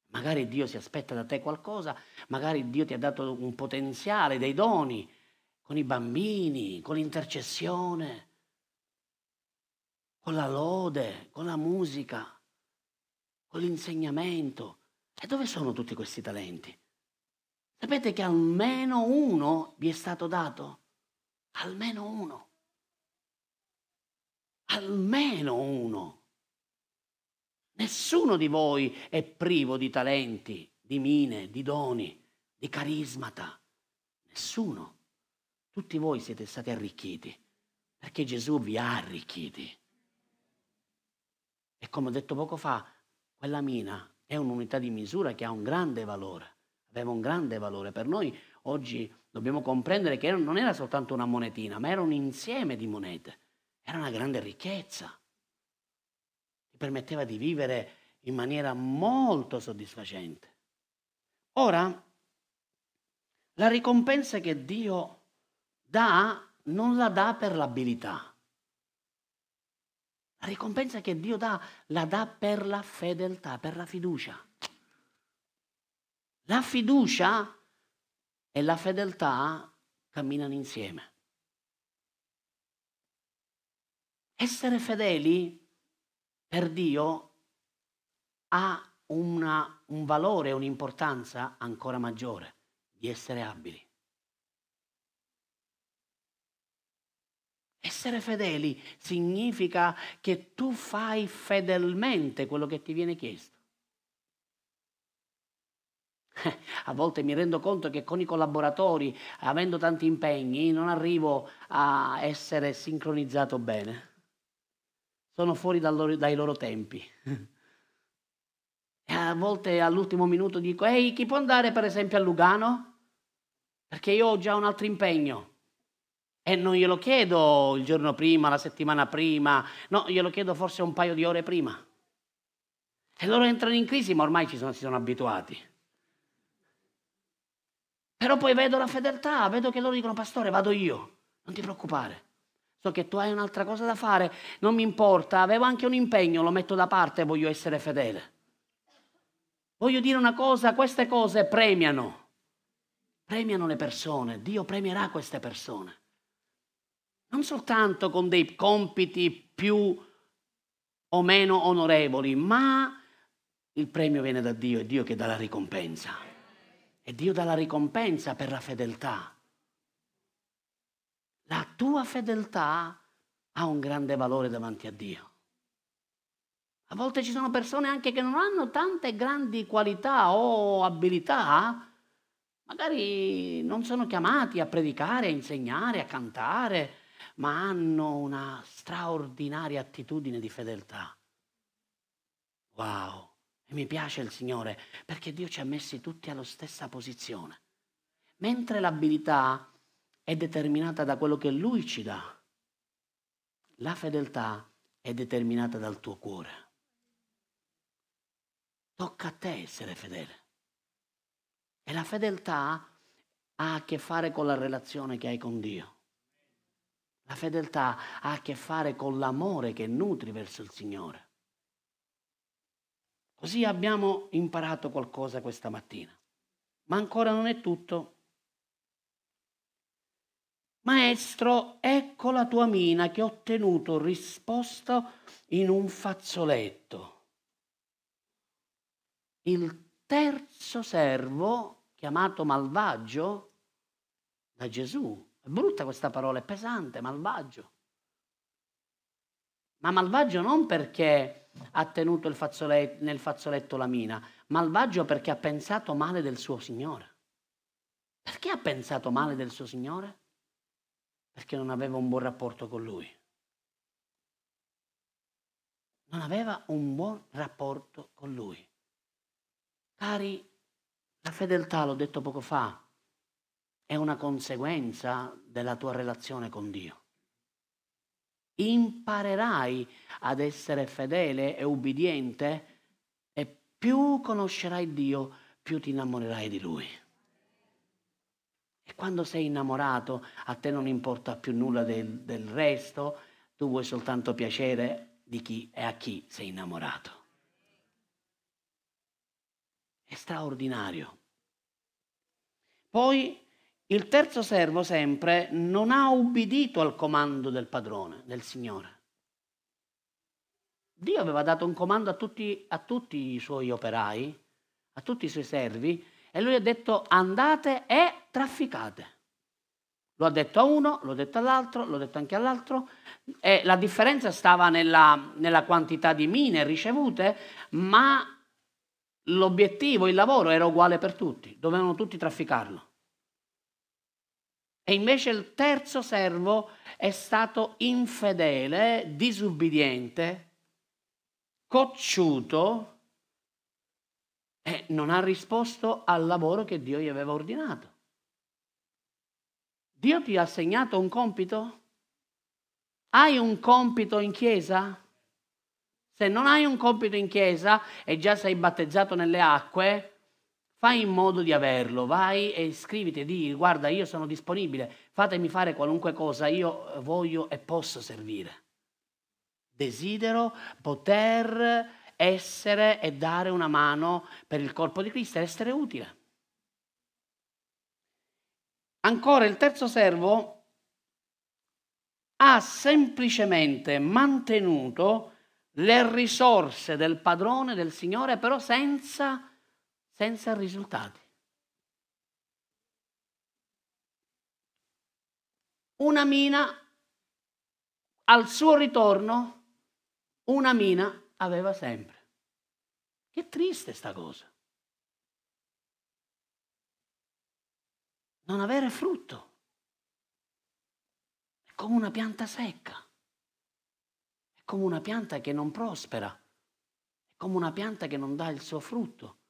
Magari 0.09 0.49
Dio 0.49 0.67
si 0.67 0.77
aspetta 0.77 1.15
da 1.15 1.25
te 1.25 1.41
qualcosa, 1.41 1.99
magari 2.29 2.69
Dio 2.69 2.85
ti 2.85 2.93
ha 2.93 2.99
dato 2.99 3.33
un 3.33 3.55
potenziale, 3.55 4.37
dei 4.37 4.53
doni, 4.53 5.11
con 5.63 5.79
i 5.79 5.85
bambini, 5.85 6.83
con 6.83 6.97
l'intercessione, 6.97 8.33
con 10.21 10.35
la 10.35 10.47
lode, 10.47 11.29
con 11.31 11.47
la 11.47 11.57
musica, 11.57 12.36
l'insegnamento. 13.57 14.79
E 15.15 15.27
dove 15.27 15.47
sono 15.47 15.73
tutti 15.73 15.95
questi 15.95 16.21
talenti? 16.23 16.77
Sapete 17.79 18.13
che 18.13 18.23
almeno 18.23 19.05
uno 19.05 19.75
vi 19.79 19.89
è 19.89 19.93
stato 19.93 20.27
dato? 20.27 20.81
Almeno 21.53 22.09
uno. 22.09 22.49
Almeno 24.67 25.55
uno. 25.55 26.23
Nessuno 27.75 28.37
di 28.37 28.49
voi 28.49 28.95
è 29.09 29.23
privo 29.23 29.77
di 29.77 29.91
talenti, 29.91 30.71
di 30.81 30.99
mine, 30.99 31.51
di 31.51 31.63
doni, 31.63 32.23
di 32.57 32.69
carismata. 32.69 33.59
Nessuno. 34.29 34.95
Tutti 35.73 35.99
voi 35.99 36.21
siete 36.21 36.47
stati 36.47 36.71
arricchiti 36.71 37.45
perché 38.07 38.25
Gesù 38.25 38.61
vi 38.61 38.79
ha 38.79 38.97
arricchiti. 38.97 39.79
E 41.79 41.89
come 41.89 42.09
ho 42.09 42.13
detto 42.13 42.35
poco 42.37 42.57
fa, 42.57 42.87
quella 43.37 43.61
mina 43.61 44.11
è 44.25 44.37
un'unità 44.37 44.79
di 44.79 44.91
misura 44.91 45.35
che 45.35 45.45
ha 45.45 45.51
un 45.51 45.63
grande 45.63 46.05
valore, 46.05 46.57
aveva 46.91 47.11
un 47.11 47.21
grande 47.21 47.59
valore. 47.59 47.93
Per 47.93 48.07
noi 48.07 48.37
oggi 48.63 49.13
dobbiamo 49.31 49.63
comprendere 49.63 50.17
che 50.17 50.31
non 50.33 50.59
era 50.59 50.73
soltanto 50.73 51.15
una 51.15 51.27
monetina, 51.27 51.79
ma 51.79 51.89
era 51.89 52.01
un 52.01 52.13
insieme 52.13 52.77
di 52.77 52.87
monete, 52.87 53.39
era 53.83 53.99
una 53.99 54.11
grande 54.11 54.41
ricchezza 54.41 55.17
che 56.69 56.77
permetteva 56.77 57.25
di 57.25 57.39
vivere 57.39 57.91
in 58.21 58.35
maniera 58.35 58.75
molto 58.75 59.61
soddisfacente. 59.61 60.55
Ora, 61.55 62.05
la 63.55 63.69
ricompensa 63.69 64.41
che 64.41 64.65
Dio 64.65 65.21
dà 65.83 66.47
non 66.65 66.97
la 66.97 67.09
dà 67.09 67.35
per 67.35 67.55
l'abilità. 67.55 68.36
La 70.39 70.47
ricompensa 70.47 71.01
che 71.01 71.19
Dio 71.19 71.37
dà 71.37 71.61
la 71.89 72.05
dà 72.05 72.27
per 72.27 72.67
la 72.67 72.83
fedeltà, 72.83 73.59
per 73.59 73.77
la 73.77 73.87
fiducia. 73.87 74.39
La 76.45 76.63
fiducia 76.63 77.57
e 78.53 78.63
la 78.63 78.77
fedeltà 78.77 79.73
camminano 80.11 80.55
insieme. 80.55 81.13
Essere 84.35 84.79
fedeli 84.79 85.67
per 86.47 86.71
Dio 86.71 87.33
ha 88.49 88.93
una, 89.07 89.83
un 89.87 90.05
valore, 90.05 90.53
un'importanza 90.53 91.57
ancora 91.59 91.99
maggiore 91.99 92.55
di 92.93 93.09
essere 93.09 93.43
abili. 93.43 93.86
Essere 97.87 98.21
fedeli 98.21 98.83
significa 98.99 99.95
che 100.21 100.55
tu 100.55 100.73
fai 100.73 101.29
fedelmente 101.29 102.47
quello 102.47 102.67
che 102.67 102.83
ti 102.83 102.93
viene 102.93 103.15
chiesto. 103.15 103.55
A 106.87 106.93
volte 106.93 107.23
mi 107.23 107.33
rendo 107.33 107.61
conto 107.61 107.89
che 107.89 108.03
con 108.03 108.21
i 108.21 108.25
collaboratori, 108.25 109.17
avendo 109.41 109.79
tanti 109.79 110.05
impegni, 110.05 110.73
non 110.73 110.89
arrivo 110.89 111.49
a 111.69 112.19
essere 112.23 112.73
sincronizzato 112.73 113.59
bene 113.59 114.15
sono 115.39 115.53
fuori 115.55 115.79
dai 115.81 116.35
loro 116.35 116.55
tempi. 116.55 117.03
E 119.09 119.15
a 119.15 119.35
volte 119.37 119.81
all'ultimo 119.81 120.27
minuto 120.27 120.59
dico, 120.59 120.85
ehi, 120.85 121.13
chi 121.13 121.27
può 121.27 121.37
andare 121.37 121.71
per 121.71 121.85
esempio 121.85 122.19
a 122.19 122.21
Lugano? 122.21 122.95
Perché 123.87 124.11
io 124.11 124.27
ho 124.27 124.37
già 124.39 124.57
un 124.57 124.65
altro 124.65 124.85
impegno. 124.85 125.56
E 126.49 126.55
non 126.55 126.75
glielo 126.75 126.97
chiedo 126.97 127.75
il 127.77 127.85
giorno 127.85 128.15
prima, 128.15 128.49
la 128.49 128.57
settimana 128.57 129.09
prima, 129.09 129.67
no, 129.89 130.05
glielo 130.07 130.31
chiedo 130.31 130.55
forse 130.55 130.81
un 130.81 130.93
paio 130.93 131.13
di 131.13 131.25
ore 131.25 131.43
prima. 131.43 131.77
E 133.19 133.27
loro 133.27 133.43
entrano 133.43 133.75
in 133.75 133.85
crisi, 133.85 134.15
ma 134.15 134.23
ormai 134.23 134.47
sono, 134.57 134.71
si 134.71 134.79
sono 134.79 134.95
abituati. 134.95 135.59
Però 138.17 138.37
poi 138.37 138.55
vedo 138.55 138.79
la 138.79 138.87
fedeltà, 138.87 139.49
vedo 139.49 139.73
che 139.73 139.81
loro 139.81 139.93
dicono, 139.93 140.13
pastore, 140.13 140.51
vado 140.51 140.71
io, 140.71 141.17
non 141.43 141.53
ti 141.53 141.63
preoccupare. 141.63 142.27
So 142.79 142.93
che 142.93 143.09
tu 143.09 143.17
hai 143.17 143.33
un'altra 143.33 143.65
cosa 143.65 143.85
da 143.85 143.97
fare, 143.97 144.33
non 144.61 144.77
mi 144.77 144.83
importa, 144.83 145.41
avevo 145.41 145.65
anche 145.65 145.85
un 145.85 145.95
impegno, 145.95 146.45
lo 146.45 146.53
metto 146.53 146.77
da 146.77 146.87
parte 146.87 147.25
voglio 147.25 147.49
essere 147.49 147.81
fedele. 147.81 148.35
Voglio 149.79 149.99
dire 149.99 150.17
una 150.17 150.35
cosa, 150.35 150.77
queste 150.77 151.09
cose 151.09 151.45
premiano, 151.45 152.29
premiano 153.25 153.67
le 153.67 153.75
persone, 153.75 154.41
Dio 154.43 154.63
premierà 154.63 155.11
queste 155.11 155.41
persone. 155.41 156.05
Non 157.29 157.43
soltanto 157.43 158.11
con 158.11 158.29
dei 158.29 158.55
compiti 158.55 159.31
più 159.55 159.97
o 161.09 161.23
meno 161.23 161.67
onorevoli, 161.67 162.35
ma 162.35 163.01
il 163.73 163.89
premio 163.89 164.23
viene 164.23 164.41
da 164.41 164.53
Dio, 164.53 164.81
è 164.81 164.85
Dio 164.85 165.03
che 165.03 165.17
dà 165.17 165.27
la 165.27 165.37
ricompensa. 165.37 166.15
E 167.03 167.15
Dio 167.15 167.33
dà 167.33 167.45
la 167.45 167.55
ricompensa 167.55 168.35
per 168.35 168.51
la 168.51 168.61
fedeltà 168.61 169.37
la 171.49 171.67
tua 171.77 172.05
fedeltà 172.05 173.01
ha 173.53 173.65
un 173.67 173.81
grande 173.81 174.17
valore 174.17 174.49
davanti 174.49 174.87
a 174.87 174.93
Dio. 174.93 175.31
A 176.89 176.95
volte 176.95 177.23
ci 177.23 177.33
sono 177.33 177.51
persone 177.51 177.89
anche 177.89 178.13
che 178.13 178.21
non 178.21 178.35
hanno 178.35 178.71
tante 178.71 179.17
grandi 179.17 179.67
qualità 179.67 180.33
o 180.33 180.85
abilità, 180.85 181.93
magari 182.65 183.63
non 183.63 183.85
sono 183.85 184.07
chiamati 184.07 184.61
a 184.61 184.67
predicare, 184.67 185.27
a 185.27 185.31
insegnare, 185.31 186.01
a 186.01 186.05
cantare, 186.05 186.95
ma 187.37 187.61
hanno 187.61 188.17
una 188.17 188.63
straordinaria 188.65 189.81
attitudine 189.81 190.41
di 190.41 190.49
fedeltà. 190.49 191.17
Wow! 192.73 193.31
E 193.67 193.75
mi 193.75 193.87
piace 193.87 194.21
il 194.21 194.31
Signore 194.31 194.79
perché 195.05 195.33
Dio 195.33 195.49
ci 195.49 195.61
ha 195.61 195.65
messi 195.65 196.01
tutti 196.01 196.31
alla 196.31 196.45
stessa 196.45 196.89
posizione. 196.89 197.61
Mentre 198.37 198.81
l'abilità 198.81 199.73
è 200.23 200.37
determinata 200.37 201.05
da 201.05 201.17
quello 201.17 201.37
che 201.37 201.51
Lui 201.51 201.87
ci 201.87 202.03
dà. 202.03 202.37
La 203.81 203.95
fedeltà 203.95 204.69
è 205.01 205.15
determinata 205.15 205.79
dal 205.79 206.01
tuo 206.01 206.17
cuore. 206.17 206.65
Tocca 208.95 209.29
a 209.29 209.33
te 209.33 209.63
essere 209.63 209.95
fedele. 209.95 210.45
E 211.83 211.93
la 211.93 212.05
fedeltà 212.05 212.89
ha 213.57 213.75
a 213.75 213.85
che 213.85 213.99
fare 213.99 214.33
con 214.33 214.47
la 214.47 214.57
relazione 214.57 215.19
che 215.19 215.29
hai 215.29 215.39
con 215.39 215.61
Dio. 215.61 215.96
La 217.27 217.35
fedeltà 217.35 218.21
ha 218.21 218.33
a 218.33 218.41
che 218.41 218.55
fare 218.55 218.95
con 218.95 219.19
l'amore 219.19 219.73
che 219.73 219.87
nutri 219.87 220.31
verso 220.31 220.63
il 220.63 220.71
Signore. 220.71 221.25
Così 223.35 223.65
abbiamo 223.65 224.29
imparato 224.31 224.91
qualcosa 224.91 225.43
questa 225.43 225.69
mattina. 225.69 226.17
Ma 226.85 226.97
ancora 226.97 227.33
non 227.33 227.47
è 227.47 227.61
tutto. 227.61 228.15
Maestro, 230.83 231.79
ecco 231.81 232.31
la 232.31 232.47
tua 232.47 232.67
mina 232.67 233.11
che 233.11 233.21
ho 233.21 233.43
tenuto 233.43 233.99
risposto 233.99 235.11
in 235.47 235.69
un 235.69 235.89
fazzoletto. 235.89 237.25
Il 239.43 239.91
terzo 240.07 240.83
servo, 240.83 241.89
chiamato 241.97 242.45
malvagio 242.45 243.55
da 244.55 244.69
Gesù, 244.69 245.26
è 245.47 245.49
brutta 245.49 245.85
questa 245.85 246.11
parola, 246.11 246.39
è 246.39 246.43
pesante, 246.43 247.01
malvagio. 247.01 247.73
Ma 249.79 249.91
malvagio 249.91 250.41
non 250.41 250.67
perché 250.67 251.51
ha 251.73 251.87
tenuto 251.87 252.33
fazzoletto, 252.35 253.05
nel 253.05 253.19
fazzoletto 253.19 253.77
la 253.77 253.87
mina, 253.87 254.25
malvagio 254.49 255.05
perché 255.05 255.31
ha 255.31 255.37
pensato 255.37 255.95
male 255.95 256.23
del 256.23 256.39
suo 256.39 256.59
Signore. 256.59 257.15
Perché 258.23 258.51
ha 258.51 258.59
pensato 258.59 259.11
male 259.11 259.37
del 259.37 259.51
suo 259.51 259.67
Signore? 259.67 260.25
perché 261.37 261.55
non 261.55 261.69
aveva 261.69 261.99
un 261.99 262.09
buon 262.09 262.23
rapporto 262.23 262.67
con 262.67 262.83
lui. 262.83 263.07
Non 266.05 266.23
aveva 266.23 266.63
un 266.69 266.95
buon 266.95 267.27
rapporto 267.33 268.13
con 268.15 268.33
lui. 268.33 268.67
Cari, 269.97 270.51
la 271.21 271.31
fedeltà, 271.31 271.85
l'ho 271.85 271.93
detto 271.93 272.23
poco 272.23 272.41
fa, 272.41 272.83
è 273.87 273.95
una 273.95 274.17
conseguenza 274.17 275.35
della 275.47 275.77
tua 275.77 275.93
relazione 275.93 276.49
con 276.49 276.71
Dio. 276.71 277.01
imparerai 278.59 279.87
ad 280.21 280.41
essere 280.41 280.87
fedele 280.87 281.57
e 281.59 281.63
ubbidiente 281.63 282.81
e 283.35 283.47
più 283.79 284.21
conoscerai 284.23 284.95
Dio, 284.95 285.35
più 285.63 285.79
ti 285.79 285.91
innamorerai 285.91 286.49
di 286.49 286.59
Lui. 286.59 286.87
E 288.83 288.95
quando 288.95 289.25
sei 289.25 289.47
innamorato, 289.47 290.25
a 290.47 290.55
te 290.55 290.71
non 290.71 290.87
importa 290.87 291.37
più 291.37 291.55
nulla 291.55 291.83
del, 291.83 292.21
del 292.21 292.47
resto, 292.49 293.19
tu 293.57 293.69
vuoi 293.69 293.85
soltanto 293.85 294.35
piacere 294.35 295.19
di 295.23 295.43
chi 295.43 295.71
e 295.75 295.83
a 295.83 295.93
chi 295.95 296.25
sei 296.29 296.49
innamorato. 296.49 297.11
È 300.07 300.15
straordinario. 300.15 301.19
Poi 302.89 303.46
il 303.89 304.09
terzo 304.09 304.43
servo 304.43 304.83
sempre 304.83 305.49
non 305.53 305.91
ha 305.91 306.09
ubbidito 306.11 306.81
al 306.81 306.97
comando 306.97 307.51
del 307.51 307.67
padrone, 307.67 308.23
del 308.25 308.43
Signore. 308.43 308.95
Dio 310.93 311.21
aveva 311.21 311.43
dato 311.43 311.65
un 311.65 311.75
comando 311.75 312.11
a 312.11 312.15
tutti, 312.15 312.65
a 312.69 312.79
tutti 312.79 313.35
i 313.35 313.39
suoi 313.39 313.71
operai, 313.71 314.37
a 314.95 315.01
tutti 315.03 315.27
i 315.27 315.29
suoi 315.29 315.45
servi, 315.45 316.05
e 316.33 316.41
lui 316.41 316.55
ha 316.55 316.61
detto 316.61 317.05
andate 317.07 317.85
e 317.87 318.13
trafficate. 318.31 319.15
Lo 320.17 320.27
ha 320.27 320.31
detto 320.31 320.59
a 320.59 320.65
uno, 320.65 321.01
l'ho 321.03 321.15
detto 321.15 321.39
all'altro, 321.39 321.85
l'ho 321.85 321.99
detto 321.99 322.17
anche 322.17 322.35
all'altro. 322.35 322.89
E 323.39 323.61
la 323.65 323.77
differenza 323.77 324.31
stava 324.31 324.71
nella, 324.71 325.33
nella 325.37 325.65
quantità 325.65 326.15
di 326.15 326.27
mine 326.27 326.65
ricevute, 326.65 327.37
ma 327.71 328.25
l'obiettivo, 329.25 330.09
il 330.09 330.15
lavoro 330.15 330.49
era 330.49 330.65
uguale 330.65 330.97
per 330.99 331.15
tutti, 331.15 331.57
dovevano 331.59 331.95
tutti 331.95 332.17
trafficarlo. 332.17 332.95
E 334.89 334.95
invece 334.95 335.31
il 335.31 335.55
terzo 335.55 336.01
servo 336.01 336.71
è 336.97 337.11
stato 337.11 337.75
infedele, 337.79 339.15
disubbidiente, 339.17 340.51
cocciuto 341.67 342.99
e 344.63 344.85
non 344.91 345.11
ha 345.11 345.21
risposto 345.21 346.05
al 346.05 346.25
lavoro 346.25 346.63
che 346.65 346.81
Dio 346.81 347.01
gli 347.01 347.09
aveva 347.09 347.33
ordinato. 347.33 347.95
Dio 349.93 350.23
ti 350.23 350.37
ha 350.37 350.43
assegnato 350.43 351.01
un 351.01 351.09
compito? 351.09 351.81
Hai 353.09 353.39
un 353.39 353.59
compito 353.59 354.21
in 354.21 354.31
chiesa? 354.31 355.03
Se 356.13 356.29
non 356.29 356.47
hai 356.47 356.65
un 356.65 356.77
compito 356.77 357.17
in 357.17 357.27
chiesa 357.27 357.83
e 358.05 358.19
già 358.19 358.37
sei 358.37 358.55
battezzato 358.55 359.17
nelle 359.17 359.41
acque, 359.41 360.16
Fai 360.79 361.01
in 361.01 361.09
modo 361.09 361.43
di 361.43 361.53
averlo, 361.53 362.05
vai 362.05 362.53
e 362.53 362.73
scriviti 362.73 363.21
e 363.21 363.25
di 363.25 363.55
guarda 363.55 363.89
io 363.89 364.05
sono 364.05 364.27
disponibile, 364.27 364.93
fatemi 365.13 365.49
fare 365.49 365.75
qualunque 365.75 366.13
cosa, 366.13 366.49
io 366.49 367.01
voglio 367.01 367.49
e 367.49 367.59
posso 367.59 368.01
servire. 368.01 368.65
Desidero 369.71 370.55
poter 370.83 371.89
essere 372.17 373.01
e 373.01 373.13
dare 373.13 373.49
una 373.51 373.69
mano 373.69 374.27
per 374.47 374.61
il 374.61 374.73
corpo 374.73 375.03
di 375.03 375.11
Cristo, 375.11 375.39
essere 375.39 375.71
utile. 375.71 376.17
Ancora 379.01 379.45
il 379.47 379.57
terzo 379.57 379.87
servo 379.87 380.65
ha 382.37 382.61
semplicemente 382.61 383.99
mantenuto 383.99 385.33
le 385.79 386.13
risorse 386.13 386.97
del 386.97 387.19
padrone, 387.21 387.75
del 387.75 387.93
Signore, 387.93 388.37
però 388.37 388.59
senza 388.59 389.56
senza 390.17 390.55
risultati. 390.55 391.21
Una 395.97 396.25
mina, 396.25 396.67
al 398.25 398.49
suo 398.49 398.77
ritorno, 398.77 399.65
una 400.45 400.73
mina 400.73 401.23
aveva 401.37 401.75
sempre. 401.75 402.15
Che 403.31 403.49
triste 403.51 403.93
sta 403.93 404.15
cosa. 404.15 404.51
Non 408.45 408.61
avere 408.61 408.89
frutto. 408.89 409.55
È 411.67 411.75
come 411.75 411.95
una 411.95 412.11
pianta 412.11 412.47
secca. 412.47 412.97
È 414.55 414.63
come 414.65 414.85
una 414.85 415.01
pianta 415.03 415.41
che 415.41 415.53
non 415.53 415.71
prospera. 415.71 416.33
È 416.33 417.37
come 417.37 417.57
una 417.57 417.73
pianta 417.73 418.07
che 418.07 418.17
non 418.17 418.35
dà 418.35 418.49
il 418.49 418.61
suo 418.63 418.81
frutto. 418.81 419.45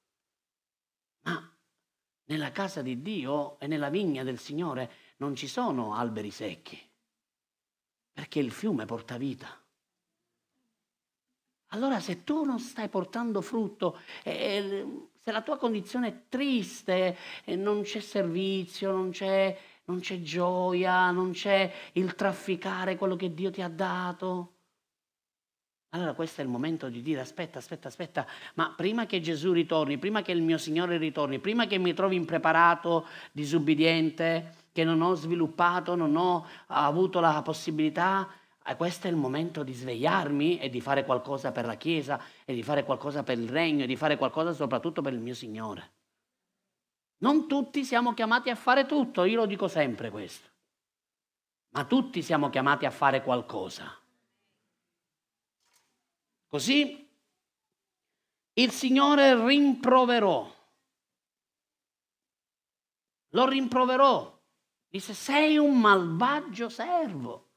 Ma 1.27 1.57
nella 2.25 2.51
casa 2.51 2.83
di 2.83 3.03
Dio 3.03 3.59
e 3.61 3.67
nella 3.67 3.89
vigna 3.89 4.25
del 4.25 4.39
Signore 4.39 4.91
non 5.19 5.35
ci 5.35 5.47
sono 5.47 5.95
alberi 5.95 6.31
secchi, 6.31 6.81
perché 8.12 8.41
il 8.41 8.51
fiume 8.51 8.85
porta 8.85 9.17
vita. 9.17 9.49
Allora 11.71 11.99
se 12.01 12.23
tu 12.23 12.45
non 12.45 12.61
stai 12.61 12.89
portando 12.89 13.41
frutto, 13.41 13.99
eh, 14.23 15.09
se 15.21 15.33
la 15.33 15.43
tua 15.43 15.57
condizione 15.57 16.09
è 16.09 16.23
triste, 16.29 17.17
eh, 17.45 17.57
non 17.57 17.83
c'è 17.83 18.01
servizio, 18.01 18.93
non 18.93 19.11
c'è, 19.11 19.59
non 19.85 19.99
c'è 19.99 20.21
gioia, 20.21 21.11
non 21.11 21.33
c'è 21.33 21.73
il 21.95 22.15
trafficare 22.15 22.97
quello 22.97 23.17
che 23.17 23.35
Dio 23.35 23.51
ti 23.51 23.62
ha 23.62 23.69
dato, 23.69 24.56
allora 25.90 26.12
questo 26.14 26.40
è 26.40 26.44
il 26.44 26.51
momento 26.51 26.88
di 26.88 27.01
dire 27.01 27.20
aspetta, 27.20 27.59
aspetta, 27.59 27.88
aspetta, 27.88 28.27
ma 28.55 28.72
prima 28.77 29.07
che 29.07 29.20
Gesù 29.20 29.53
ritorni, 29.53 29.99
prima 29.99 30.22
che 30.22 30.33
il 30.33 30.42
mio 30.42 30.59
Signore 30.59 30.99
ritorni, 30.99 31.38
prima 31.38 31.66
che 31.66 31.79
mi 31.79 31.94
trovi 31.94 32.16
impreparato, 32.16 33.07
disubbidiente, 33.33 34.64
che 34.72 34.85
non 34.85 35.01
ho 35.01 35.14
sviluppato, 35.14 35.94
non 35.94 36.14
ho 36.16 36.46
avuto 36.66 37.20
la 37.20 37.40
possibilità, 37.42 38.29
eh, 38.62 38.77
questo 38.77 39.07
è 39.07 39.11
il 39.11 39.16
momento 39.16 39.62
di 39.62 39.72
svegliarmi 39.72 40.59
e 40.59 40.68
di 40.68 40.81
fare 40.81 41.05
qualcosa 41.05 41.53
per 41.53 41.64
la 41.64 41.77
Chiesa 41.77 42.20
e 42.44 42.53
di 42.53 42.62
fare 42.62 42.85
qualcosa 42.85 43.22
per 43.22 43.38
il 43.38 43.49
Regno 43.49 43.85
e 43.85 43.87
di 43.87 43.96
fare 43.96 44.16
qualcosa 44.16 44.53
soprattutto 44.53 45.01
per 45.03 45.12
il 45.12 45.20
mio 45.20 45.35
Signore. 45.35 45.92
Non 47.18 47.49
tutti 47.49 47.85
siamo 47.85 48.12
chiamati 48.12 48.51
a 48.51 48.55
fare 48.55 48.85
tutto, 48.85 49.25
io 49.25 49.37
lo 49.37 49.46
dico 49.46 49.68
sempre 49.68 50.11
questo, 50.11 50.49
ma 51.70 51.85
tutti 51.85 52.20
siamo 52.20 52.51
chiamati 52.51 52.85
a 52.85 52.90
fare 52.90 53.22
qualcosa. 53.22 53.99
Così 56.49 57.07
il 58.55 58.71
Signore 58.71 59.47
rimproverò. 59.47 60.55
Lo 63.31 63.47
rimproverò. 63.47 64.35
Disse, 64.89 65.13
sei 65.13 65.59
un 65.59 65.79
malvagio 65.79 66.69
servo. 66.69 67.51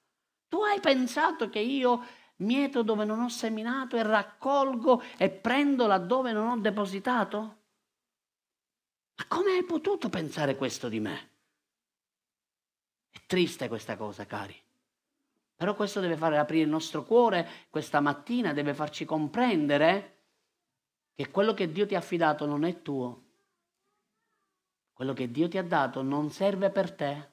Tu 0.49 0.61
hai 0.61 0.79
pensato 0.79 1.49
che 1.49 1.59
io 1.59 2.03
mieto 2.37 2.83
dove 2.83 3.05
non 3.05 3.21
ho 3.21 3.29
seminato 3.29 3.95
e 3.95 4.03
raccolgo 4.03 5.01
e 5.17 5.29
prendo 5.29 5.87
laddove 5.87 6.31
non 6.31 6.49
ho 6.49 6.57
depositato? 6.59 7.57
Ma 9.15 9.25
come 9.27 9.51
hai 9.51 9.63
potuto 9.63 10.09
pensare 10.09 10.55
questo 10.55 10.89
di 10.89 10.99
me? 10.99 11.29
È 13.09 13.19
triste 13.25 13.67
questa 13.67 13.95
cosa, 13.95 14.25
cari. 14.25 14.68
Però 15.59 15.75
questo 15.75 15.99
deve 15.99 16.15
fare 16.15 16.37
aprire 16.37 16.63
il 16.63 16.69
nostro 16.69 17.03
cuore 17.03 17.45
questa 17.69 17.99
mattina, 17.99 18.53
deve 18.53 18.73
farci 18.73 19.03
comprendere 19.03 20.19
che 21.13 21.29
quello 21.31 21.53
che 21.53 21.69
Dio 21.69 21.85
ti 21.85 21.95
ha 21.95 21.97
affidato 21.97 22.45
non 22.45 22.63
è 22.63 22.81
tuo. 22.81 23.23
Quello 24.93 25.11
che 25.11 25.29
Dio 25.29 25.49
ti 25.49 25.57
ha 25.57 25.63
dato 25.63 26.01
non 26.01 26.29
serve 26.29 26.69
per 26.69 26.93
te. 26.93 27.31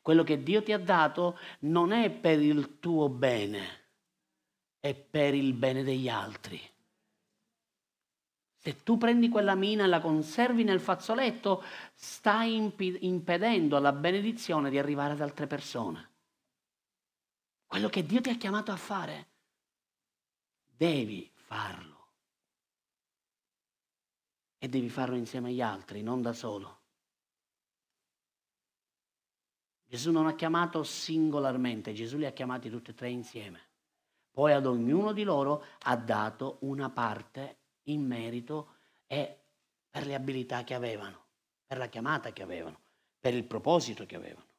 Quello 0.00 0.24
che 0.24 0.42
Dio 0.42 0.64
ti 0.64 0.72
ha 0.72 0.80
dato 0.80 1.38
non 1.60 1.92
è 1.92 2.10
per 2.10 2.40
il 2.40 2.80
tuo 2.80 3.08
bene, 3.08 3.84
è 4.80 4.92
per 4.92 5.32
il 5.32 5.52
bene 5.52 5.84
degli 5.84 6.08
altri. 6.08 6.60
Se 8.56 8.82
tu 8.82 8.98
prendi 8.98 9.28
quella 9.28 9.54
mina 9.54 9.84
e 9.84 9.86
la 9.86 10.00
conservi 10.00 10.64
nel 10.64 10.80
fazzoletto, 10.80 11.62
stai 11.94 12.56
impedendo 12.98 13.76
alla 13.76 13.92
benedizione 13.92 14.70
di 14.70 14.78
arrivare 14.78 15.12
ad 15.12 15.20
altre 15.20 15.46
persone 15.46 16.10
quello 17.72 17.88
che 17.88 18.04
Dio 18.04 18.20
ti 18.20 18.28
ha 18.28 18.36
chiamato 18.36 18.70
a 18.70 18.76
fare, 18.76 19.28
devi 20.66 21.32
farlo. 21.32 22.08
E 24.58 24.68
devi 24.68 24.90
farlo 24.90 25.16
insieme 25.16 25.48
agli 25.48 25.62
altri, 25.62 26.02
non 26.02 26.20
da 26.20 26.34
solo. 26.34 26.80
Gesù 29.86 30.10
non 30.10 30.26
ha 30.26 30.34
chiamato 30.34 30.82
singolarmente, 30.82 31.94
Gesù 31.94 32.18
li 32.18 32.26
ha 32.26 32.32
chiamati 32.32 32.68
tutti 32.68 32.90
e 32.90 32.94
tre 32.94 33.08
insieme. 33.08 33.60
Poi 34.30 34.52
ad 34.52 34.66
ognuno 34.66 35.12
di 35.12 35.22
loro 35.22 35.64
ha 35.84 35.96
dato 35.96 36.58
una 36.60 36.90
parte 36.90 37.60
in 37.84 38.04
merito 38.04 38.74
e 39.06 39.44
per 39.88 40.04
le 40.04 40.14
abilità 40.14 40.62
che 40.62 40.74
avevano, 40.74 41.24
per 41.64 41.78
la 41.78 41.88
chiamata 41.88 42.34
che 42.34 42.42
avevano, 42.42 42.78
per 43.18 43.32
il 43.32 43.44
proposito 43.44 44.04
che 44.04 44.16
avevano. 44.16 44.51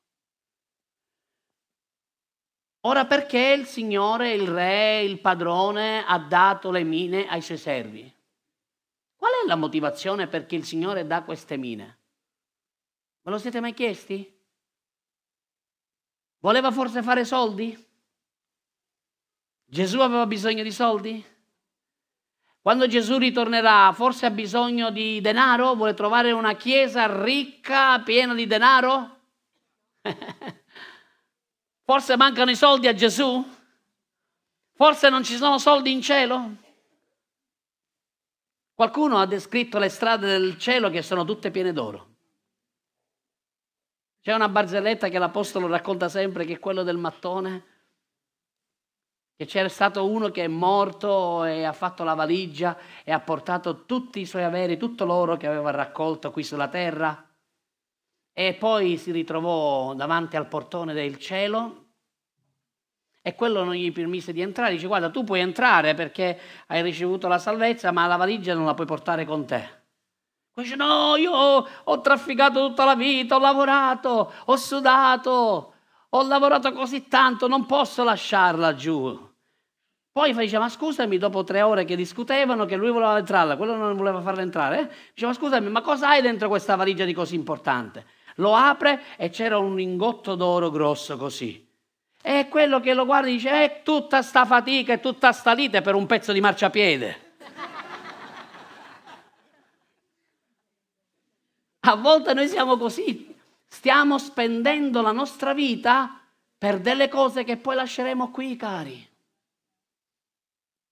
Ora 2.86 3.06
perché 3.06 3.56
il 3.58 3.66
Signore, 3.66 4.34
il 4.34 4.48
Re, 4.48 5.04
il 5.04 5.20
padrone 5.20 6.04
ha 6.06 6.20
dato 6.20 6.70
le 6.70 6.84
mine 6.84 7.28
ai 7.28 7.42
suoi 7.42 7.58
servi? 7.58 8.14
Qual 9.16 9.32
è 9.32 9.48
la 9.48 9.56
motivazione 9.56 10.28
perché 10.28 10.56
il 10.56 10.66
Signore 10.66 11.08
dà 11.08 11.24
queste 11.24 11.56
mine? 11.56 12.00
Me 13.22 13.32
lo 13.32 13.38
siete 13.38 13.62
mai 13.62 13.74
chiesti? 13.74 14.30
Voleva 16.40 16.72
forse 16.72 17.02
fare 17.02 17.24
soldi? 17.24 17.74
Gesù 19.64 20.02
aveva 20.02 20.26
bisogno 20.26 20.62
di 20.62 20.72
soldi? 20.72 21.26
Quando 22.60 22.88
Gesù 22.88 23.18
ritornerà, 23.18 23.94
forse 23.94 24.26
ha 24.26 24.30
bisogno 24.30 24.92
di 24.92 25.22
denaro? 25.22 25.74
Vuole 25.76 25.94
trovare 25.94 26.34
una 26.34 26.56
chiesa 26.56 27.24
ricca, 27.24 28.02
piena 28.02 28.34
di 28.34 28.46
denaro? 28.46 29.22
forse 31.84 32.16
mancano 32.16 32.52
i 32.52 32.56
soldi 32.56 32.88
a 32.88 32.94
Gesù? 32.94 33.46
Forse 34.74 35.10
non 35.10 35.24
ci 35.24 35.36
sono 35.36 35.58
soldi 35.60 35.92
in 35.92 36.02
cielo? 36.02 36.56
Qualcuno 38.74 39.20
ha 39.20 39.26
descritto 39.26 39.78
le 39.78 39.90
strade 39.90 40.28
del 40.28 40.58
cielo 40.58 40.90
che 40.90 41.02
sono 41.02 41.26
tutte 41.26 41.52
piene 41.52 41.74
d'oro. 41.74 42.12
C'è 44.22 44.34
una 44.34 44.50
barzelletta 44.50 45.10
che 45.10 45.20
l'Apostolo 45.20 45.68
racconta 45.68 46.10
sempre, 46.10 46.46
che 46.46 46.54
è 46.54 46.60
quello 46.60 46.84
del 46.84 46.98
mattone, 46.98 47.66
che 49.36 49.46
c'era 49.46 49.70
stato 49.70 50.08
uno 50.10 50.30
che 50.30 50.46
è 50.46 50.48
morto 50.48 51.44
e 51.44 51.66
ha 51.66 51.74
fatto 51.74 52.04
la 52.04 52.14
valigia 52.14 52.78
e 53.04 53.12
ha 53.12 53.20
portato 53.20 53.86
tutti 53.86 54.22
i 54.22 54.26
suoi 54.26 54.44
averi, 54.44 54.78
tutto 54.78 55.06
l'oro 55.06 55.36
che 55.38 55.48
aveva 55.48 55.72
raccolto 55.72 56.32
qui 56.32 56.44
sulla 56.44 56.70
terra 56.70 57.33
e 58.34 58.56
poi 58.56 58.98
si 58.98 59.12
ritrovò 59.12 59.94
davanti 59.94 60.36
al 60.36 60.48
portone 60.48 60.94
del 60.94 61.18
cielo 61.18 61.82
e 63.22 63.36
quello 63.36 63.64
non 63.64 63.76
gli 63.76 63.92
permise 63.92 64.34
di 64.34 64.42
entrare, 64.42 64.74
dice 64.74 64.88
guarda 64.88 65.10
tu 65.10 65.24
puoi 65.24 65.40
entrare 65.40 65.94
perché 65.94 66.38
hai 66.68 66.82
ricevuto 66.82 67.28
la 67.28 67.38
salvezza 67.38 67.92
ma 67.92 68.08
la 68.08 68.18
valigia 68.18 68.54
non 68.56 68.66
la 68.66 68.74
puoi 68.74 68.88
portare 68.88 69.24
con 69.24 69.46
te. 69.46 69.82
Dice 70.56 70.76
no, 70.76 71.16
io 71.16 71.32
ho 71.32 72.02
trafficato 72.02 72.68
tutta 72.68 72.86
la 72.86 72.96
vita, 72.96 73.36
ho 73.36 73.40
lavorato, 73.40 74.32
ho 74.46 74.56
sudato, 74.56 75.74
ho 76.10 76.28
lavorato 76.28 76.72
così 76.74 77.08
tanto, 77.08 77.48
non 77.48 77.66
posso 77.66 78.04
lasciarla 78.04 78.76
giù. 78.76 79.32
Poi 80.12 80.32
dice, 80.36 80.60
ma 80.60 80.70
scusami, 80.70 81.18
dopo 81.18 81.44
tre 81.44 81.64
ore 81.64 81.86
che 81.86 81.96
discutevano, 81.96 82.66
che 82.66 82.76
lui 82.76 82.92
voleva 82.92 83.18
entrare, 83.18 83.58
quello 83.58 83.76
non 83.76 83.98
voleva 83.98 84.22
farla 84.22 84.44
entrare, 84.44 84.80
eh? 84.82 84.88
dice, 85.12 85.26
ma 85.26 85.34
scusami, 85.34 85.70
ma 85.70 85.82
cosa 85.82 86.10
hai 86.10 86.22
dentro 86.22 86.50
questa 86.50 86.76
valigia 86.76 87.04
di 87.04 87.14
così 87.14 87.34
importante? 87.34 88.06
Lo 88.36 88.56
apre 88.56 89.02
e 89.18 89.30
c'era 89.30 89.58
un 89.58 89.76
lingotto 89.76 90.36
d'oro 90.36 90.70
grosso 90.72 91.18
così. 91.18 91.68
E 92.22 92.48
quello 92.50 92.80
che 92.80 92.94
lo 92.94 93.06
guarda 93.06 93.28
dice, 93.28 93.50
è 93.50 93.82
tutta 93.84 94.22
sta 94.22 94.46
fatica 94.46 94.94
e 94.94 95.00
tutta 95.00 95.32
sta 95.34 95.54
lite 95.54 95.82
per 95.82 95.94
un 95.94 96.06
pezzo 96.06 96.32
di 96.32 96.40
marciapiede. 96.40 97.22
A 101.86 101.96
volte 101.96 102.34
noi 102.34 102.48
siamo 102.48 102.78
così, 102.78 103.36
stiamo 103.68 104.18
spendendo 104.18 105.02
la 105.02 105.12
nostra 105.12 105.54
vita 105.54 106.18
per 106.58 106.80
delle 106.80 107.10
cose 107.10 107.44
che 107.44 107.58
poi 107.58 107.76
lasceremo 107.76 108.32
qui, 108.32 108.56
cari. 108.56 109.06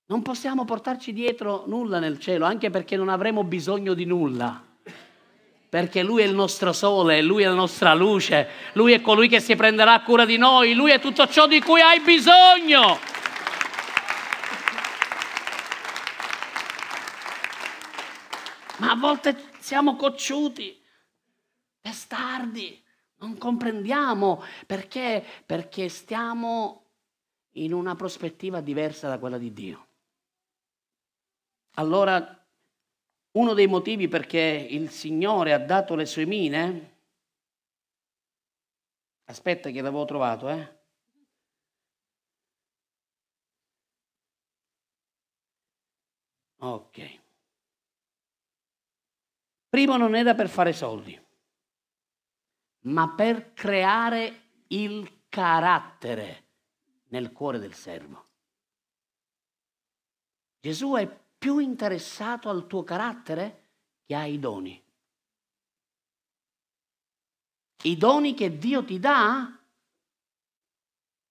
Non 0.07 0.21
possiamo 0.21 0.65
portarci 0.65 1.13
dietro 1.13 1.63
nulla 1.67 1.99
nel 1.99 2.19
cielo, 2.19 2.43
anche 2.43 2.69
perché 2.69 2.97
non 2.97 3.07
avremo 3.07 3.45
bisogno 3.45 3.93
di 3.93 4.03
nulla. 4.03 4.70
Perché 5.71 6.03
Lui 6.03 6.21
è 6.21 6.25
il 6.25 6.33
nostro 6.33 6.73
sole, 6.73 7.21
Lui 7.21 7.43
è 7.43 7.47
la 7.47 7.53
nostra 7.53 7.93
luce, 7.93 8.49
Lui 8.73 8.91
è 8.91 8.99
colui 8.99 9.29
che 9.29 9.39
si 9.39 9.55
prenderà 9.55 10.01
cura 10.01 10.25
di 10.25 10.35
noi, 10.35 10.73
Lui 10.73 10.91
è 10.91 10.99
tutto 10.99 11.25
ciò 11.27 11.47
di 11.47 11.61
cui 11.61 11.79
hai 11.79 12.01
bisogno. 12.01 12.99
Ma 18.79 18.91
a 18.91 18.95
volte 18.97 19.51
siamo 19.59 19.95
cocciuti, 19.95 20.77
testardi, 21.79 22.83
non 23.19 23.37
comprendiamo 23.37 24.43
perché, 24.67 25.25
perché 25.45 25.87
stiamo 25.87 26.87
in 27.51 27.71
una 27.71 27.95
prospettiva 27.95 28.59
diversa 28.59 29.07
da 29.07 29.17
quella 29.17 29.37
di 29.37 29.53
Dio. 29.53 29.87
Allora, 31.75 32.40
uno 33.33 33.53
dei 33.53 33.67
motivi 33.67 34.07
perché 34.07 34.39
il 34.39 34.89
Signore 34.89 35.53
ha 35.53 35.59
dato 35.59 35.95
le 35.95 36.05
sue 36.05 36.25
mine, 36.25 36.97
aspetta 39.25 39.69
che 39.69 39.81
l'avevo 39.81 40.05
trovato, 40.05 40.49
eh. 40.49 40.79
Ok. 46.63 47.19
Primo 49.69 49.97
non 49.97 50.15
era 50.15 50.35
per 50.35 50.49
fare 50.49 50.73
soldi, 50.73 51.19
ma 52.81 53.13
per 53.15 53.53
creare 53.53 54.65
il 54.67 55.25
carattere 55.29 56.49
nel 57.07 57.31
cuore 57.31 57.57
del 57.57 57.73
servo. 57.73 58.27
Gesù 60.59 60.93
è 60.95 61.20
più 61.41 61.57
interessato 61.57 62.49
al 62.49 62.67
tuo 62.67 62.83
carattere 62.83 63.69
che 64.05 64.13
ai 64.13 64.37
doni. 64.37 64.79
I 67.81 67.97
doni 67.97 68.35
che 68.35 68.59
Dio 68.59 68.85
ti 68.85 68.99
dà 68.99 69.59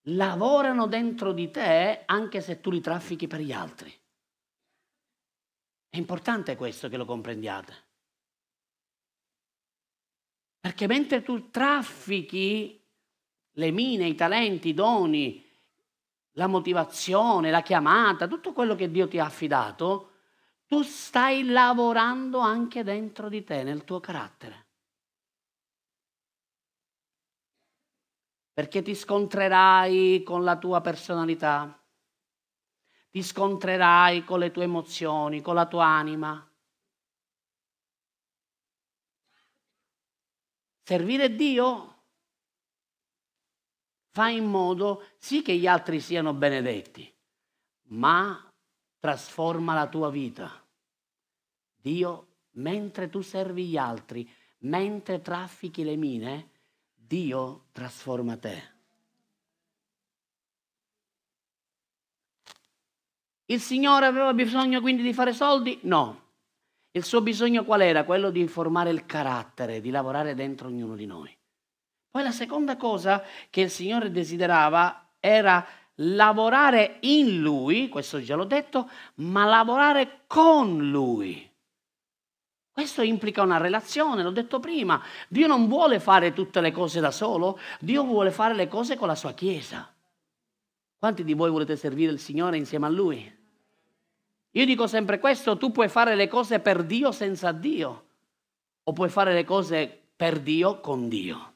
lavorano 0.09 0.89
dentro 0.89 1.31
di 1.33 1.49
te 1.53 2.03
anche 2.07 2.41
se 2.41 2.61
tu 2.61 2.73
li 2.73 2.81
traffichi 2.81 3.29
per 3.29 3.39
gli 3.39 3.53
altri. 3.53 3.97
È 5.89 5.97
importante 5.97 6.57
questo 6.57 6.89
che 6.89 6.97
lo 6.97 7.05
comprendiate. 7.05 7.75
Perché 10.59 10.89
mentre 10.89 11.23
tu 11.23 11.51
traffichi 11.51 12.85
le 13.53 13.71
mine, 13.71 14.09
i 14.09 14.17
talenti, 14.17 14.71
i 14.71 14.75
doni, 14.75 15.50
la 16.33 16.47
motivazione, 16.47 17.51
la 17.51 17.63
chiamata, 17.63 18.29
tutto 18.29 18.53
quello 18.53 18.75
che 18.75 18.91
Dio 18.91 19.09
ti 19.09 19.19
ha 19.19 19.25
affidato, 19.25 20.11
tu 20.67 20.83
stai 20.83 21.45
lavorando 21.45 22.39
anche 22.39 22.85
dentro 22.85 23.29
di 23.29 23.43
te, 23.43 23.63
nel 23.63 23.85
tuo 23.85 23.99
carattere. 24.01 24.67
Perché 28.53 28.83
ti 28.83 28.95
scontrerai 28.95 30.23
con 30.23 30.45
la 30.45 30.57
tua 30.59 30.81
personalità, 30.81 31.77
ti 33.11 33.23
scontrerai 33.23 34.25
con 34.25 34.39
le 34.39 34.51
tue 34.53 34.65
emozioni, 34.65 35.41
con 35.41 35.55
la 35.55 35.67
tua 35.67 35.87
anima. 35.87 36.45
Servire 40.83 41.35
Dio 41.35 42.00
fa 44.11 44.29
in 44.29 44.45
modo 44.45 45.05
sì 45.19 45.43
che 45.43 45.57
gli 45.57 45.67
altri 45.67 46.01
siano 46.01 46.35
benedetti, 46.35 47.13
ma 47.89 48.51
trasforma 48.99 49.75
la 49.75 49.89
tua 49.89 50.11
vita. 50.11 50.51
Dio, 51.81 52.27
mentre 52.53 53.09
tu 53.09 53.21
servi 53.21 53.67
gli 53.67 53.77
altri, 53.77 54.29
mentre 54.61 55.23
traffichi 55.23 55.85
le 55.85 55.97
mine, 55.97 56.51
Dio 56.95 57.67
trasforma 57.73 58.37
te. 58.37 58.79
Il 63.47 63.61
Signore 63.61 64.07
aveva 64.07 64.33
bisogno 64.33 64.81
quindi 64.81 65.03
di 65.03 65.13
fare 65.13 65.33
soldi? 65.33 65.81
No. 65.83 66.29
Il 66.93 67.03
suo 67.03 67.21
bisogno 67.21 67.65
qual 67.65 67.81
era? 67.81 68.05
Quello 68.05 68.31
di 68.31 68.47
formare 68.47 68.91
il 68.91 69.07
carattere, 69.07 69.81
di 69.81 69.91
lavorare 69.91 70.35
dentro 70.35 70.69
ognuno 70.69 70.95
di 70.95 71.07
noi. 71.07 71.37
Poi 72.11 72.23
la 72.23 72.33
seconda 72.33 72.77
cosa 72.77 73.23
che 73.51 73.61
il 73.61 73.71
Signore 73.71 74.11
desiderava 74.11 75.11
era 75.21 75.65
lavorare 76.03 76.97
in 77.01 77.41
Lui, 77.41 77.89
questo 77.89 78.21
già 78.21 78.35
l'ho 78.35 78.45
detto, 78.45 78.89
ma 79.17 79.45
lavorare 79.45 80.23
con 80.27 80.91
Lui. 80.91 81.49
Questo 82.73 83.03
implica 83.03 83.43
una 83.43 83.59
relazione, 83.59 84.23
l'ho 84.23 84.31
detto 84.31 84.59
prima. 84.59 85.03
Dio 85.29 85.47
non 85.47 85.69
vuole 85.69 86.01
fare 86.01 86.33
tutte 86.33 86.61
le 86.61 86.73
cose 86.73 87.01
da 87.01 87.11
solo, 87.11 87.59
Dio 87.79 88.05
vuole 88.05 88.31
fare 88.31 88.55
le 88.55 88.69
cose 88.69 88.97
con 88.97 89.09
la 89.09 89.15
sua 89.15 89.33
Chiesa. 89.33 89.93
Quanti 90.99 91.25
di 91.25 91.35
voi 91.35 91.51
volete 91.51 91.77
servire 91.77 92.13
il 92.13 92.19
Signore 92.19 92.57
insieme 92.57 92.87
a 92.87 92.91
Lui? 92.91 93.39
Io 94.53 94.65
dico 94.65 94.87
sempre 94.87 95.19
questo, 95.19 95.57
tu 95.57 95.71
puoi 95.71 95.89
fare 95.89 96.15
le 96.15 96.27
cose 96.27 96.59
per 96.59 96.83
Dio 96.83 97.13
senza 97.13 97.53
Dio, 97.53 98.07
o 98.83 98.93
puoi 98.93 99.09
fare 99.09 99.33
le 99.33 99.45
cose 99.45 100.01
per 100.17 100.41
Dio 100.41 100.81
con 100.81 101.09
Dio. 101.09 101.50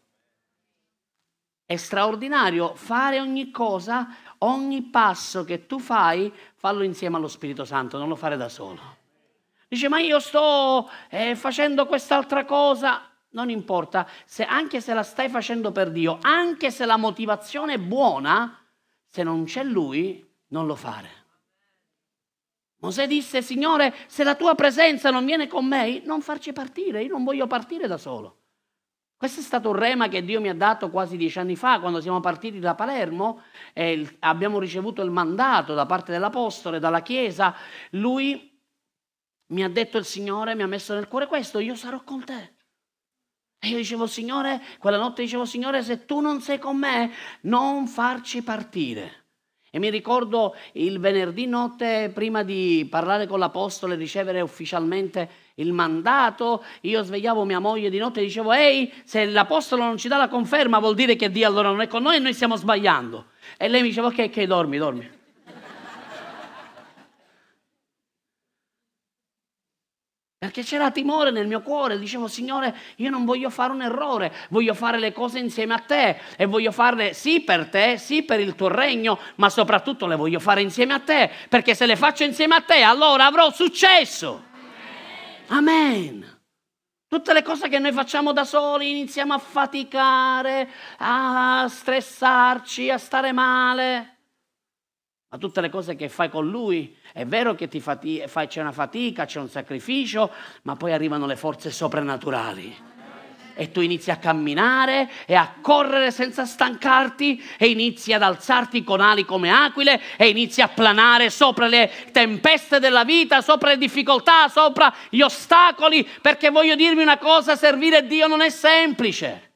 È 1.67 1.77
straordinario 1.77 2.75
fare 2.75 3.21
ogni 3.21 3.51
cosa, 3.51 4.15
ogni 4.39 4.83
passo 4.83 5.45
che 5.45 5.67
tu 5.67 5.79
fai, 5.79 6.31
fallo 6.57 6.83
insieme 6.83 7.17
allo 7.17 7.29
Spirito 7.29 7.65
Santo, 7.65 7.97
non 7.97 8.09
lo 8.09 8.17
fare 8.17 8.37
da 8.37 8.51
solo. 8.51 9.03
Dice, 9.67 9.89
ma 9.89 9.99
io 9.99 10.21
sto 10.21 10.91
eh, 11.09 11.35
facendo 11.35 11.87
quest'altra 11.87 12.45
cosa. 12.45 13.09
Non 13.31 13.51
importa, 13.51 14.07
se, 14.27 14.45
anche 14.45 14.81
se 14.81 14.95
la 14.95 15.03
stai 15.03 15.29
facendo 15.29 15.73
per 15.73 15.91
Dio, 15.91 16.19
anche 16.21 16.71
se 16.71 16.85
la 16.85 16.97
motivazione 16.97 17.75
è 17.75 17.79
buona, 17.79 18.63
se 19.09 19.23
non 19.23 19.45
c'è 19.45 19.65
Lui, 19.65 20.25
non 20.49 20.67
lo 20.67 20.77
fare. 20.77 21.23
Mosè 22.79 23.09
disse, 23.09 23.41
Signore, 23.41 23.95
se 24.07 24.23
la 24.23 24.35
tua 24.35 24.55
presenza 24.55 25.11
non 25.11 25.25
viene 25.25 25.49
con 25.49 25.67
me, 25.67 26.03
non 26.05 26.21
farci 26.21 26.53
partire, 26.53 27.03
io 27.03 27.11
non 27.11 27.25
voglio 27.25 27.47
partire 27.47 27.87
da 27.87 27.97
solo. 27.97 28.44
Questo 29.25 29.41
è 29.41 29.45
stato 29.45 29.71
un 29.71 29.77
rema 29.77 30.09
che 30.09 30.23
Dio 30.23 30.39
mi 30.39 30.51
ha 30.51 30.55
dato 30.55 30.91
quasi 30.91 31.17
dieci 31.17 31.39
anni 31.39 31.57
fa, 31.57 31.81
quando 31.81 31.99
siamo 32.03 32.21
partiti 32.21 32.59
da 32.59 32.75
Palermo 32.75 33.45
e 33.73 34.17
abbiamo 34.19 34.59
ricevuto 34.59 35.01
il 35.01 35.11
mandato 35.11 35.73
da 35.73 35.87
parte 35.87 36.13
dell'Apostolo, 36.13 36.79
dalla 36.79 37.01
Chiesa. 37.01 37.55
Lui 37.93 38.61
mi 39.47 39.65
ha 39.65 39.71
detto 39.71 39.97
il 39.97 40.05
Signore, 40.05 40.55
mi 40.55 40.61
ha 40.61 40.67
messo 40.67 40.93
nel 40.93 41.09
cuore 41.09 41.27
questo, 41.27 41.59
io 41.59 41.75
sarò 41.75 42.05
con 42.05 42.23
te. 42.23 42.57
E 43.61 43.69
io 43.69 43.79
dicevo, 43.79 44.07
Signore, 44.07 44.61
quella 44.79 44.99
notte 44.99 45.23
dicevo, 45.23 45.47
Signore, 45.47 45.83
se 45.83 46.05
tu 46.05 46.21
non 46.21 46.43
sei 46.43 46.59
con 46.59 46.77
me, 46.77 47.11
non 47.45 47.87
farci 47.87 48.43
partire. 48.43 49.29
E 49.71 49.79
mi 49.79 49.89
ricordo 49.89 50.55
il 50.73 50.99
venerdì 50.99 51.47
notte, 51.47 52.11
prima 52.13 52.43
di 52.43 52.87
parlare 52.91 53.27
con 53.27 53.39
l'Apostolo 53.39 53.95
e 53.95 53.97
ricevere 53.97 54.43
ufficialmente 54.43 55.31
il 55.57 55.73
mandato, 55.73 56.65
io 56.83 57.03
svegliavo 57.03 57.45
mia 57.45 57.61
moglie 57.61 57.91
di 57.91 57.99
notte 57.99 58.21
e 58.21 58.25
dicevo, 58.25 58.53
ehi, 58.53 58.93
se 59.05 59.27
l'Apostolo 59.27 59.85
non 59.85 59.97
ci 59.97 60.09
dà 60.09 60.17
la 60.17 60.29
conferma 60.29 60.79
vuol 60.79 60.95
dire 60.95 61.15
che 61.15 61.31
Dio 61.31 61.47
allora 61.47 61.69
non 61.69 61.81
è 61.81 61.87
con 61.87 62.03
noi 62.03 62.17
e 62.17 62.19
noi 62.19 62.35
stiamo 62.35 62.57
sbagliando. 62.57 63.27
E 63.57 63.69
lei 63.69 63.83
mi 63.83 63.89
diceva, 63.89 64.09
ok, 64.09 64.19
ok, 64.19 64.43
dormi, 64.43 64.79
dormi. 64.79 65.11
Perché 70.45 70.63
c'era 70.63 70.91
timore 70.91 71.31
nel 71.31 71.47
mio 71.47 71.63
cuore, 71.63 71.99
dicevo 71.99 72.29
Signore, 72.29 72.77
io 72.97 73.09
non 73.09 73.25
voglio 73.25 73.49
fare 73.49 73.73
un 73.73 73.81
errore, 73.81 74.31
voglio 74.51 74.75
fare 74.75 74.99
le 74.99 75.11
cose 75.11 75.39
insieme 75.39 75.73
a 75.73 75.79
te 75.79 76.19
e 76.37 76.45
voglio 76.45 76.71
farle 76.71 77.15
sì 77.15 77.41
per 77.41 77.69
te, 77.71 77.97
sì 77.97 78.25
per 78.25 78.41
il 78.41 78.55
tuo 78.55 78.69
regno, 78.69 79.19
ma 79.37 79.49
soprattutto 79.49 80.07
le 80.07 80.17
voglio 80.17 80.41
fare 80.41 80.61
insieme 80.61 80.93
a 80.93 80.99
te, 80.99 81.31
perché 81.49 81.75
se 81.75 81.87
le 81.87 81.97
faccio 81.97 82.25
insieme 82.25 82.57
a 82.57 82.61
te 82.61 82.83
allora 82.83 83.25
avrò 83.25 83.51
successo. 83.51 84.53
Amen. 85.49 86.25
Tutte 87.07 87.33
le 87.33 87.43
cose 87.43 87.69
che 87.69 87.79
noi 87.79 87.93
facciamo 87.93 88.33
da 88.33 88.45
soli 88.45 88.91
iniziamo 88.91 89.35
a 89.35 89.39
faticare, 89.39 90.69
a 90.99 91.67
stressarci, 91.69 92.91
a 92.91 92.99
stare 92.99 93.33
male. 93.33 94.19
Ma 95.29 95.39
tutte 95.39 95.61
le 95.61 95.69
cose 95.69 95.97
che 95.97 96.09
fai 96.09 96.29
con 96.29 96.49
lui, 96.49 96.97
è 97.13 97.27
vero 97.27 97.55
che 97.55 97.69
ti 97.69 97.81
fati- 97.81 98.23
fai, 98.27 98.47
c'è 98.47 98.61
una 98.61 98.73
fatica, 98.73 99.27
c'è 99.27 99.41
un 99.41 99.49
sacrificio, 99.49 100.31
ma 100.63 100.77
poi 100.77 100.93
arrivano 100.93 101.27
le 101.27 101.37
forze 101.37 101.71
soprannaturali 101.71 102.94
e 103.55 103.71
tu 103.71 103.81
inizi 103.81 104.11
a 104.11 104.17
camminare 104.17 105.11
e 105.27 105.35
a 105.35 105.55
correre 105.61 106.11
senza 106.11 106.45
stancarti 106.45 107.43
e 107.59 107.69
inizi 107.69 108.13
ad 108.13 108.23
alzarti 108.23 108.85
con 108.85 109.01
ali 109.01 109.25
come 109.25 109.51
aquile 109.51 110.01
e 110.17 110.29
inizi 110.29 110.61
a 110.61 110.69
planare 110.69 111.31
sopra 111.31 111.67
le 111.67 111.91
tempeste 112.13 112.79
della 112.79 113.05
vita, 113.05 113.41
sopra 113.41 113.71
le 113.71 113.79
difficoltà, 113.79 114.49
sopra 114.49 114.93
gli 115.09 115.21
ostacoli, 115.21 116.07
perché 116.21 116.51
voglio 116.51 116.75
dirvi 116.75 117.03
una 117.03 117.19
cosa, 117.19 117.57
servire 117.57 118.07
Dio 118.07 118.27
non 118.27 118.41
è 118.41 118.51
semplice. 118.51 119.54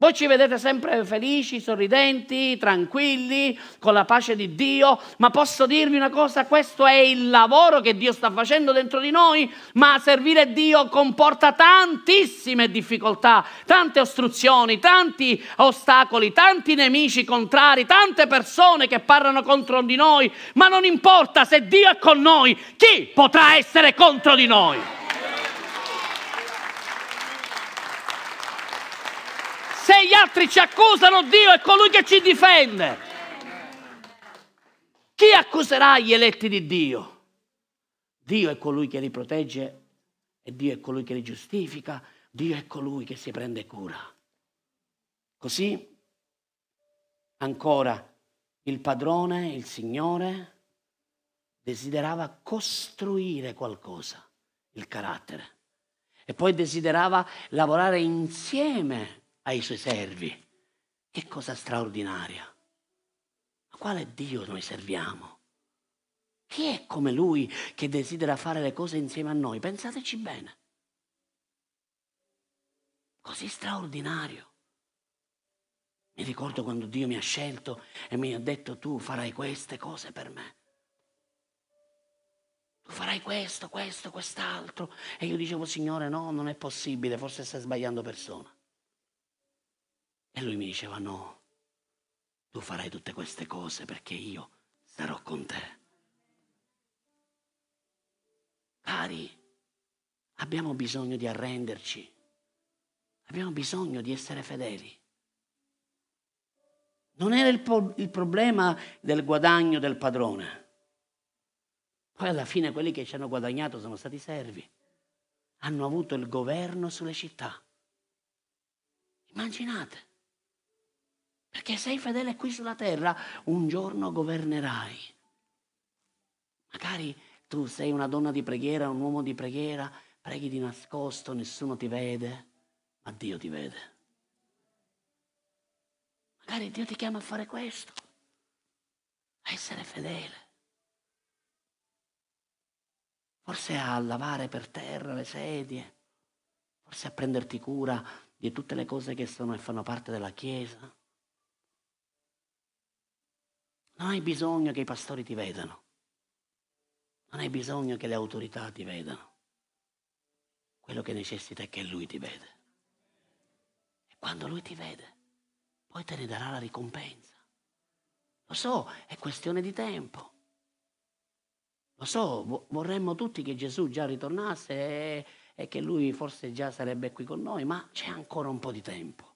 Voi 0.00 0.14
ci 0.14 0.26
vedete 0.26 0.56
sempre 0.56 1.04
felici, 1.04 1.60
sorridenti, 1.60 2.56
tranquilli, 2.56 3.58
con 3.78 3.92
la 3.92 4.06
pace 4.06 4.34
di 4.34 4.54
Dio, 4.54 4.98
ma 5.18 5.28
posso 5.28 5.66
dirvi 5.66 5.96
una 5.96 6.08
cosa, 6.08 6.46
questo 6.46 6.86
è 6.86 6.94
il 6.94 7.28
lavoro 7.28 7.82
che 7.82 7.94
Dio 7.94 8.10
sta 8.14 8.30
facendo 8.30 8.72
dentro 8.72 8.98
di 8.98 9.10
noi, 9.10 9.52
ma 9.74 9.98
servire 9.98 10.54
Dio 10.54 10.88
comporta 10.88 11.52
tantissime 11.52 12.70
difficoltà, 12.70 13.44
tante 13.66 14.00
ostruzioni, 14.00 14.78
tanti 14.78 15.44
ostacoli, 15.56 16.32
tanti 16.32 16.74
nemici 16.74 17.22
contrari, 17.22 17.84
tante 17.84 18.26
persone 18.26 18.86
che 18.86 19.00
parlano 19.00 19.42
contro 19.42 19.82
di 19.82 19.96
noi, 19.96 20.32
ma 20.54 20.68
non 20.68 20.86
importa 20.86 21.44
se 21.44 21.66
Dio 21.66 21.90
è 21.90 21.98
con 21.98 22.22
noi, 22.22 22.58
chi 22.78 23.10
potrà 23.12 23.56
essere 23.56 23.92
contro 23.92 24.34
di 24.34 24.46
noi? 24.46 24.99
Se 29.90 30.06
gli 30.06 30.12
altri 30.12 30.48
ci 30.48 30.60
accusano, 30.60 31.24
Dio 31.24 31.50
è 31.50 31.60
colui 31.60 31.90
che 31.90 32.04
ci 32.04 32.20
difende. 32.20 32.96
Chi 35.16 35.32
accuserà 35.32 35.98
gli 35.98 36.12
eletti 36.12 36.48
di 36.48 36.64
Dio? 36.64 37.24
Dio 38.16 38.50
è 38.50 38.56
colui 38.56 38.86
che 38.86 39.00
li 39.00 39.10
protegge 39.10 39.82
e 40.42 40.54
Dio 40.54 40.74
è 40.74 40.78
colui 40.78 41.02
che 41.02 41.12
li 41.12 41.24
giustifica, 41.24 42.00
Dio 42.30 42.54
è 42.54 42.68
colui 42.68 43.04
che 43.04 43.16
si 43.16 43.32
prende 43.32 43.66
cura. 43.66 43.98
Così, 45.36 45.98
ancora, 47.38 48.14
il 48.62 48.78
padrone, 48.78 49.54
il 49.54 49.64
Signore, 49.64 50.58
desiderava 51.60 52.28
costruire 52.40 53.54
qualcosa, 53.54 54.24
il 54.74 54.86
carattere, 54.86 55.56
e 56.24 56.32
poi 56.32 56.54
desiderava 56.54 57.26
lavorare 57.48 57.98
insieme 57.98 59.19
ai 59.42 59.60
suoi 59.60 59.78
servi. 59.78 60.48
Che 61.10 61.26
cosa 61.26 61.54
straordinaria. 61.54 62.44
Ma 63.70 63.76
quale 63.78 64.14
Dio 64.14 64.44
noi 64.46 64.60
serviamo? 64.60 65.38
Chi 66.46 66.66
è 66.66 66.86
come 66.86 67.12
Lui 67.12 67.50
che 67.74 67.88
desidera 67.88 68.36
fare 68.36 68.60
le 68.60 68.72
cose 68.72 68.96
insieme 68.96 69.30
a 69.30 69.34
noi? 69.34 69.60
Pensateci 69.60 70.16
bene. 70.16 70.58
Così 73.20 73.48
straordinario. 73.48 74.48
Mi 76.14 76.24
ricordo 76.24 76.64
quando 76.64 76.86
Dio 76.86 77.06
mi 77.06 77.16
ha 77.16 77.20
scelto 77.20 77.84
e 78.08 78.16
mi 78.16 78.34
ha 78.34 78.40
detto 78.40 78.78
tu 78.78 78.98
farai 78.98 79.32
queste 79.32 79.78
cose 79.78 80.12
per 80.12 80.30
me. 80.30 80.56
Tu 82.82 82.90
farai 82.90 83.20
questo, 83.20 83.68
questo, 83.68 84.10
quest'altro. 84.10 84.92
E 85.18 85.26
io 85.26 85.36
dicevo, 85.36 85.64
Signore, 85.64 86.08
no, 86.08 86.30
non 86.30 86.48
è 86.48 86.54
possibile, 86.56 87.16
forse 87.16 87.44
stai 87.44 87.60
sbagliando 87.60 88.02
persona. 88.02 88.52
E 90.32 90.42
lui 90.42 90.56
mi 90.56 90.66
diceva 90.66 90.98
no, 90.98 91.40
tu 92.50 92.60
farai 92.60 92.88
tutte 92.88 93.12
queste 93.12 93.46
cose 93.46 93.84
perché 93.84 94.14
io 94.14 94.50
sarò 94.84 95.20
con 95.22 95.46
te. 95.46 95.78
Cari, 98.80 99.30
abbiamo 100.36 100.74
bisogno 100.74 101.16
di 101.16 101.26
arrenderci, 101.26 102.12
abbiamo 103.26 103.50
bisogno 103.50 104.00
di 104.00 104.12
essere 104.12 104.42
fedeli. 104.42 104.98
Non 107.12 107.34
era 107.34 107.48
il, 107.48 107.60
po- 107.60 107.92
il 107.98 108.08
problema 108.08 108.76
del 109.00 109.24
guadagno 109.24 109.78
del 109.78 109.96
padrone. 109.96 110.68
Poi 112.12 112.28
alla 112.28 112.44
fine 112.44 112.72
quelli 112.72 112.92
che 112.92 113.04
ci 113.04 113.14
hanno 113.14 113.28
guadagnato 113.28 113.78
sono 113.78 113.96
stati 113.96 114.18
servi. 114.18 114.68
Hanno 115.58 115.84
avuto 115.84 116.14
il 116.14 116.28
governo 116.28 116.88
sulle 116.88 117.12
città. 117.12 117.62
Immaginate. 119.32 120.08
Perché 121.50 121.76
sei 121.76 121.98
fedele 121.98 122.36
qui 122.36 122.50
sulla 122.50 122.74
terra, 122.74 123.14
un 123.44 123.68
giorno 123.68 124.12
governerai. 124.12 125.14
Magari 126.72 127.14
tu 127.48 127.66
sei 127.66 127.90
una 127.90 128.06
donna 128.06 128.30
di 128.30 128.44
preghiera, 128.44 128.88
un 128.88 129.00
uomo 129.00 129.22
di 129.22 129.34
preghiera, 129.34 129.92
preghi 130.20 130.48
di 130.48 130.60
nascosto, 130.60 131.32
nessuno 131.32 131.76
ti 131.76 131.88
vede, 131.88 132.46
ma 133.02 133.10
Dio 133.10 133.36
ti 133.38 133.48
vede. 133.48 133.98
Magari 136.38 136.70
Dio 136.70 136.84
ti 136.84 136.94
chiama 136.94 137.18
a 137.18 137.22
fare 137.22 137.46
questo, 137.46 137.92
a 139.42 139.52
essere 139.52 139.82
fedele. 139.82 140.48
Forse 143.42 143.76
a 143.76 143.98
lavare 143.98 144.46
per 144.46 144.68
terra 144.68 145.12
le 145.12 145.24
sedie, 145.24 145.96
forse 146.82 147.08
a 147.08 147.10
prenderti 147.10 147.58
cura 147.58 148.00
di 148.36 148.52
tutte 148.52 148.76
le 148.76 148.84
cose 148.84 149.14
che 149.14 149.26
sono 149.26 149.54
e 149.54 149.58
fanno 149.58 149.82
parte 149.82 150.12
della 150.12 150.30
Chiesa. 150.30 150.94
Non 154.00 154.08
hai 154.08 154.22
bisogno 154.22 154.72
che 154.72 154.80
i 154.80 154.84
pastori 154.84 155.22
ti 155.22 155.34
vedano. 155.34 155.82
Non 157.32 157.42
hai 157.42 157.50
bisogno 157.50 157.98
che 157.98 158.06
le 158.06 158.14
autorità 158.14 158.70
ti 158.70 158.82
vedano. 158.82 159.28
Quello 160.80 161.02
che 161.02 161.12
necessita 161.12 161.62
è 161.62 161.68
che 161.68 161.82
Lui 161.82 162.06
ti 162.06 162.18
vede. 162.18 162.48
E 164.08 164.16
quando 164.18 164.48
Lui 164.48 164.62
ti 164.62 164.74
vede, 164.74 165.04
poi 165.86 166.02
te 166.04 166.16
ne 166.16 166.24
darà 166.24 166.48
la 166.48 166.58
ricompensa. 166.58 167.34
Lo 168.46 168.54
so, 168.54 168.88
è 169.06 169.18
questione 169.18 169.60
di 169.60 169.74
tempo. 169.74 170.32
Lo 171.96 172.04
so, 172.06 172.66
vorremmo 172.70 173.14
tutti 173.14 173.42
che 173.42 173.54
Gesù 173.54 173.90
già 173.90 174.06
ritornasse 174.06 174.72
e, 174.72 175.26
e 175.54 175.68
che 175.68 175.82
Lui 175.82 176.14
forse 176.14 176.52
già 176.52 176.70
sarebbe 176.70 177.12
qui 177.12 177.24
con 177.24 177.42
noi, 177.42 177.66
ma 177.66 177.86
c'è 177.92 178.08
ancora 178.08 178.48
un 178.48 178.60
po' 178.60 178.72
di 178.72 178.80
tempo. 178.80 179.29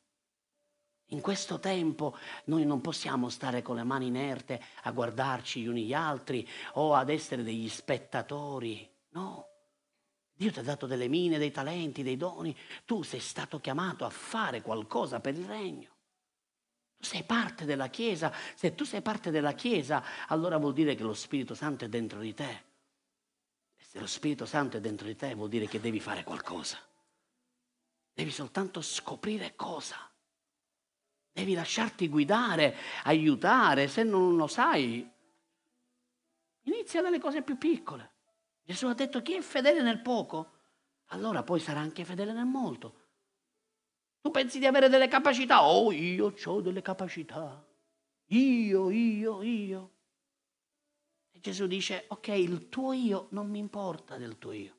In 1.15 1.21
questo 1.21 1.61
tempo 1.61 2.17
noi 2.47 2.67
non 2.67 2.81
possiamo 2.81 3.29
stare 3.29 3.63
con 3.63 3.77
le 3.77 3.85
mani 3.85 4.09
inerte 4.09 4.61
a 4.83 4.91
guardarci 4.91 5.63
gli 5.63 5.69
uni 5.69 5.85
gli 5.85 5.95
altri 5.95 6.47
o 6.73 6.93
ad 6.93 7.09
essere 7.09 7.45
degli 7.45 7.69
spettatori. 7.69 8.91
No. 9.11 9.47
Dio 10.33 10.51
ti 10.51 10.59
ha 10.59 10.65
dato 10.65 10.87
delle 10.87 11.07
mine, 11.07 11.39
dei 11.39 11.53
talenti, 11.53 12.03
dei 12.03 12.17
doni. 12.17 12.55
Tu 12.85 13.05
sei 13.05 13.21
stato 13.21 13.61
chiamato 13.61 14.05
a 14.05 14.11
fare 14.11 14.61
qualcosa 14.61 15.21
per 15.21 15.39
il 15.39 15.47
regno. 15.47 15.89
Tu 16.97 17.05
sei 17.05 17.23
parte 17.23 17.65
della 17.65 17.87
Chiesa. 17.87 18.35
Se 18.57 18.75
tu 18.75 18.83
sei 18.83 19.01
parte 19.01 19.31
della 19.31 19.53
Chiesa, 19.53 20.03
allora 20.27 20.57
vuol 20.57 20.73
dire 20.73 20.97
che 20.97 21.05
lo 21.05 21.15
Spirito 21.15 21.55
Santo 21.55 21.85
è 21.85 21.89
dentro 21.89 22.19
di 22.19 22.35
te. 22.35 22.65
E 23.77 23.85
se 23.85 24.01
lo 24.01 24.09
Spirito 24.09 24.47
Santo 24.47 24.79
è 24.79 24.81
dentro 24.81 25.07
di 25.07 25.15
te, 25.15 25.33
vuol 25.37 25.49
dire 25.49 25.69
che 25.69 25.79
devi 25.79 26.01
fare 26.01 26.25
qualcosa. 26.25 26.77
Devi 28.13 28.33
soltanto 28.33 28.81
scoprire 28.81 29.55
cosa. 29.55 30.09
Devi 31.35 31.55
lasciarti 31.55 32.09
guidare, 32.09 32.77
aiutare. 33.03 33.89
Se 33.89 34.05
non 34.05 34.37
lo 34.37 34.47
sai, 34.47 35.11
inizia 36.63 37.03
dalle 37.03 37.19
cose 37.19 37.43
più 37.43 37.59
piccole. 37.59 38.13
Gesù 38.63 38.87
ha 38.87 38.95
detto 38.95 39.21
chi 39.21 39.35
è 39.35 39.41
fedele 39.41 39.83
nel 39.83 40.01
poco, 40.01 40.53
allora 41.07 41.43
poi 41.43 41.59
sarà 41.59 41.81
anche 41.81 42.05
fedele 42.05 42.33
nel 42.33 42.47
molto. 42.47 43.03
Tu 44.21 44.31
pensi 44.31 44.61
di 44.61 44.67
avere 44.67 44.89
delle 44.89 45.09
capacità? 45.09 45.67
Oh, 45.67 45.91
io 45.91 46.33
ho 46.45 46.61
delle 46.61 46.83
capacità. 46.83 47.67
Io, 48.27 48.91
io, 48.91 49.43
io. 49.43 49.93
E 51.33 51.41
Gesù 51.41 51.67
dice, 51.67 52.05
ok, 52.07 52.29
il 52.29 52.69
tuo 52.69 52.93
io 52.93 53.27
non 53.31 53.51
mi 53.51 53.59
importa 53.59 54.17
del 54.19 54.39
tuo 54.39 54.53
io. 54.53 54.77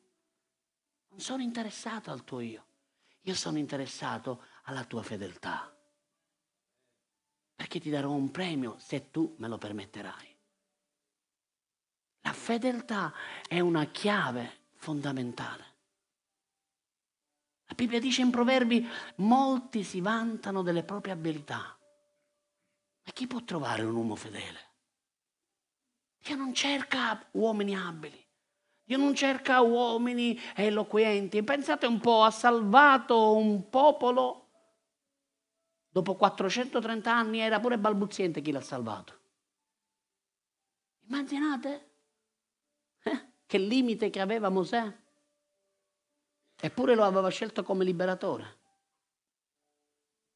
Non 1.10 1.20
sono 1.20 1.44
interessato 1.44 2.12
al 2.12 2.24
tuo 2.24 2.40
io. 2.40 2.66
Io 3.24 3.36
sono 3.36 3.58
interessato 3.58 4.46
alla 4.64 4.86
tua 4.86 5.04
fedeltà. 5.04 5.75
Perché 7.56 7.80
ti 7.80 7.90
darò 7.90 8.12
un 8.12 8.32
premio 8.32 8.76
se 8.80 9.10
tu 9.12 9.36
me 9.38 9.48
lo 9.48 9.58
permetterai. 9.58 10.36
La 12.22 12.34
fedeltà 12.34 13.14
è 13.48 13.60
una 13.60 13.86
chiave 13.86 14.64
fondamentale. 14.74 15.74
La 17.68 17.76
Bibbia 17.76 18.00
dice 18.00 18.22
in 18.22 18.30
Proverbi, 18.30 18.88
molti 19.18 19.84
si 19.84 20.02
vantano 20.02 20.62
delle 20.62 20.84
proprie 20.84 21.14
abilità. 21.14 21.78
Ma 23.06 23.12
chi 23.12 23.28
può 23.28 23.44
trovare 23.44 23.84
un 23.84 23.96
uomo 23.96 24.16
fedele? 24.16 24.74
Dio 26.18 26.36
non 26.36 26.54
cerca 26.54 27.28
uomini 27.32 27.76
abili. 27.76 28.24
Dio 28.84 28.98
non 28.98 29.16
cerca 29.16 29.62
uomini 29.62 30.40
eloquenti. 30.56 31.44
Pensate 31.44 31.86
un 31.86 32.00
po', 32.00 32.24
ha 32.24 32.32
salvato 32.32 33.36
un 33.36 33.70
popolo. 33.70 34.45
Dopo 35.96 36.16
430 36.16 37.10
anni 37.10 37.40
era 37.40 37.62
pure 37.62 37.78
balbuziente 37.78 38.42
chi 38.42 38.52
l'ha 38.52 38.60
salvato. 38.60 39.18
Immaginate 41.08 41.90
eh? 43.02 43.28
che 43.46 43.58
limite 43.58 44.10
che 44.10 44.20
aveva 44.20 44.50
Mosè. 44.50 44.94
Eppure 46.60 46.96
lo 46.96 47.06
aveva 47.06 47.30
scelto 47.30 47.64
come 47.64 47.86
liberatore. 47.86 48.58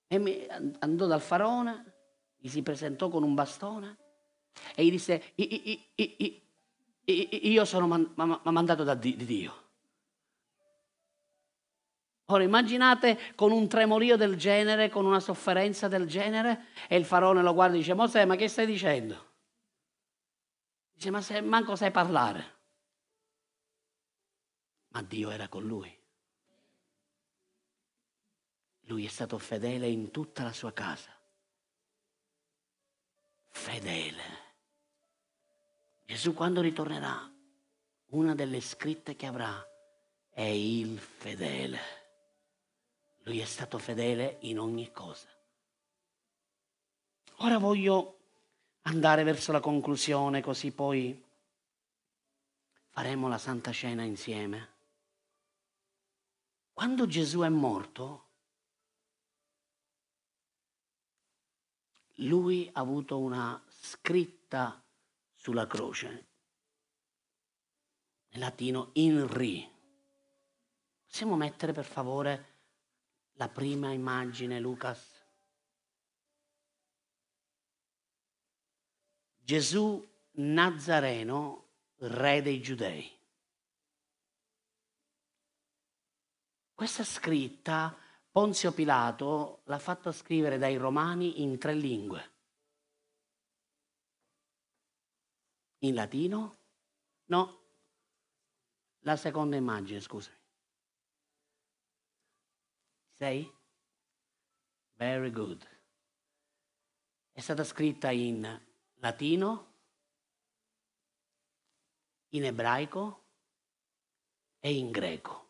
E 0.07 0.47
andò 0.79 1.07
dal 1.07 1.19
faraone, 1.19 1.93
gli 2.37 2.47
si 2.47 2.63
presentò 2.63 3.09
con 3.09 3.23
un 3.23 3.33
bastone 3.33 3.97
e 4.73 4.85
gli 4.85 4.91
disse, 4.91 5.33
io 7.03 7.65
sono 7.65 7.85
mandato 8.43 8.85
da 8.85 8.95
Dio. 8.95 9.68
Ora 12.31 12.43
immaginate 12.43 13.33
con 13.33 13.51
un 13.51 13.67
tremorio 13.67 14.15
del 14.15 14.35
genere, 14.35 14.89
con 14.89 15.05
una 15.05 15.19
sofferenza 15.19 15.87
del 15.87 16.07
genere, 16.07 16.67
e 16.87 16.95
il 16.95 17.05
faraone 17.05 17.41
lo 17.41 17.53
guarda 17.53 17.75
e 17.75 17.79
dice, 17.79 17.95
Mosè, 17.95 18.25
ma 18.25 18.35
che 18.35 18.47
stai 18.47 18.67
dicendo? 18.67 19.27
Dice, 20.93 21.09
ma 21.09 21.21
se 21.21 21.41
manco 21.41 21.75
sai 21.75 21.89
parlare. 21.89 22.57
Ma 24.89 25.01
Dio 25.01 25.31
era 25.31 25.47
con 25.47 25.63
lui. 25.63 25.95
Lui 28.81 29.05
è 29.05 29.09
stato 29.09 29.39
fedele 29.39 29.87
in 29.87 30.11
tutta 30.11 30.43
la 30.43 30.53
sua 30.53 30.71
casa. 30.71 31.11
Fedele. 33.47 34.23
Gesù 36.05 36.35
quando 36.35 36.61
ritornerà, 36.61 37.31
una 38.11 38.35
delle 38.35 38.61
scritte 38.61 39.15
che 39.15 39.25
avrà 39.25 39.63
è 40.29 40.41
il 40.41 40.99
fedele. 40.99 41.98
Lui 43.29 43.41
è 43.41 43.45
stato 43.45 43.77
fedele 43.77 44.39
in 44.41 44.57
ogni 44.57 44.91
cosa. 44.91 45.27
Ora 47.41 47.59
voglio 47.59 48.17
andare 48.81 49.21
verso 49.21 49.51
la 49.51 49.59
conclusione, 49.59 50.41
così 50.41 50.71
poi 50.71 51.23
faremo 52.87 53.27
la 53.27 53.37
Santa 53.37 53.71
Cena 53.71 54.01
insieme. 54.01 54.77
Quando 56.73 57.05
Gesù 57.05 57.41
è 57.41 57.49
morto, 57.49 58.29
lui 62.15 62.67
ha 62.73 62.79
avuto 62.79 63.19
una 63.19 63.63
scritta 63.69 64.83
sulla 65.35 65.67
croce, 65.67 66.27
in 68.29 68.39
latino 68.39 68.89
INRI. 68.93 69.71
Possiamo 71.05 71.35
mettere 71.35 71.73
per 71.73 71.85
favore 71.85 72.48
la 73.39 73.47
prima 73.47 73.91
immagine, 73.93 74.59
Lucas? 74.59 75.17
Gesù 79.37 80.05
Nazareno, 80.31 81.67
re 81.99 82.41
dei 82.41 82.61
giudei. 82.61 83.17
Questa 86.73 87.05
scritta 87.05 87.97
Ponzio 88.29 88.73
Pilato 88.73 89.61
l'ha 89.65 89.79
fatta 89.79 90.11
scrivere 90.11 90.57
dai 90.57 90.75
romani 90.75 91.41
in 91.41 91.57
tre 91.57 91.73
lingue. 91.73 92.31
In 95.79 95.93
latino? 95.95 96.57
No. 97.27 97.61
La 98.99 99.15
seconda 99.15 99.55
immagine, 99.55 100.01
scusami. 100.01 100.38
Sei? 103.19 103.51
Very 104.93 105.29
good. 105.29 105.67
È 107.33 107.41
stata 107.41 107.65
scritta 107.65 108.11
in 108.11 108.61
latino, 108.99 109.73
in 112.29 112.45
ebraico 112.45 113.25
e 114.61 114.73
in 114.73 114.89
greco. 114.89 115.49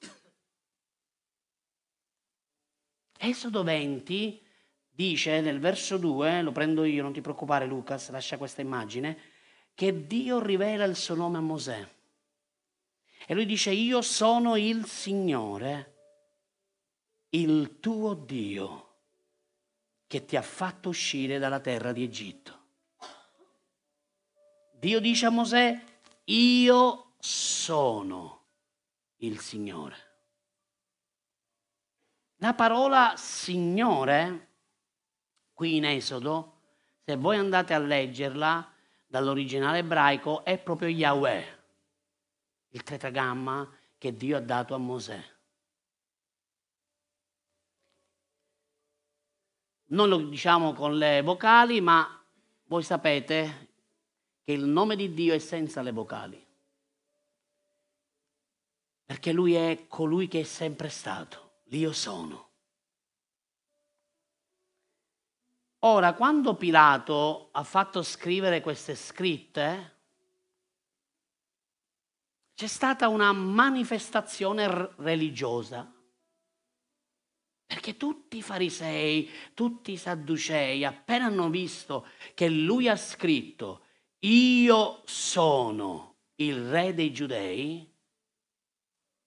Esodo 3.19 3.61
20 3.61 4.43
dice 4.89 5.39
nel 5.39 5.59
verso 5.59 5.97
2, 5.97 6.41
lo 6.41 6.51
prendo 6.51 6.83
io, 6.83 7.03
non 7.03 7.13
ti 7.13 7.21
preoccupare 7.21 7.67
Lucas, 7.67 8.09
lascia 8.09 8.39
questa 8.39 8.61
immagine, 8.61 9.15
che 9.75 10.07
Dio 10.07 10.43
rivela 10.43 10.85
il 10.85 10.95
suo 10.95 11.13
nome 11.13 11.37
a 11.37 11.41
Mosè. 11.41 11.87
E 13.27 13.33
lui 13.35 13.45
dice, 13.45 13.69
io 13.69 14.01
sono 14.01 14.55
il 14.55 14.87
Signore, 14.87 15.98
il 17.31 17.79
tuo 17.79 18.13
Dio, 18.13 18.87
che 20.07 20.25
ti 20.25 20.35
ha 20.35 20.41
fatto 20.41 20.89
uscire 20.89 21.37
dalla 21.37 21.59
terra 21.59 21.91
di 21.91 22.03
Egitto. 22.03 22.57
Dio 24.71 24.99
dice 24.99 25.25
a 25.27 25.29
Mosè, 25.29 25.83
io 26.25 27.13
sono 27.19 28.45
il 29.17 29.39
Signore. 29.39 30.07
La 32.37 32.53
parola 32.53 33.13
Signore, 33.17 34.47
qui 35.53 35.75
in 35.75 35.85
Esodo, 35.85 36.61
se 37.03 37.15
voi 37.17 37.37
andate 37.37 37.73
a 37.73 37.79
leggerla 37.79 38.73
dall'originale 39.05 39.79
ebraico, 39.79 40.45
è 40.45 40.57
proprio 40.57 40.87
Yahweh, 40.87 41.59
il 42.69 42.83
tetragramma 42.83 43.69
che 43.97 44.15
Dio 44.15 44.37
ha 44.37 44.41
dato 44.41 44.73
a 44.73 44.77
Mosè. 44.77 45.37
Non 49.91 50.09
lo 50.09 50.17
diciamo 50.17 50.73
con 50.73 50.97
le 50.97 51.21
vocali, 51.21 51.81
ma 51.81 52.23
voi 52.65 52.83
sapete 52.83 53.67
che 54.43 54.53
il 54.53 54.65
nome 54.65 54.95
di 54.95 55.13
Dio 55.13 55.33
è 55.33 55.39
senza 55.39 55.81
le 55.81 55.91
vocali. 55.91 56.47
Perché 59.05 59.31
Lui 59.31 59.53
è 59.53 59.85
colui 59.87 60.27
che 60.27 60.41
è 60.41 60.43
sempre 60.43 60.89
stato 60.89 61.47
l'io 61.69 61.91
sono. 61.91 62.47
Ora, 65.79 66.13
quando 66.13 66.55
Pilato 66.55 67.49
ha 67.51 67.63
fatto 67.63 68.03
scrivere 68.03 68.61
queste 68.61 68.95
scritte, 68.95 69.97
c'è 72.53 72.67
stata 72.67 73.07
una 73.07 73.31
manifestazione 73.31 74.93
religiosa. 74.97 75.89
Perché 77.69 77.97
tutti 77.97 78.37
i 78.37 78.41
farisei, 78.41 79.29
tutti 79.53 79.91
i 79.91 79.97
sadducei, 79.97 80.83
appena 80.83 81.25
hanno 81.25 81.51
visto 81.51 82.07
che 82.33 82.49
lui 82.49 82.89
ha 82.89 82.95
scritto 82.95 83.83
io 84.21 85.03
sono 85.05 86.15
il 86.37 86.67
re 86.67 86.95
dei 86.95 87.13
giudei, 87.13 87.87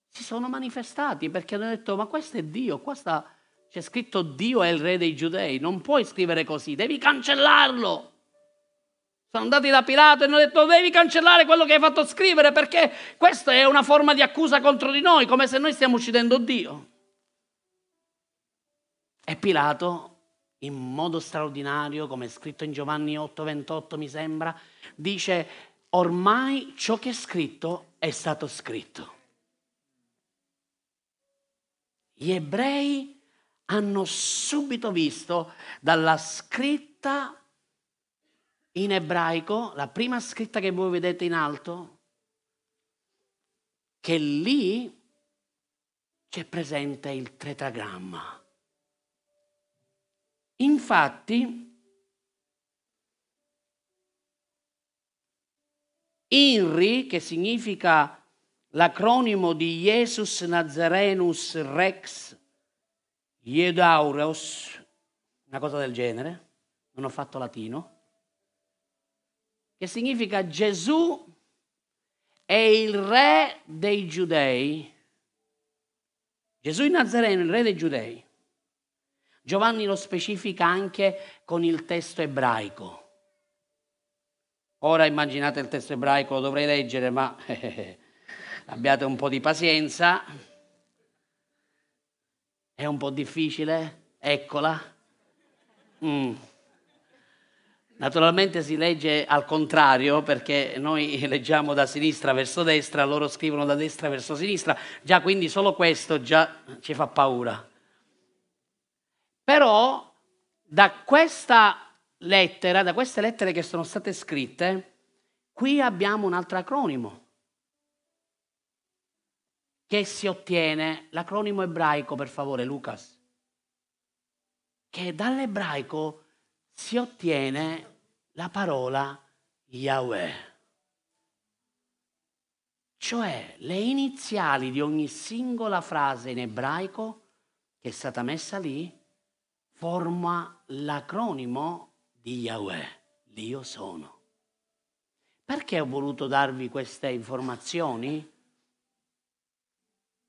si 0.09 0.25
sono 0.25 0.49
manifestati 0.49 1.31
perché 1.31 1.55
hanno 1.55 1.69
detto 1.69 1.95
ma 1.95 2.07
questo 2.07 2.39
è 2.39 2.43
Dio, 2.43 2.81
qua 2.81 2.97
sta, 2.97 3.25
c'è 3.71 3.81
scritto 3.81 4.23
Dio 4.23 4.61
è 4.65 4.71
il 4.71 4.81
re 4.81 4.99
dei 4.99 5.15
giudei, 5.15 5.61
non 5.61 5.81
puoi 5.81 6.05
scrivere 6.05 6.43
così, 6.43 6.75
devi 6.75 6.99
cancellarlo. 6.99 8.11
Sono 9.31 9.45
andati 9.45 9.71
da 9.71 9.85
Pilato 9.85 10.25
e 10.25 10.27
hanno 10.27 10.39
detto 10.39 10.65
devi 10.65 10.91
cancellare 10.91 11.47
quello 11.47 11.65
che 11.65 11.75
hai 11.75 11.81
fatto 11.81 12.05
scrivere 12.05 12.51
perché 12.51 12.93
questa 13.17 13.53
è 13.53 13.65
una 13.67 13.85
forma 13.85 14.15
di 14.15 14.21
accusa 14.21 14.61
contro 14.61 14.91
di 14.91 15.01
noi, 15.01 15.27
come 15.27 15.47
se 15.47 15.59
noi 15.59 15.73
stiamo 15.73 15.95
uccidendo 15.95 16.39
Dio. 16.39 16.89
E 19.33 19.37
Pilato, 19.37 20.19
in 20.59 20.75
modo 20.75 21.19
straordinario, 21.19 22.07
come 22.07 22.27
è 22.27 22.29
scritto 22.29 22.65
in 22.65 22.73
Giovanni 22.73 23.17
8:28 23.17 23.97
mi 23.97 24.07
sembra, 24.07 24.55
dice 24.95 25.49
ormai 25.89 26.75
ciò 26.77 26.99
che 26.99 27.09
è 27.09 27.13
scritto 27.15 27.95
è 27.97 28.11
stato 28.11 28.47
scritto. 28.47 29.15
Gli 32.13 32.31
ebrei 32.31 33.23
hanno 33.71 34.05
subito 34.05 34.93
visto 34.93 35.55
dalla 35.81 36.19
scritta 36.19 37.35
in 38.73 38.93
ebraico, 38.93 39.73
la 39.75 39.89
prima 39.89 40.21
scritta 40.21 40.61
che 40.61 40.73
voi 40.73 40.91
vedete 40.91 41.25
in 41.25 41.33
alto, 41.33 42.01
che 43.99 44.19
lì 44.19 44.95
c'è 46.29 46.45
presente 46.45 47.09
il 47.09 47.35
tetragramma. 47.39 48.41
Infatti, 50.57 51.63
INRI, 56.29 57.07
che 57.07 57.21
significa 57.21 58.23
l'acronimo 58.69 59.53
di 59.53 59.81
Jesus 59.81 60.43
Nazarenus 60.43 61.61
Rex 61.61 62.37
Iedaureus, 63.41 64.81
una 65.49 65.59
cosa 65.59 65.79
del 65.79 65.93
genere, 65.93 66.51
non 66.93 67.05
ho 67.05 67.09
fatto 67.09 67.39
latino, 67.39 68.01
che 69.77 69.87
significa 69.87 70.47
Gesù 70.47 71.27
è 72.45 72.55
il 72.55 72.97
re 72.97 73.61
dei 73.65 74.07
giudei. 74.07 74.91
Gesù 76.61 76.85
in 76.85 76.93
Nazareno, 76.93 77.43
il 77.43 77.51
re 77.51 77.63
dei 77.63 77.77
giudei. 77.77 78.25
Giovanni 79.45 79.87
lo 79.87 79.97
specifica 79.97 80.67
anche 80.67 81.41
con 81.45 81.65
il 81.65 81.85
testo 81.85 82.23
ebraico. 82.23 83.01
Ora 84.85 85.05
immaginate 85.05 85.59
il 85.59 85.69
testo 85.69 85.95
ebraico, 85.95 86.35
lo 86.35 86.41
dovrei 86.41 86.65
leggere, 86.65 87.11
ma 87.11 87.37
abbiate 88.67 89.05
un 89.05 89.17
po' 89.17 89.29
di 89.29 89.41
pazienza. 89.41 90.25
È 92.73 92.85
un 92.85 92.97
po' 92.97 93.11
difficile? 93.11 94.15
Eccola. 94.19 94.81
Mm. 96.05 96.35
Naturalmente 97.97 98.63
si 98.63 98.77
legge 98.77 99.25
al 99.25 99.45
contrario 99.45 100.23
perché 100.23 100.75
noi 100.79 101.27
leggiamo 101.27 101.75
da 101.75 101.87
sinistra 101.87 102.33
verso 102.33 102.63
destra, 102.63 103.05
loro 103.05 103.29
scrivono 103.29 103.65
da 103.65 103.75
destra 103.75 104.09
verso 104.09 104.35
sinistra, 104.35 104.77
già 105.03 105.21
quindi 105.21 105.49
solo 105.49 105.75
questo 105.75 106.21
già 106.21 106.63
ci 106.81 106.95
fa 106.95 107.07
paura. 107.07 107.71
Però 109.45 110.15
da 110.63 110.93
questa 111.05 111.77
lettera, 112.19 112.83
da 112.83 112.95
queste 112.95 113.21
lettere 113.21 113.53
che 113.53 113.63
sono 113.63 113.83
state 113.83 114.13
scritte, 114.13 114.99
qui 115.53 115.81
abbiamo 115.81 116.27
un 116.27 116.33
altro 116.33 116.59
acronimo 116.59 117.21
che 119.87 120.05
si 120.07 120.27
ottiene, 120.27 121.09
l'acronimo 121.11 121.61
ebraico 121.61 122.15
per 122.15 122.29
favore 122.29 122.65
Lucas, 122.65 123.21
che 124.89 125.15
dall'ebraico 125.15 126.25
si 126.73 126.97
ottiene 126.97 127.99
la 128.33 128.49
parola 128.49 129.23
Yahweh. 129.67 130.51
Cioè 132.97 133.57
le 133.59 133.75
iniziali 133.75 134.71
di 134.71 134.81
ogni 134.81 135.09
singola 135.09 135.83
frase 135.83 136.31
in 136.31 136.39
ebraico 136.39 137.27
che 137.79 137.91
è 137.91 137.93
stata 137.93 138.23
messa 138.23 138.59
lì 138.59 139.01
forma 139.83 140.63
l'acronimo 140.67 141.95
di 142.13 142.43
Yahweh, 142.43 142.87
l'Io 143.31 143.65
sono. 143.65 144.21
Perché 145.45 145.81
ho 145.81 145.87
voluto 145.87 146.29
darvi 146.29 146.69
queste 146.69 147.11
informazioni? 147.11 148.31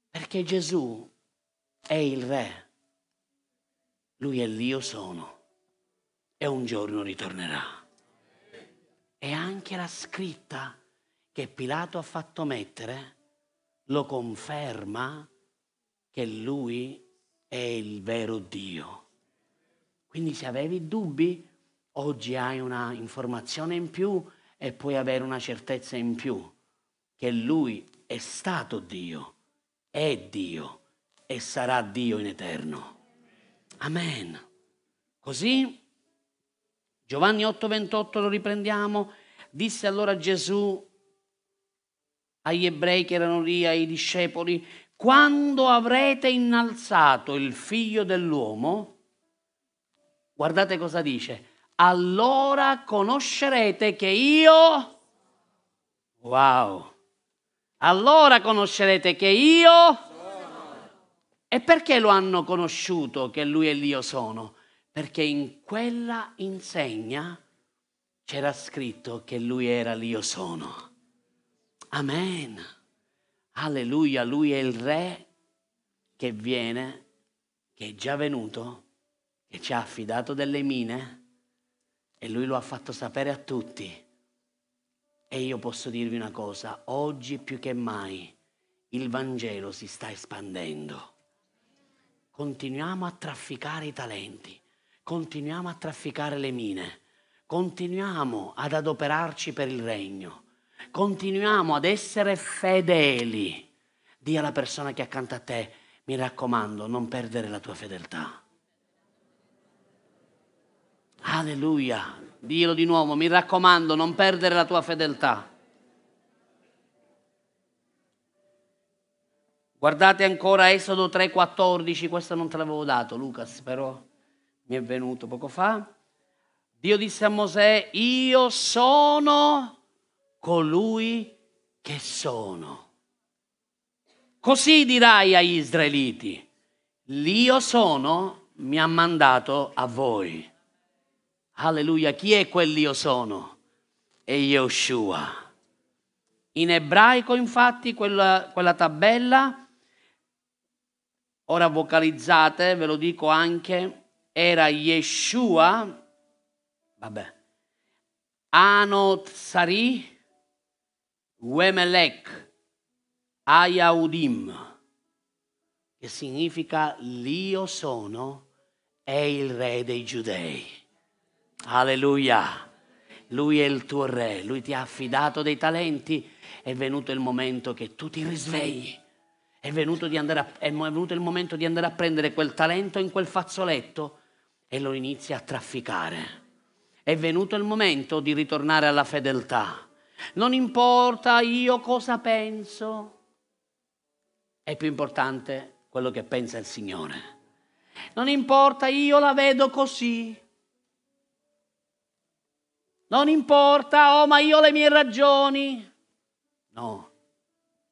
Perché 0.09 0.41
Gesù 0.41 1.07
è 1.79 1.93
il 1.93 2.25
Re, 2.25 2.71
Lui 4.15 4.39
è 4.39 4.47
l'Io 4.47 4.79
sono 4.79 5.41
e 6.35 6.47
un 6.47 6.65
giorno 6.65 7.03
ritornerà. 7.03 7.63
E 9.19 9.31
anche 9.31 9.75
la 9.75 9.87
scritta 9.87 10.75
che 11.31 11.47
Pilato 11.47 11.99
ha 11.99 12.01
fatto 12.01 12.43
mettere 12.43 13.17
lo 13.83 14.07
conferma 14.07 15.29
che 16.09 16.25
Lui 16.25 17.07
è 17.47 17.55
il 17.55 18.01
vero 18.01 18.39
Dio. 18.39 19.02
Quindi 20.13 20.35
se 20.35 20.45
avevi 20.45 20.87
dubbi, 20.87 21.43
oggi 21.93 22.35
hai 22.35 22.59
una 22.59 22.93
informazione 22.93 23.73
in 23.73 23.89
più 23.89 24.23
e 24.59 24.71
puoi 24.71 24.95
avere 24.95 25.23
una 25.23 25.39
certezza 25.39 25.97
in 25.97 26.13
più 26.13 26.47
che 27.15 27.31
Lui 27.31 27.89
è 28.05 28.19
stato 28.19 28.77
Dio 28.77 29.33
è 29.89 30.15
Dio 30.29 30.81
e 31.25 31.39
sarà 31.39 31.81
Dio 31.81 32.19
in 32.19 32.27
eterno. 32.27 32.97
Amen. 33.77 34.39
Così 35.19 35.83
Giovanni 37.03 37.43
8:28 37.43 38.19
lo 38.19 38.29
riprendiamo, 38.29 39.11
disse 39.49 39.87
allora 39.87 40.15
Gesù 40.15 40.91
agli 42.43 42.67
ebrei 42.67 43.03
che 43.03 43.15
erano 43.15 43.41
lì, 43.41 43.65
ai 43.65 43.87
discepoli, 43.87 44.63
quando 44.95 45.69
avrete 45.69 46.29
innalzato 46.29 47.33
il 47.33 47.51
figlio 47.53 48.03
dell'uomo, 48.03 49.02
guardate 50.33 50.77
cosa 50.77 51.01
dice, 51.01 51.51
allora 51.75 52.83
conoscerete 52.83 53.95
che 53.95 54.07
io, 54.07 54.99
wow, 56.19 56.93
allora 57.77 58.41
conoscerete 58.41 59.15
che 59.15 59.27
io... 59.27 60.11
E 61.47 61.61
perché 61.61 61.99
lo 61.99 62.09
hanno 62.09 62.43
conosciuto 62.43 63.29
che 63.29 63.45
lui 63.45 63.69
e 63.69 63.73
l'io 63.73 64.01
sono? 64.01 64.55
Perché 64.91 65.21
in 65.21 65.61
quella 65.61 66.33
insegna 66.37 67.39
c'era 68.25 68.51
scritto 68.51 69.23
che 69.23 69.37
lui 69.37 69.67
era 69.67 69.93
l'io 69.93 70.23
sono. 70.23 70.91
Amen. 71.89 72.59
Alleluia, 73.51 74.23
lui 74.23 74.51
è 74.51 74.57
il 74.57 74.73
re 74.73 75.27
che 76.15 76.31
viene, 76.31 77.05
che 77.75 77.89
è 77.89 77.93
già 77.93 78.15
venuto, 78.15 78.82
che 79.53 79.61
ci 79.61 79.71
ha 79.71 79.77
affidato 79.77 80.33
delle 80.33 80.63
mine 80.63 81.25
e 82.17 82.27
lui 82.27 82.45
lo 82.45 82.55
ha 82.55 82.61
fatto 82.61 82.91
sapere 82.91 83.29
a 83.29 83.37
tutti 83.37 84.03
e 85.27 85.41
io 85.41 85.59
posso 85.59 85.91
dirvi 85.91 86.15
una 86.15 86.31
cosa, 86.31 86.81
oggi 86.85 87.37
più 87.37 87.59
che 87.59 87.71
mai 87.71 88.35
il 88.89 89.11
Vangelo 89.11 89.71
si 89.71 89.85
sta 89.85 90.09
espandendo. 90.09 91.13
Continuiamo 92.31 93.05
a 93.05 93.11
trafficare 93.11 93.85
i 93.85 93.93
talenti, 93.93 94.59
continuiamo 95.03 95.69
a 95.69 95.75
trafficare 95.75 96.39
le 96.39 96.49
mine, 96.49 97.01
continuiamo 97.45 98.53
ad 98.55 98.73
adoperarci 98.73 99.53
per 99.53 99.67
il 99.67 99.83
regno, 99.83 100.45
continuiamo 100.89 101.75
ad 101.75 101.85
essere 101.85 102.35
fedeli. 102.37 103.71
Dì 104.17 104.35
alla 104.35 104.51
persona 104.51 104.93
che 104.93 105.03
è 105.03 105.05
accanto 105.05 105.35
a 105.35 105.39
te, 105.39 105.73
mi 106.05 106.15
raccomando, 106.15 106.87
non 106.87 107.07
perdere 107.07 107.49
la 107.49 107.59
tua 107.59 107.75
fedeltà. 107.75 108.42
Alleluia. 111.23 112.21
Dillo 112.39 112.73
di 112.73 112.85
nuovo, 112.85 113.15
mi 113.15 113.27
raccomando, 113.27 113.95
non 113.95 114.15
perdere 114.15 114.55
la 114.55 114.65
tua 114.65 114.81
fedeltà. 114.81 115.49
Guardate 119.77 120.23
ancora 120.23 120.71
Esodo 120.71 121.09
3:14, 121.09 122.07
questo 122.07 122.35
non 122.35 122.49
te 122.49 122.57
l'avevo 122.57 122.83
dato, 122.83 123.17
Lucas, 123.17 123.61
però 123.61 124.01
mi 124.63 124.75
è 124.75 124.81
venuto 124.81 125.27
poco 125.27 125.47
fa. 125.47 125.85
Dio 126.79 126.97
disse 126.97 127.25
a 127.25 127.29
Mosè, 127.29 127.89
io 127.93 128.49
sono 128.49 129.77
colui 130.39 131.35
che 131.81 131.99
sono. 131.99 132.91
Così 134.39 134.83
dirai 134.85 135.35
agli 135.35 135.55
israeliti, 135.55 136.49
l'io 137.05 137.59
sono 137.61 138.49
mi 138.55 138.79
ha 138.79 138.87
mandato 138.87 139.71
a 139.73 139.85
voi. 139.85 140.52
Alleluia, 141.53 142.13
chi 142.13 142.33
è 142.33 142.49
quell'io 142.49 142.93
sono? 142.93 143.57
È 144.23 144.33
Yeshua. 144.33 145.51
In 146.53 146.71
ebraico, 146.71 147.35
infatti, 147.35 147.93
quella, 147.93 148.49
quella 148.53 148.73
tabella, 148.73 149.67
ora 151.45 151.67
vocalizzate, 151.67 152.75
ve 152.75 152.85
lo 152.85 152.95
dico 152.95 153.27
anche, 153.27 154.03
era 154.31 154.67
Yeshua, 154.67 156.07
vabbè, 156.95 157.33
Anot 158.49 159.29
Sari, 159.29 160.19
Wemelech, 161.37 162.51
Ayaudim, 163.43 164.77
che 165.97 166.07
significa 166.07 166.95
l'io 166.99 167.65
sono 167.65 168.51
è 169.03 169.11
il 169.11 169.53
re 169.53 169.83
dei 169.83 170.05
giudei. 170.05 170.82
Alleluia. 171.65 172.69
Lui 173.27 173.59
è 173.59 173.65
il 173.65 173.85
tuo 173.85 174.05
re, 174.05 174.43
lui 174.43 174.61
ti 174.61 174.73
ha 174.73 174.81
affidato 174.81 175.41
dei 175.41 175.57
talenti, 175.57 176.29
è 176.61 176.73
venuto 176.75 177.11
il 177.11 177.19
momento 177.19 177.73
che 177.73 177.95
tu 177.95 178.09
ti 178.09 178.23
risvegli. 178.23 178.95
È 179.59 179.71
venuto, 179.71 180.05
a, 180.05 180.59
è 180.59 180.71
venuto 180.71 181.13
il 181.13 181.19
momento 181.19 181.55
di 181.55 181.65
andare 181.65 181.87
a 181.87 181.91
prendere 181.91 182.33
quel 182.33 182.53
talento 182.53 182.99
in 182.99 183.11
quel 183.11 183.25
fazzoletto 183.25 184.19
e 184.67 184.79
lo 184.79 184.93
inizi 184.93 185.33
a 185.33 185.39
trafficare. 185.39 186.41
È 187.01 187.15
venuto 187.15 187.55
il 187.55 187.63
momento 187.63 188.19
di 188.19 188.33
ritornare 188.33 188.87
alla 188.87 189.03
fedeltà. 189.03 189.87
Non 190.33 190.53
importa 190.53 191.39
io 191.39 191.79
cosa 191.79 192.19
penso, 192.19 193.19
è 194.63 194.77
più 194.77 194.87
importante 194.87 195.73
quello 195.89 196.09
che 196.09 196.23
pensa 196.23 196.57
il 196.57 196.65
Signore. 196.65 197.21
Non 198.13 198.29
importa, 198.29 198.87
io 198.87 199.19
la 199.19 199.33
vedo 199.33 199.69
così. 199.69 200.39
Non 203.13 203.27
importa, 203.27 204.23
oh, 204.23 204.25
ma 204.25 204.39
io 204.39 204.57
ho 204.57 204.59
le 204.59 204.71
mie 204.71 204.89
ragioni. 204.89 205.87
No, 206.69 207.11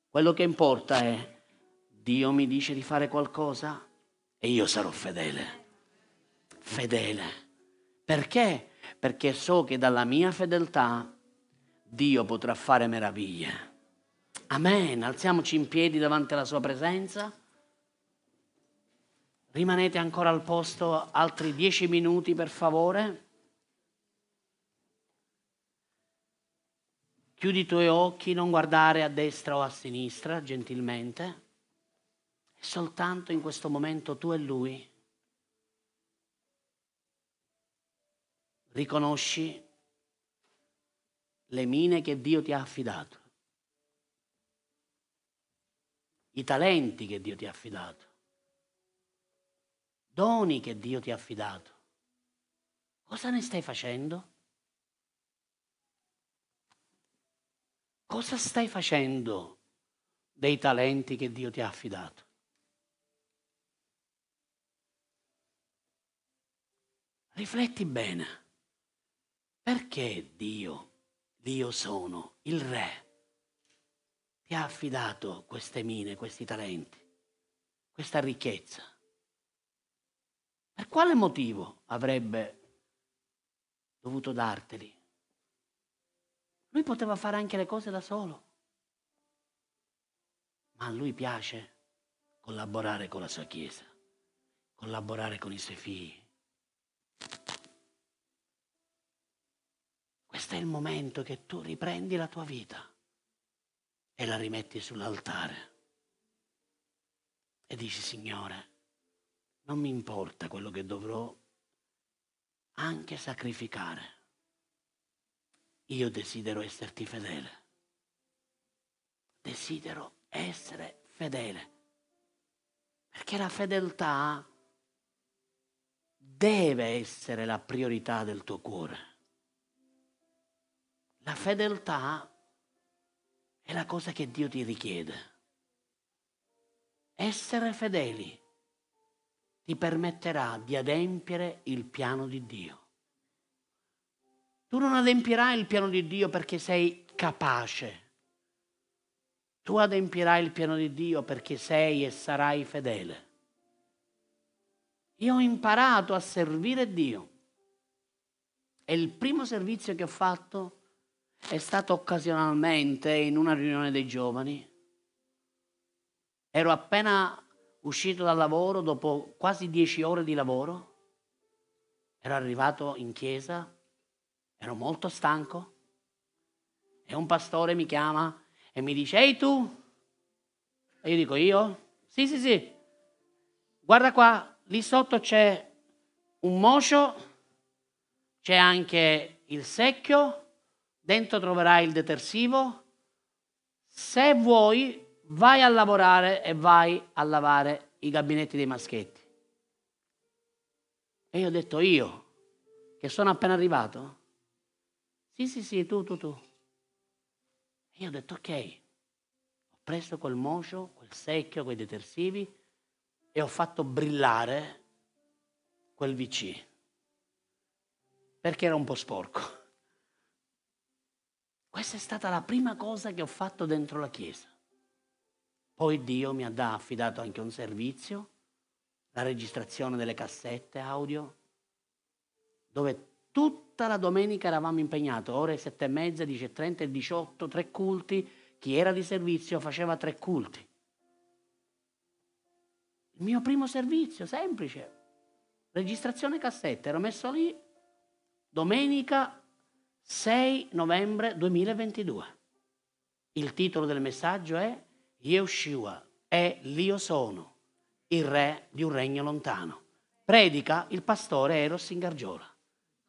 quello 0.09 0.33
che 0.33 0.41
importa 0.41 0.97
è 0.97 1.43
Dio 1.87 2.31
mi 2.31 2.47
dice 2.47 2.73
di 2.73 2.81
fare 2.81 3.07
qualcosa 3.07 3.85
e 4.39 4.47
io 4.49 4.65
sarò 4.65 4.89
fedele. 4.89 5.65
Fedele. 6.57 7.23
Perché? 8.03 8.71
Perché 8.97 9.33
so 9.33 9.63
che 9.63 9.77
dalla 9.77 10.05
mia 10.05 10.31
fedeltà 10.31 11.15
Dio 11.83 12.25
potrà 12.25 12.55
fare 12.55 12.87
meraviglie. 12.87 13.73
Amen. 14.47 15.03
Alziamoci 15.03 15.55
in 15.55 15.67
piedi 15.67 15.99
davanti 15.99 16.33
alla 16.33 16.45
sua 16.45 16.59
presenza. 16.59 17.31
Rimanete 19.51 19.99
ancora 19.99 20.31
al 20.31 20.41
posto 20.41 21.09
altri 21.11 21.53
dieci 21.53 21.87
minuti 21.87 22.33
per 22.33 22.49
favore. 22.49 23.29
Chiudi 27.41 27.61
i 27.61 27.65
tuoi 27.65 27.87
occhi, 27.87 28.33
non 28.33 28.51
guardare 28.51 29.01
a 29.01 29.09
destra 29.09 29.57
o 29.57 29.63
a 29.63 29.69
sinistra, 29.71 30.43
gentilmente. 30.43 31.41
Soltanto 32.55 33.31
in 33.31 33.41
questo 33.41 33.67
momento 33.67 34.15
tu 34.15 34.31
e 34.31 34.37
lui 34.37 34.87
riconosci 38.73 39.59
le 41.47 41.65
mine 41.65 42.01
che 42.01 42.21
Dio 42.21 42.43
ti 42.43 42.53
ha 42.53 42.61
affidato, 42.61 43.17
i 46.33 46.43
talenti 46.43 47.07
che 47.07 47.19
Dio 47.19 47.35
ti 47.35 47.47
ha 47.47 47.49
affidato 47.49 48.09
doni 50.13 50.59
che 50.59 50.77
Dio 50.77 50.99
ti 50.99 51.09
ha 51.09 51.15
affidato. 51.15 51.71
Cosa 53.03 53.31
ne 53.31 53.41
stai 53.41 53.63
facendo? 53.63 54.30
Cosa 58.11 58.35
stai 58.35 58.67
facendo 58.67 59.59
dei 60.33 60.57
talenti 60.57 61.15
che 61.15 61.31
Dio 61.31 61.49
ti 61.49 61.61
ha 61.61 61.67
affidato? 61.69 62.25
Rifletti 67.29 67.85
bene. 67.85 68.25
Perché 69.63 70.33
Dio, 70.35 70.91
Dio 71.37 71.71
sono, 71.71 72.39
il 72.41 72.59
Re, 72.59 73.05
ti 74.43 74.55
ha 74.55 74.65
affidato 74.65 75.45
queste 75.47 75.81
mine, 75.81 76.17
questi 76.17 76.43
talenti, 76.43 76.99
questa 77.93 78.19
ricchezza? 78.19 78.83
Per 80.73 80.89
quale 80.89 81.15
motivo 81.15 81.83
avrebbe 81.85 82.59
dovuto 84.01 84.33
darteli? 84.33 85.00
Lui 86.71 86.83
poteva 86.83 87.15
fare 87.15 87.37
anche 87.37 87.57
le 87.57 87.65
cose 87.65 87.91
da 87.91 88.01
solo, 88.01 88.49
ma 90.73 90.87
a 90.87 90.89
lui 90.89 91.13
piace 91.13 91.75
collaborare 92.39 93.07
con 93.07 93.21
la 93.21 93.27
sua 93.27 93.45
Chiesa, 93.45 93.85
collaborare 94.75 95.37
con 95.37 95.51
i 95.53 95.59
suoi 95.59 95.75
figli. 95.75 96.19
Questo 100.25 100.55
è 100.55 100.57
il 100.57 100.65
momento 100.65 101.23
che 101.23 101.45
tu 101.45 101.61
riprendi 101.61 102.15
la 102.15 102.27
tua 102.27 102.43
vita 102.43 102.89
e 104.15 104.25
la 104.25 104.37
rimetti 104.37 104.79
sull'altare 104.79 105.71
e 107.71 107.75
dici, 107.77 108.01
Signore, 108.01 108.69
non 109.63 109.79
mi 109.79 109.87
importa 109.87 110.49
quello 110.49 110.71
che 110.71 110.85
dovrò 110.85 111.33
anche 112.73 113.15
sacrificare. 113.15 114.20
Io 115.91 116.09
desidero 116.09 116.61
esserti 116.61 117.05
fedele. 117.05 117.63
Desidero 119.41 120.19
essere 120.29 121.03
fedele. 121.09 121.69
Perché 123.09 123.37
la 123.37 123.49
fedeltà 123.49 124.47
deve 126.15 126.85
essere 126.85 127.43
la 127.43 127.59
priorità 127.59 128.23
del 128.23 128.45
tuo 128.45 128.59
cuore. 128.59 128.97
La 131.23 131.35
fedeltà 131.35 132.31
è 133.61 133.73
la 133.73 133.85
cosa 133.85 134.13
che 134.13 134.31
Dio 134.31 134.47
ti 134.47 134.63
richiede. 134.63 135.29
Essere 137.15 137.73
fedeli 137.73 138.39
ti 139.65 139.75
permetterà 139.75 140.57
di 140.57 140.77
adempiere 140.77 141.61
il 141.65 141.83
piano 141.83 142.27
di 142.27 142.45
Dio. 142.45 142.80
Tu 144.71 144.79
non 144.79 144.93
adempierai 144.93 145.59
il 145.59 145.65
piano 145.65 145.89
di 145.89 146.07
Dio 146.07 146.29
perché 146.29 146.57
sei 146.57 147.03
capace. 147.13 147.99
Tu 149.63 149.75
adempierai 149.75 150.41
il 150.41 150.51
piano 150.51 150.77
di 150.77 150.93
Dio 150.93 151.23
perché 151.23 151.57
sei 151.57 152.05
e 152.05 152.09
sarai 152.09 152.63
fedele. 152.63 153.27
Io 155.15 155.35
ho 155.35 155.39
imparato 155.41 156.13
a 156.13 156.21
servire 156.21 156.93
Dio 156.93 157.29
e 158.85 158.93
il 158.93 159.09
primo 159.09 159.43
servizio 159.43 159.93
che 159.93 160.03
ho 160.03 160.07
fatto 160.07 160.77
è 161.49 161.57
stato 161.57 161.91
occasionalmente 161.91 163.13
in 163.13 163.35
una 163.35 163.53
riunione 163.53 163.91
dei 163.91 164.07
giovani. 164.07 164.65
Ero 166.49 166.71
appena 166.71 167.45
uscito 167.81 168.23
dal 168.23 168.37
lavoro 168.37 168.79
dopo 168.79 169.35
quasi 169.37 169.69
dieci 169.69 170.01
ore 170.01 170.23
di 170.23 170.33
lavoro, 170.33 170.93
ero 172.21 172.35
arrivato 172.35 172.95
in 172.95 173.11
chiesa, 173.11 173.69
ero 174.61 174.75
molto 174.75 175.09
stanco 175.09 175.73
e 177.03 177.15
un 177.15 177.25
pastore 177.25 177.73
mi 177.73 177.87
chiama 177.87 178.39
e 178.71 178.81
mi 178.81 178.93
dice, 178.93 179.17
ehi 179.17 179.35
tu? 179.35 179.83
E 181.01 181.09
io 181.09 181.15
dico, 181.15 181.33
io? 181.33 181.95
Sì, 182.07 182.27
sì, 182.27 182.37
sì. 182.37 182.71
Guarda 183.79 184.11
qua, 184.11 184.55
lì 184.65 184.83
sotto 184.83 185.19
c'è 185.19 185.67
un 186.41 186.59
mocio, 186.59 187.15
c'è 188.39 188.55
anche 188.55 189.41
il 189.45 189.65
secchio, 189.65 190.45
dentro 190.99 191.39
troverai 191.39 191.83
il 191.83 191.91
detersivo. 191.91 192.83
Se 193.87 194.35
vuoi 194.35 195.03
vai 195.29 195.63
a 195.63 195.69
lavorare 195.69 196.43
e 196.43 196.53
vai 196.53 197.03
a 197.13 197.23
lavare 197.23 197.93
i 197.99 198.11
gabinetti 198.11 198.57
dei 198.57 198.67
maschetti. 198.67 199.21
E 201.31 201.39
io 201.39 201.47
ho 201.47 201.51
detto 201.51 201.79
io, 201.79 202.25
che 202.99 203.09
sono 203.09 203.31
appena 203.31 203.53
arrivato? 203.53 204.19
Sì, 205.33 205.47
sì, 205.47 205.63
sì, 205.63 205.85
tu, 205.85 206.03
tu, 206.03 206.17
tu. 206.17 206.37
E 207.91 208.03
io 208.03 208.07
ho 208.07 208.11
detto 208.11 208.35
ok. 208.35 208.79
Ho 209.71 209.77
preso 209.83 210.17
quel 210.17 210.35
mocio, 210.35 210.91
quel 210.93 211.11
secchio, 211.13 211.63
quei 211.63 211.75
detersivi 211.75 212.59
e 213.31 213.41
ho 213.41 213.47
fatto 213.47 213.83
brillare 213.83 214.83
quel 215.95 216.15
VC. 216.15 216.65
Perché 218.39 218.65
era 218.65 218.75
un 218.75 218.83
po' 218.83 218.95
sporco. 218.95 219.59
Questa 221.69 221.95
è 221.95 221.99
stata 221.99 222.29
la 222.29 222.41
prima 222.41 222.75
cosa 222.75 223.13
che 223.13 223.21
ho 223.21 223.27
fatto 223.27 223.65
dentro 223.65 223.99
la 223.99 224.09
chiesa. 224.09 224.47
Poi 225.73 226.03
Dio 226.03 226.33
mi 226.33 226.43
ha 226.43 226.73
affidato 226.73 227.21
anche 227.21 227.39
un 227.39 227.49
servizio, 227.49 228.29
la 229.11 229.23
registrazione 229.23 229.95
delle 229.97 230.13
cassette 230.13 230.79
audio, 230.79 231.35
dove 232.69 233.10
tutta 233.31 233.87
la 233.87 233.97
domenica 233.97 234.47
eravamo 234.47 234.79
impegnati, 234.79 235.31
ore 235.31 235.57
sette 235.57 235.85
e 235.85 235.87
mezza, 235.87 236.25
dieci 236.25 236.45
e 236.45 236.53
trenta 236.53 236.83
e 236.83 236.91
diciotto, 236.91 237.47
tre 237.47 237.71
culti, 237.71 238.29
chi 238.59 238.75
era 238.75 238.91
di 238.91 239.03
servizio 239.03 239.59
faceva 239.59 239.97
tre 239.97 240.17
culti. 240.17 240.59
Il 243.13 243.23
mio 243.23 243.41
primo 243.41 243.67
servizio, 243.67 244.25
semplice, 244.25 244.91
registrazione 245.71 246.37
cassette, 246.37 246.89
ero 246.89 246.99
messo 246.99 247.31
lì 247.31 247.55
domenica 248.49 249.41
6 250.01 250.69
novembre 250.71 251.37
2022. 251.37 252.25
Il 253.33 253.53
titolo 253.53 253.85
del 253.85 254.01
messaggio 254.01 254.57
è 254.57 254.85
Yeshua 255.17 256.05
è 256.27 256.59
l'Io 256.63 256.97
sono, 256.97 257.55
il 258.07 258.25
re 258.25 258.67
di 258.71 258.83
un 258.83 258.91
regno 258.91 259.23
lontano. 259.23 259.79
predica, 260.23 260.85
il 260.89 261.03
pastore 261.03 261.57
Eros 261.57 261.89
in 261.89 261.99
gargiola. 261.99 262.50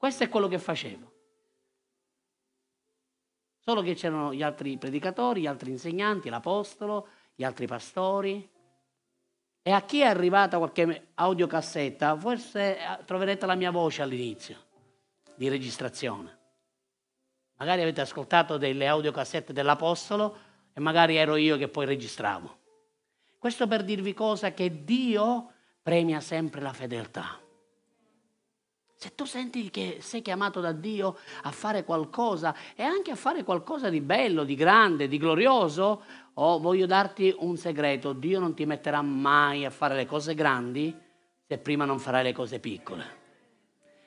Questo 0.03 0.25
è 0.25 0.29
quello 0.29 0.49
che 0.49 0.59
facevo. 0.59 1.13
Solo 3.61 3.83
che 3.83 3.95
c'erano 3.95 4.35
gli 4.35 4.43
altri 4.43 4.77
predicatori, 4.77 5.43
gli 5.43 5.47
altri 5.47 5.71
insegnanti, 5.71 6.29
l'apostolo, 6.29 7.07
gli 7.37 7.45
altri 7.45 7.69
pastori. 7.69 8.51
E 9.63 9.71
a 9.71 9.83
chi 9.83 10.01
è 10.01 10.07
arrivata 10.07 10.59
qualche 10.59 11.11
audiocassetta, 11.15 12.19
forse 12.19 12.79
eh, 12.79 13.05
troverete 13.05 13.47
la 13.47 13.55
mia 13.55 13.71
voce 13.71 14.03
all'inizio 14.03 14.57
di 15.37 15.49
registrazione. 15.49 16.37
Magari 17.59 17.83
avete 17.83 18.01
ascoltato 18.01 18.57
delle 18.57 18.89
audiocassette 18.89 19.53
dell'Apostolo 19.53 20.37
e 20.73 20.81
magari 20.81 21.15
ero 21.15 21.37
io 21.37 21.57
che 21.57 21.69
poi 21.69 21.87
registravo. 21.87 22.59
Questo 23.39 23.69
per 23.69 23.85
dirvi 23.85 24.15
cosa 24.15 24.53
che 24.53 24.83
Dio 24.83 25.53
premia 25.81 26.19
sempre 26.19 26.61
la 26.61 26.73
fedeltà. 26.73 27.39
Se 29.03 29.17
tu 29.17 29.25
senti 29.25 29.69
che 29.69 29.97
sei 30.01 30.23
chiamato 30.23 30.61
da 30.61 30.71
Dio 30.71 31.17
a 31.43 31.51
fare 31.51 31.83
qualcosa 31.83 32.55
e 32.77 32.85
anche 32.85 33.11
a 33.11 33.17
fare 33.17 33.43
qualcosa 33.43 33.91
di 33.91 34.01
bello, 34.01 34.45
di 34.45 34.55
grande, 34.55 35.09
di 35.09 35.19
glorioso, 35.19 36.05
oh, 36.35 36.61
voglio 36.61 36.87
darti 36.87 37.35
un 37.41 37.57
segreto, 37.57 38.13
Dio 38.13 38.39
non 38.39 38.55
ti 38.55 38.65
metterà 38.65 39.03
mai 39.03 39.65
a 39.65 39.71
fare 39.71 39.97
le 39.97 40.07
cose 40.07 40.35
grandi 40.35 40.97
se 41.49 41.59
prima 41.59 41.85
non 41.85 41.99
farai 41.99 42.23
le 42.23 42.33
cose 42.33 42.61
piccole. 42.61 43.05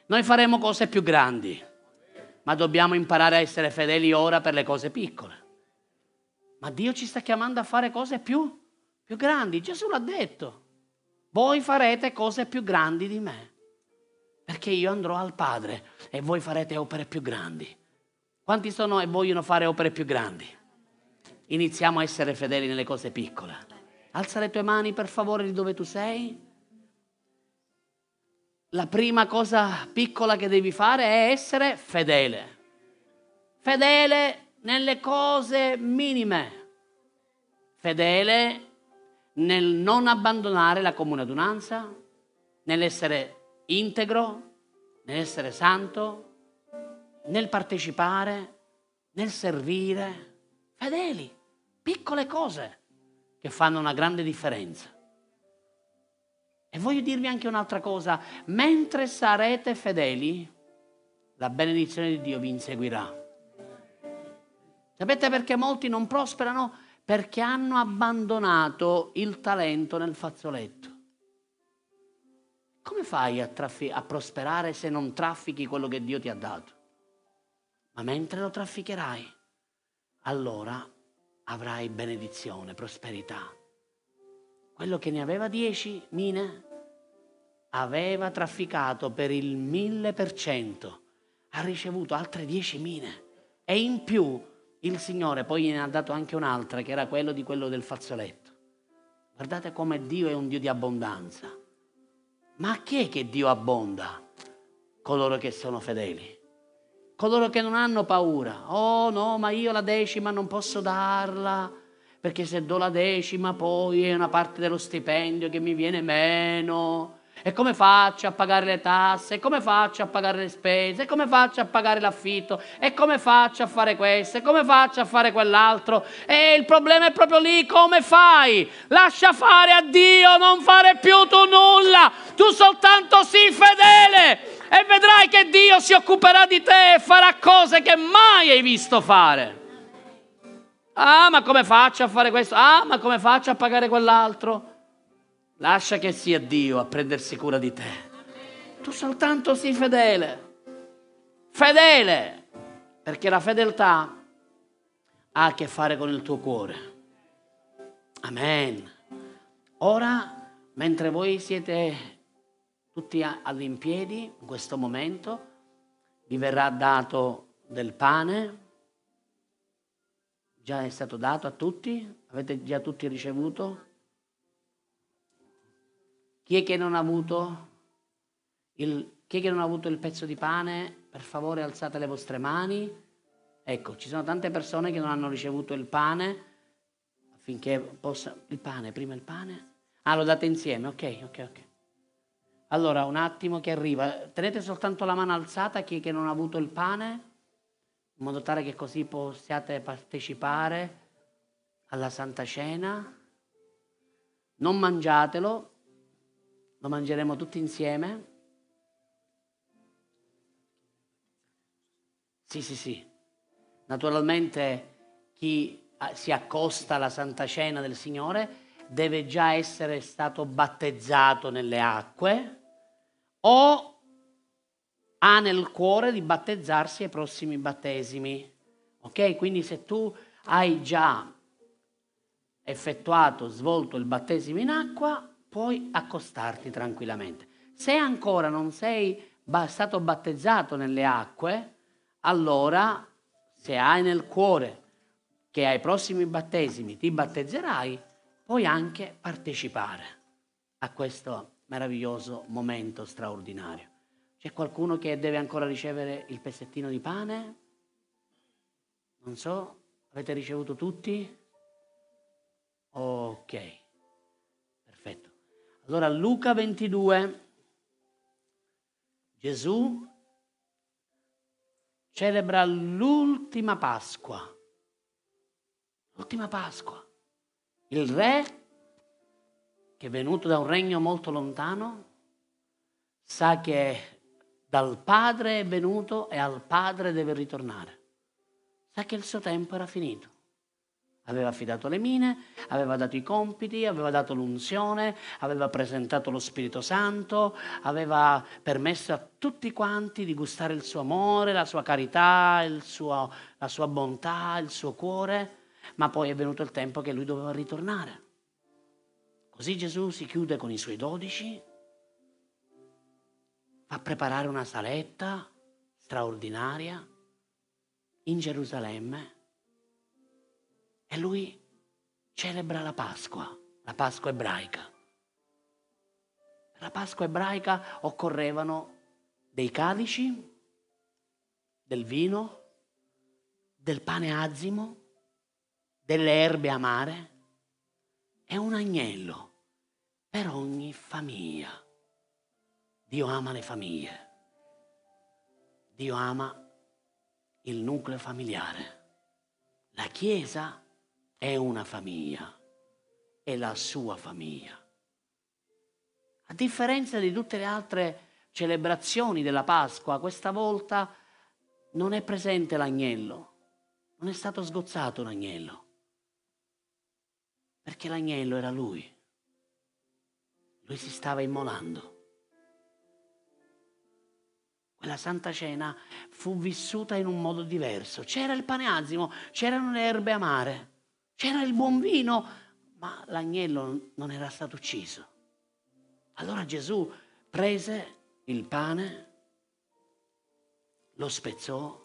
Noi 0.06 0.24
faremo 0.24 0.60
cose 0.60 0.88
più 0.88 1.04
grandi, 1.04 1.62
ma 2.44 2.56
dobbiamo 2.56 2.94
imparare 2.94 3.36
a 3.36 3.42
essere 3.42 3.72
fedeli 3.72 4.14
ora 4.14 4.40
per 4.40 4.54
le 4.54 4.64
cose 4.64 4.92
piccole. 4.92 5.44
Ma 6.60 6.72
Dio 6.72 6.94
ci 6.94 7.06
sta 7.06 7.20
chiamando 7.20 7.60
a 7.60 7.64
fare 7.64 7.92
cose 7.92 8.20
più, 8.20 8.62
più 9.04 9.18
grandi. 9.18 9.60
Gesù 9.60 9.90
l'ha 9.90 10.00
detto. 10.00 10.62
Voi 11.32 11.60
farete 11.60 12.14
cose 12.14 12.46
più 12.46 12.64
grandi 12.64 13.10
di 13.10 13.20
me, 13.20 13.55
perché 14.46 14.70
io 14.70 14.92
andrò 14.92 15.16
al 15.16 15.34
Padre 15.34 15.84
e 16.12 16.22
voi 16.22 16.40
farete 16.40 16.78
opere 16.78 17.06
più 17.06 17.22
grandi. 17.22 17.76
Quanti 18.44 18.72
sono 18.72 19.00
e 19.00 19.08
vogliono 19.08 19.42
fare 19.42 19.66
opere 19.66 19.90
più 19.90 20.06
grandi? 20.06 20.48
Iniziamo 21.48 22.00
a 22.00 22.04
essere 22.04 22.36
fedeli 22.36 22.68
nelle 22.68 22.84
cose 22.84 23.10
piccole. 23.10 23.58
Alza 24.12 24.40
le 24.40 24.52
tue 24.52 24.62
mani 24.62 24.94
per 24.94 25.08
favore 25.08 25.44
di 25.44 25.52
dove 25.52 25.74
tu 25.74 25.84
sei. 25.84 26.40
La 28.70 28.88
prima 28.88 29.26
cosa 29.26 29.88
piccola 29.92 30.36
che 30.36 30.48
devi 30.48 30.72
fare 30.72 31.04
è 31.04 31.32
essere 31.32 31.76
fedele. 31.76 32.58
Fedele 33.62 34.54
nelle 34.62 35.00
cose 35.00 35.76
minime. 35.76 36.64
Fedele 37.78 38.62
nel 39.34 39.66
non 39.66 40.08
abbandonare 40.08 40.82
la 40.82 40.94
comune 40.94 41.24
adunanza, 41.24 41.94
nell'essere 42.64 43.45
integro, 43.68 44.54
nell'essere 45.06 45.52
santo, 45.52 46.34
nel 47.26 47.50
partecipare, 47.50 48.54
nel 49.14 49.30
servire. 49.30 50.34
Fedeli, 50.76 51.32
piccole 51.82 52.26
cose 52.26 52.80
che 53.40 53.50
fanno 53.50 53.80
una 53.80 53.94
grande 53.94 54.24
differenza. 54.24 54.90
E 56.70 56.80
voglio 56.80 57.02
dirvi 57.02 57.28
anche 57.28 57.48
un'altra 57.48 57.80
cosa, 57.80 58.20
mentre 58.46 59.08
sarete 59.08 59.76
fedeli, 59.76 60.52
la 61.38 61.50
benedizione 61.50 62.10
di 62.10 62.22
Dio 62.22 62.40
vi 62.40 62.50
inseguirà. 62.50 63.24
Sapete 64.98 65.30
perché 65.30 65.56
molti 65.56 65.88
non 65.88 66.08
prosperano? 66.08 66.74
Perché 67.04 67.42
hanno 67.42 67.78
abbandonato 67.78 69.12
il 69.16 69.40
talento 69.42 69.98
nel 69.98 70.16
fazzoletto. 70.16 70.95
Come 72.86 73.04
fai 73.04 73.42
a, 73.42 73.48
traffi- 73.48 73.90
a, 73.90 74.04
prosperare 74.04 74.72
se 74.72 74.90
non 74.90 75.16
traffichi 75.16 75.66
quello 75.66 75.88
che 75.88 76.04
Dio 76.04 76.20
ti 76.20 76.30
ha 76.30 76.36
dato? 76.36 76.72
Ma 77.94 78.04
mentre 78.04 78.40
lo 78.40 78.52
trafficherai, 78.52 79.28
allora 80.22 80.88
avrai 81.46 81.90
benedizione, 81.90 82.76
prosperità. 82.76 83.42
Quello 84.72 85.00
che 85.00 85.10
ne 85.10 85.20
aveva 85.20 85.48
dieci 85.48 86.00
mine 86.10 86.64
aveva 87.72 88.30
trafficato 88.30 89.10
per 89.10 89.32
il 89.32 89.58
mille 89.58 90.14
per 90.14 90.34
cento, 90.34 91.02
ha 91.50 91.62
ricevuto 91.62 92.14
altre 92.14 92.46
dieci 92.46 92.78
mine 92.78 93.24
e 93.66 93.82
in 93.82 94.04
più 94.04 94.40
il 94.82 95.00
Signore 95.00 95.44
poi 95.44 95.64
gliene 95.64 95.82
ha 95.82 95.88
dato 95.88 96.12
anche 96.12 96.36
un'altra, 96.36 96.84
che 96.84 96.92
era 96.92 97.08
quello 97.08 97.32
di 97.32 97.42
quello 97.42 97.68
del 97.68 97.82
fazzoletto. 97.82 98.52
Guardate 99.34 99.74
come 99.74 100.06
Dio 100.06 100.28
è 100.28 100.34
un 100.34 100.48
Dio 100.48 100.60
di 100.60 100.68
abbondanza. 100.68 101.64
Ma 102.58 102.72
a 102.72 102.78
chi 102.78 103.04
è 103.04 103.10
che 103.10 103.28
Dio 103.28 103.50
abbonda? 103.50 104.24
Coloro 105.02 105.38
che 105.38 105.52
sono 105.52 105.82
fedeli. 105.82 106.40
Coloro 107.18 107.50
che 107.50 107.62
non 107.62 107.76
hanno 107.76 108.06
paura. 108.06 108.74
Oh 108.74 109.10
no, 109.10 109.38
ma 109.38 109.50
io 109.50 109.74
la 109.74 109.82
decima 109.82 110.32
non 110.32 110.48
posso 110.48 110.80
darla, 110.80 111.70
perché 112.20 112.46
se 112.46 112.66
do 112.66 112.78
la 112.78 112.90
decima 112.90 113.54
poi 113.54 114.06
è 114.06 114.14
una 114.14 114.30
parte 114.30 114.62
dello 114.62 114.78
stipendio 114.78 115.50
che 115.50 115.60
mi 115.60 115.74
viene 115.74 116.02
meno. 116.02 117.15
E 117.42 117.54
come 117.54 117.74
faccio 117.74 118.28
a 118.28 118.32
pagare 118.32 118.66
le 118.66 118.82
tasse? 118.82 119.36
E 119.36 119.40
come 119.40 119.62
faccio 119.62 120.02
a 120.02 120.08
pagare 120.08 120.40
le 120.40 120.50
spese? 120.50 121.04
E 121.04 121.06
come 121.06 121.28
faccio 121.28 121.62
a 121.62 121.66
pagare 121.66 122.00
l'affitto? 122.00 122.62
E 122.80 122.94
come 122.94 123.20
faccio 123.20 123.64
a 123.64 123.68
fare 123.68 123.96
questo? 123.96 124.38
E 124.38 124.42
come 124.42 124.64
faccio 124.64 125.02
a 125.02 125.06
fare 125.06 125.32
quell'altro? 125.32 126.06
E 126.26 126.56
il 126.58 126.66
problema 126.66 127.06
è 127.06 127.12
proprio 127.12 127.40
lì, 127.40 127.66
come 127.66 128.02
fai? 128.02 128.70
Lascia 128.88 129.32
fare 129.32 129.72
a 129.72 129.82
Dio, 129.82 130.38
non 130.38 130.62
fare 130.62 130.98
più 131.00 131.28
tu 131.28 131.46
nulla. 131.46 132.12
Tu 132.36 132.50
soltanto 132.52 133.24
sii 133.24 133.52
fedele 133.52 134.68
e 134.70 134.86
vedrai 134.88 135.28
che 135.28 135.50
Dio 135.50 135.80
si 135.80 135.94
occuperà 135.94 136.46
di 136.46 136.62
te 136.64 136.96
e 136.96 137.00
farà 137.00 137.36
cose 137.40 137.82
che 137.82 137.96
mai 137.96 138.50
hai 138.50 138.62
visto 138.62 139.02
fare. 139.02 139.64
Ah, 140.94 141.30
ma 141.30 141.42
come 141.44 141.64
faccio 141.64 142.04
a 142.04 142.08
fare 142.08 142.32
questo? 142.32 142.56
Ah, 142.56 142.84
ma 142.86 142.98
come 142.98 143.20
faccio 143.20 143.52
a 143.52 143.56
pagare 143.56 143.90
quell'altro? 143.90 144.75
Lascia 145.60 145.98
che 146.00 146.12
sia 146.12 146.40
Dio 146.40 146.80
a 146.80 146.86
prendersi 146.86 147.38
cura 147.38 147.58
di 147.58 147.72
te. 147.72 148.14
Tu 148.82 148.92
soltanto 148.92 149.56
sii 149.56 149.74
fedele. 149.74 150.56
Fedele. 151.52 152.48
Perché 153.02 153.30
la 153.30 153.40
fedeltà 153.40 154.22
ha 155.32 155.46
a 155.46 155.54
che 155.54 155.68
fare 155.68 155.96
con 155.96 156.10
il 156.10 156.22
tuo 156.22 156.40
cuore. 156.40 156.94
Amen. 158.22 158.92
Ora, 159.78 160.52
mentre 160.74 161.10
voi 161.10 161.40
siete 161.40 161.96
tutti 162.92 163.24
all'impiedi, 163.24 164.24
in 164.24 164.46
questo 164.46 164.78
momento, 164.78 165.54
vi 166.28 166.38
verrà 166.38 166.70
dato 166.70 167.60
del 167.68 167.94
pane. 167.94 168.64
Già 170.62 170.84
è 170.84 170.90
stato 170.90 171.16
dato 171.16 171.48
a 171.48 171.52
tutti? 171.52 172.24
Avete 172.32 172.62
già 172.64 172.80
tutti 172.80 173.08
ricevuto? 173.08 173.94
Chi 176.46 176.58
è 176.58 176.62
che 176.62 176.78
non 176.78 176.94
ha 176.94 177.00
avuto 177.00 177.70
il, 178.74 179.24
chi 179.26 179.40
è 179.40 179.42
che 179.42 179.50
non 179.50 179.62
ha 179.62 179.64
avuto 179.64 179.88
il 179.88 179.98
pezzo 179.98 180.28
di 180.28 180.36
pane? 180.36 180.96
Per 181.10 181.22
favore 181.22 181.64
alzate 181.64 181.98
le 181.98 182.06
vostre 182.06 182.38
mani. 182.38 183.04
Ecco, 183.64 183.96
ci 183.96 184.08
sono 184.08 184.24
tante 184.24 184.52
persone 184.52 184.92
che 184.92 185.00
non 185.00 185.10
hanno 185.10 185.28
ricevuto 185.28 185.74
il 185.74 185.88
pane 185.88 186.44
affinché 187.34 187.80
possa... 187.80 188.38
Il 188.50 188.60
pane, 188.60 188.92
prima 188.92 189.16
il 189.16 189.24
pane? 189.24 189.74
Ah, 190.04 190.16
lo 190.16 190.24
date 190.24 190.46
insieme, 190.46 190.90
ok, 190.90 191.20
ok, 191.24 191.50
ok. 191.50 191.64
Allora, 192.68 193.06
un 193.06 193.16
attimo 193.16 193.60
che 193.60 193.72
arriva. 193.72 194.12
Tenete 194.28 194.62
soltanto 194.62 195.04
la 195.04 195.16
mano 195.16 195.34
alzata 195.34 195.82
chi 195.82 195.98
è 195.98 196.00
che 196.00 196.12
non 196.12 196.28
ha 196.28 196.32
avuto 196.32 196.60
il 196.60 196.70
pane, 196.70 197.12
in 198.14 198.24
modo 198.24 198.44
tale 198.44 198.62
che 198.62 198.76
così 198.76 199.04
possiate 199.04 199.80
partecipare 199.80 201.00
alla 201.88 202.12
Santa 202.12 202.46
Cena. 202.46 203.16
Non 204.58 204.78
mangiatelo, 204.78 205.75
lo 206.86 206.92
mangeremo 206.92 207.36
tutti 207.36 207.58
insieme? 207.58 208.26
Sì, 212.46 212.62
sì, 212.62 212.76
sì. 212.76 213.04
Naturalmente 213.88 215.30
chi 215.34 215.90
ah, 215.98 216.14
si 216.14 216.32
accosta 216.32 216.96
alla 216.96 217.10
Santa 217.10 217.48
Cena 217.48 217.82
del 217.82 217.96
Signore 217.96 218.64
deve 218.88 219.26
già 219.26 219.54
essere 219.54 220.00
stato 220.00 220.46
battezzato 220.46 221.50
nelle 221.50 221.80
acque 221.82 222.60
o 223.40 224.00
ha 225.18 225.40
nel 225.40 225.72
cuore 225.72 226.12
di 226.12 226.22
battezzarsi 226.22 227.02
ai 227.02 227.10
prossimi 227.10 227.58
battesimi. 227.58 228.54
Ok? 229.02 229.36
Quindi 229.38 229.64
se 229.64 229.86
tu 229.86 230.16
hai 230.44 230.84
già 230.84 231.34
effettuato, 232.62 233.48
svolto 233.48 233.98
il 233.98 234.06
battesimo 234.06 234.60
in 234.60 234.70
acqua, 234.70 235.35
puoi 235.56 235.88
accostarti 235.94 236.70
tranquillamente. 236.70 237.48
Se 237.76 237.94
ancora 237.94 238.50
non 238.50 238.74
sei 238.74 239.24
stato 239.68 240.02
battezzato 240.02 240.76
nelle 240.76 241.06
acque, 241.06 241.76
allora 242.20 243.08
se 243.54 243.78
hai 243.78 244.02
nel 244.02 244.28
cuore 244.28 244.84
che 245.52 245.66
ai 245.66 245.80
prossimi 245.80 246.26
battesimi 246.26 246.98
ti 246.98 247.10
battezzerai, 247.10 247.98
puoi 248.44 248.66
anche 248.66 249.16
partecipare 249.18 250.04
a 250.80 250.92
questo, 250.92 251.52
meraviglioso 251.68 252.44
momento 252.48 253.06
straordinario. 253.06 253.88
C'è 254.38 254.52
qualcuno 254.52 254.98
che 254.98 255.18
deve 255.20 255.38
ancora 255.38 255.66
ricevere 255.66 256.26
il 256.28 256.42
pezzettino 256.42 256.90
di 256.90 257.00
pane? 257.00 257.56
Non 259.20 259.38
so, 259.38 259.84
avete 260.12 260.34
ricevuto 260.34 260.76
tutti? 260.76 261.38
Ok. 262.92 263.84
Allora 265.88 266.10
Luca 266.10 266.56
22, 266.56 267.46
Gesù 269.38 270.04
celebra 272.10 272.66
l'ultima 272.66 273.78
Pasqua. 273.78 274.52
L'ultima 276.14 276.48
Pasqua. 276.48 277.06
Il 277.90 278.10
re, 278.10 278.44
che 279.96 280.08
è 280.08 280.10
venuto 280.10 280.48
da 280.48 280.58
un 280.58 280.66
regno 280.66 281.00
molto 281.00 281.30
lontano, 281.30 282.06
sa 283.24 283.62
che 283.62 284.22
dal 284.66 284.98
Padre 284.98 285.60
è 285.60 285.66
venuto 285.68 286.30
e 286.32 286.40
al 286.40 286.64
Padre 286.64 287.12
deve 287.12 287.34
ritornare. 287.34 288.00
Sa 288.90 289.04
che 289.04 289.14
il 289.14 289.24
suo 289.24 289.40
tempo 289.40 289.76
era 289.76 289.86
finito. 289.86 290.35
Aveva 291.28 291.48
affidato 291.48 291.88
le 291.88 291.98
mine, 291.98 292.38
aveva 292.68 292.98
dato 292.98 293.16
i 293.16 293.24
compiti, 293.24 293.86
aveva 293.88 294.12
dato 294.12 294.36
l'unzione, 294.36 295.16
aveva 295.40 295.70
presentato 295.70 296.30
lo 296.30 296.38
Spirito 296.38 296.82
Santo, 296.82 297.58
aveva 297.82 298.46
permesso 298.62 299.12
a 299.12 299.28
tutti 299.40 299.72
quanti 299.72 300.24
di 300.24 300.36
gustare 300.36 300.74
il 300.74 300.84
suo 300.84 301.00
amore, 301.00 301.52
la 301.52 301.66
sua 301.66 301.82
carità, 301.82 302.64
suo, 302.82 303.32
la 303.58 303.68
sua 303.68 303.88
bontà, 303.88 304.60
il 304.60 304.70
suo 304.70 304.94
cuore, 304.94 305.64
ma 305.96 306.10
poi 306.10 306.30
è 306.30 306.36
venuto 306.36 306.62
il 306.62 306.70
tempo 306.70 307.02
che 307.02 307.12
lui 307.12 307.26
doveva 307.26 307.52
ritornare. 307.52 308.24
Così 309.50 309.76
Gesù 309.78 310.12
si 310.12 310.26
chiude 310.26 310.58
con 310.58 310.70
i 310.70 310.78
suoi 310.78 310.96
dodici, 310.96 311.60
fa 313.88 314.00
preparare 314.00 314.48
una 314.48 314.64
saletta 314.64 315.50
straordinaria 315.98 317.04
in 318.24 318.40
Gerusalemme 318.40 319.35
e 321.16 321.18
lui 321.18 321.62
celebra 322.34 322.82
la 322.82 322.92
Pasqua, 322.92 323.58
la 323.84 323.94
Pasqua 323.94 324.32
ebraica. 324.32 324.82
Per 326.74 326.82
la 326.82 326.92
Pasqua 326.92 327.24
ebraica 327.24 328.00
occorrevano 328.02 328.94
dei 329.50 329.72
calici, 329.72 330.54
del 331.86 332.04
vino, 332.04 332.64
del 333.78 334.02
pane 334.02 334.34
azimo, 334.34 335.04
delle 336.04 336.32
erbe 336.32 336.70
amare 336.70 337.32
e 338.44 338.58
un 338.58 338.74
agnello 338.74 339.54
per 340.30 340.50
ogni 340.50 340.92
famiglia. 340.92 341.72
Dio 343.06 343.28
ama 343.28 343.54
le 343.54 343.62
famiglie. 343.62 344.30
Dio 345.96 346.14
ama 346.14 346.54
il 347.62 347.78
nucleo 347.78 348.18
familiare. 348.18 349.04
La 349.92 350.08
Chiesa 350.08 350.84
è 351.46 351.56
una 351.58 351.84
famiglia, 351.84 352.52
è 353.44 353.56
la 353.56 353.76
sua 353.76 354.16
famiglia. 354.16 354.76
A 356.48 356.54
differenza 356.56 357.20
di 357.20 357.32
tutte 357.32 357.58
le 357.58 357.66
altre 357.66 358.20
celebrazioni 358.52 359.44
della 359.44 359.64
Pasqua, 359.64 360.20
questa 360.20 360.50
volta 360.50 361.14
non 361.94 362.14
è 362.14 362.24
presente 362.24 362.78
l'agnello, 362.78 363.54
non 364.18 364.30
è 364.30 364.34
stato 364.34 364.64
sgozzato 364.64 365.22
l'agnello, 365.22 365.86
perché 367.84 368.10
l'agnello 368.10 368.56
era 368.56 368.72
lui. 368.72 369.14
Lui 370.88 370.98
si 370.98 371.12
stava 371.12 371.42
immolando. 371.42 372.14
Quella 374.98 375.18
Santa 375.18 375.52
Cena 375.52 375.96
fu 376.30 376.58
vissuta 376.58 377.16
in 377.16 377.28
un 377.28 377.40
modo 377.40 377.62
diverso. 377.62 378.24
C'era 378.24 378.54
il 378.54 378.64
pane 378.64 378.88
azimo, 378.88 379.32
c'erano 379.52 379.92
le 379.92 380.02
erbe 380.02 380.32
amare, 380.32 380.94
c'era 381.36 381.62
il 381.64 381.74
buon 381.74 382.00
vino, 382.00 382.48
ma 382.98 383.24
l'agnello 383.28 384.12
non 384.16 384.32
era 384.32 384.50
stato 384.50 384.76
ucciso. 384.76 385.28
Allora 386.34 386.66
Gesù 386.66 387.12
prese 387.50 388.16
il 388.46 388.66
pane, 388.66 389.34
lo 391.14 391.30
spezzò 391.30 392.04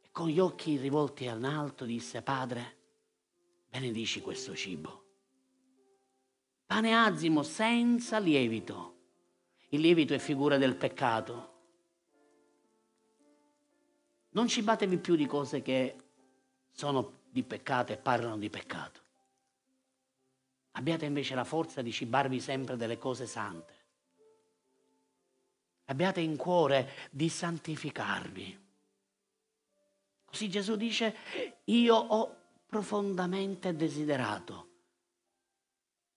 e 0.00 0.08
con 0.10 0.28
gli 0.28 0.38
occhi 0.38 0.76
rivolti 0.76 1.24
in 1.24 1.44
alto 1.44 1.84
disse, 1.84 2.22
Padre, 2.22 2.76
benedici 3.68 4.20
questo 4.20 4.54
cibo. 4.54 5.02
Pane 6.66 6.94
azimo 6.94 7.42
senza 7.42 8.18
lievito 8.18 8.94
il 9.74 9.80
lievito 9.80 10.14
è 10.14 10.18
figura 10.18 10.56
del 10.56 10.76
peccato. 10.76 11.52
Non 14.30 14.46
cibatevi 14.46 14.98
più 14.98 15.16
di 15.16 15.26
cose 15.26 15.62
che 15.62 15.96
sono 16.70 17.22
di 17.34 17.42
peccato 17.42 17.90
e 17.90 17.96
parlano 17.96 18.38
di 18.38 18.48
peccato. 18.48 19.00
Abbiate 20.76 21.04
invece 21.04 21.34
la 21.34 21.42
forza 21.42 21.82
di 21.82 21.90
cibarvi 21.90 22.38
sempre 22.38 22.76
delle 22.76 22.96
cose 22.96 23.26
sante. 23.26 23.74
Abbiate 25.86 26.20
in 26.20 26.36
cuore 26.36 27.08
di 27.10 27.28
santificarvi. 27.28 28.66
Così 30.26 30.48
Gesù 30.48 30.76
dice, 30.76 31.16
io 31.64 31.96
ho 31.96 32.36
profondamente 32.66 33.74
desiderato 33.74 34.68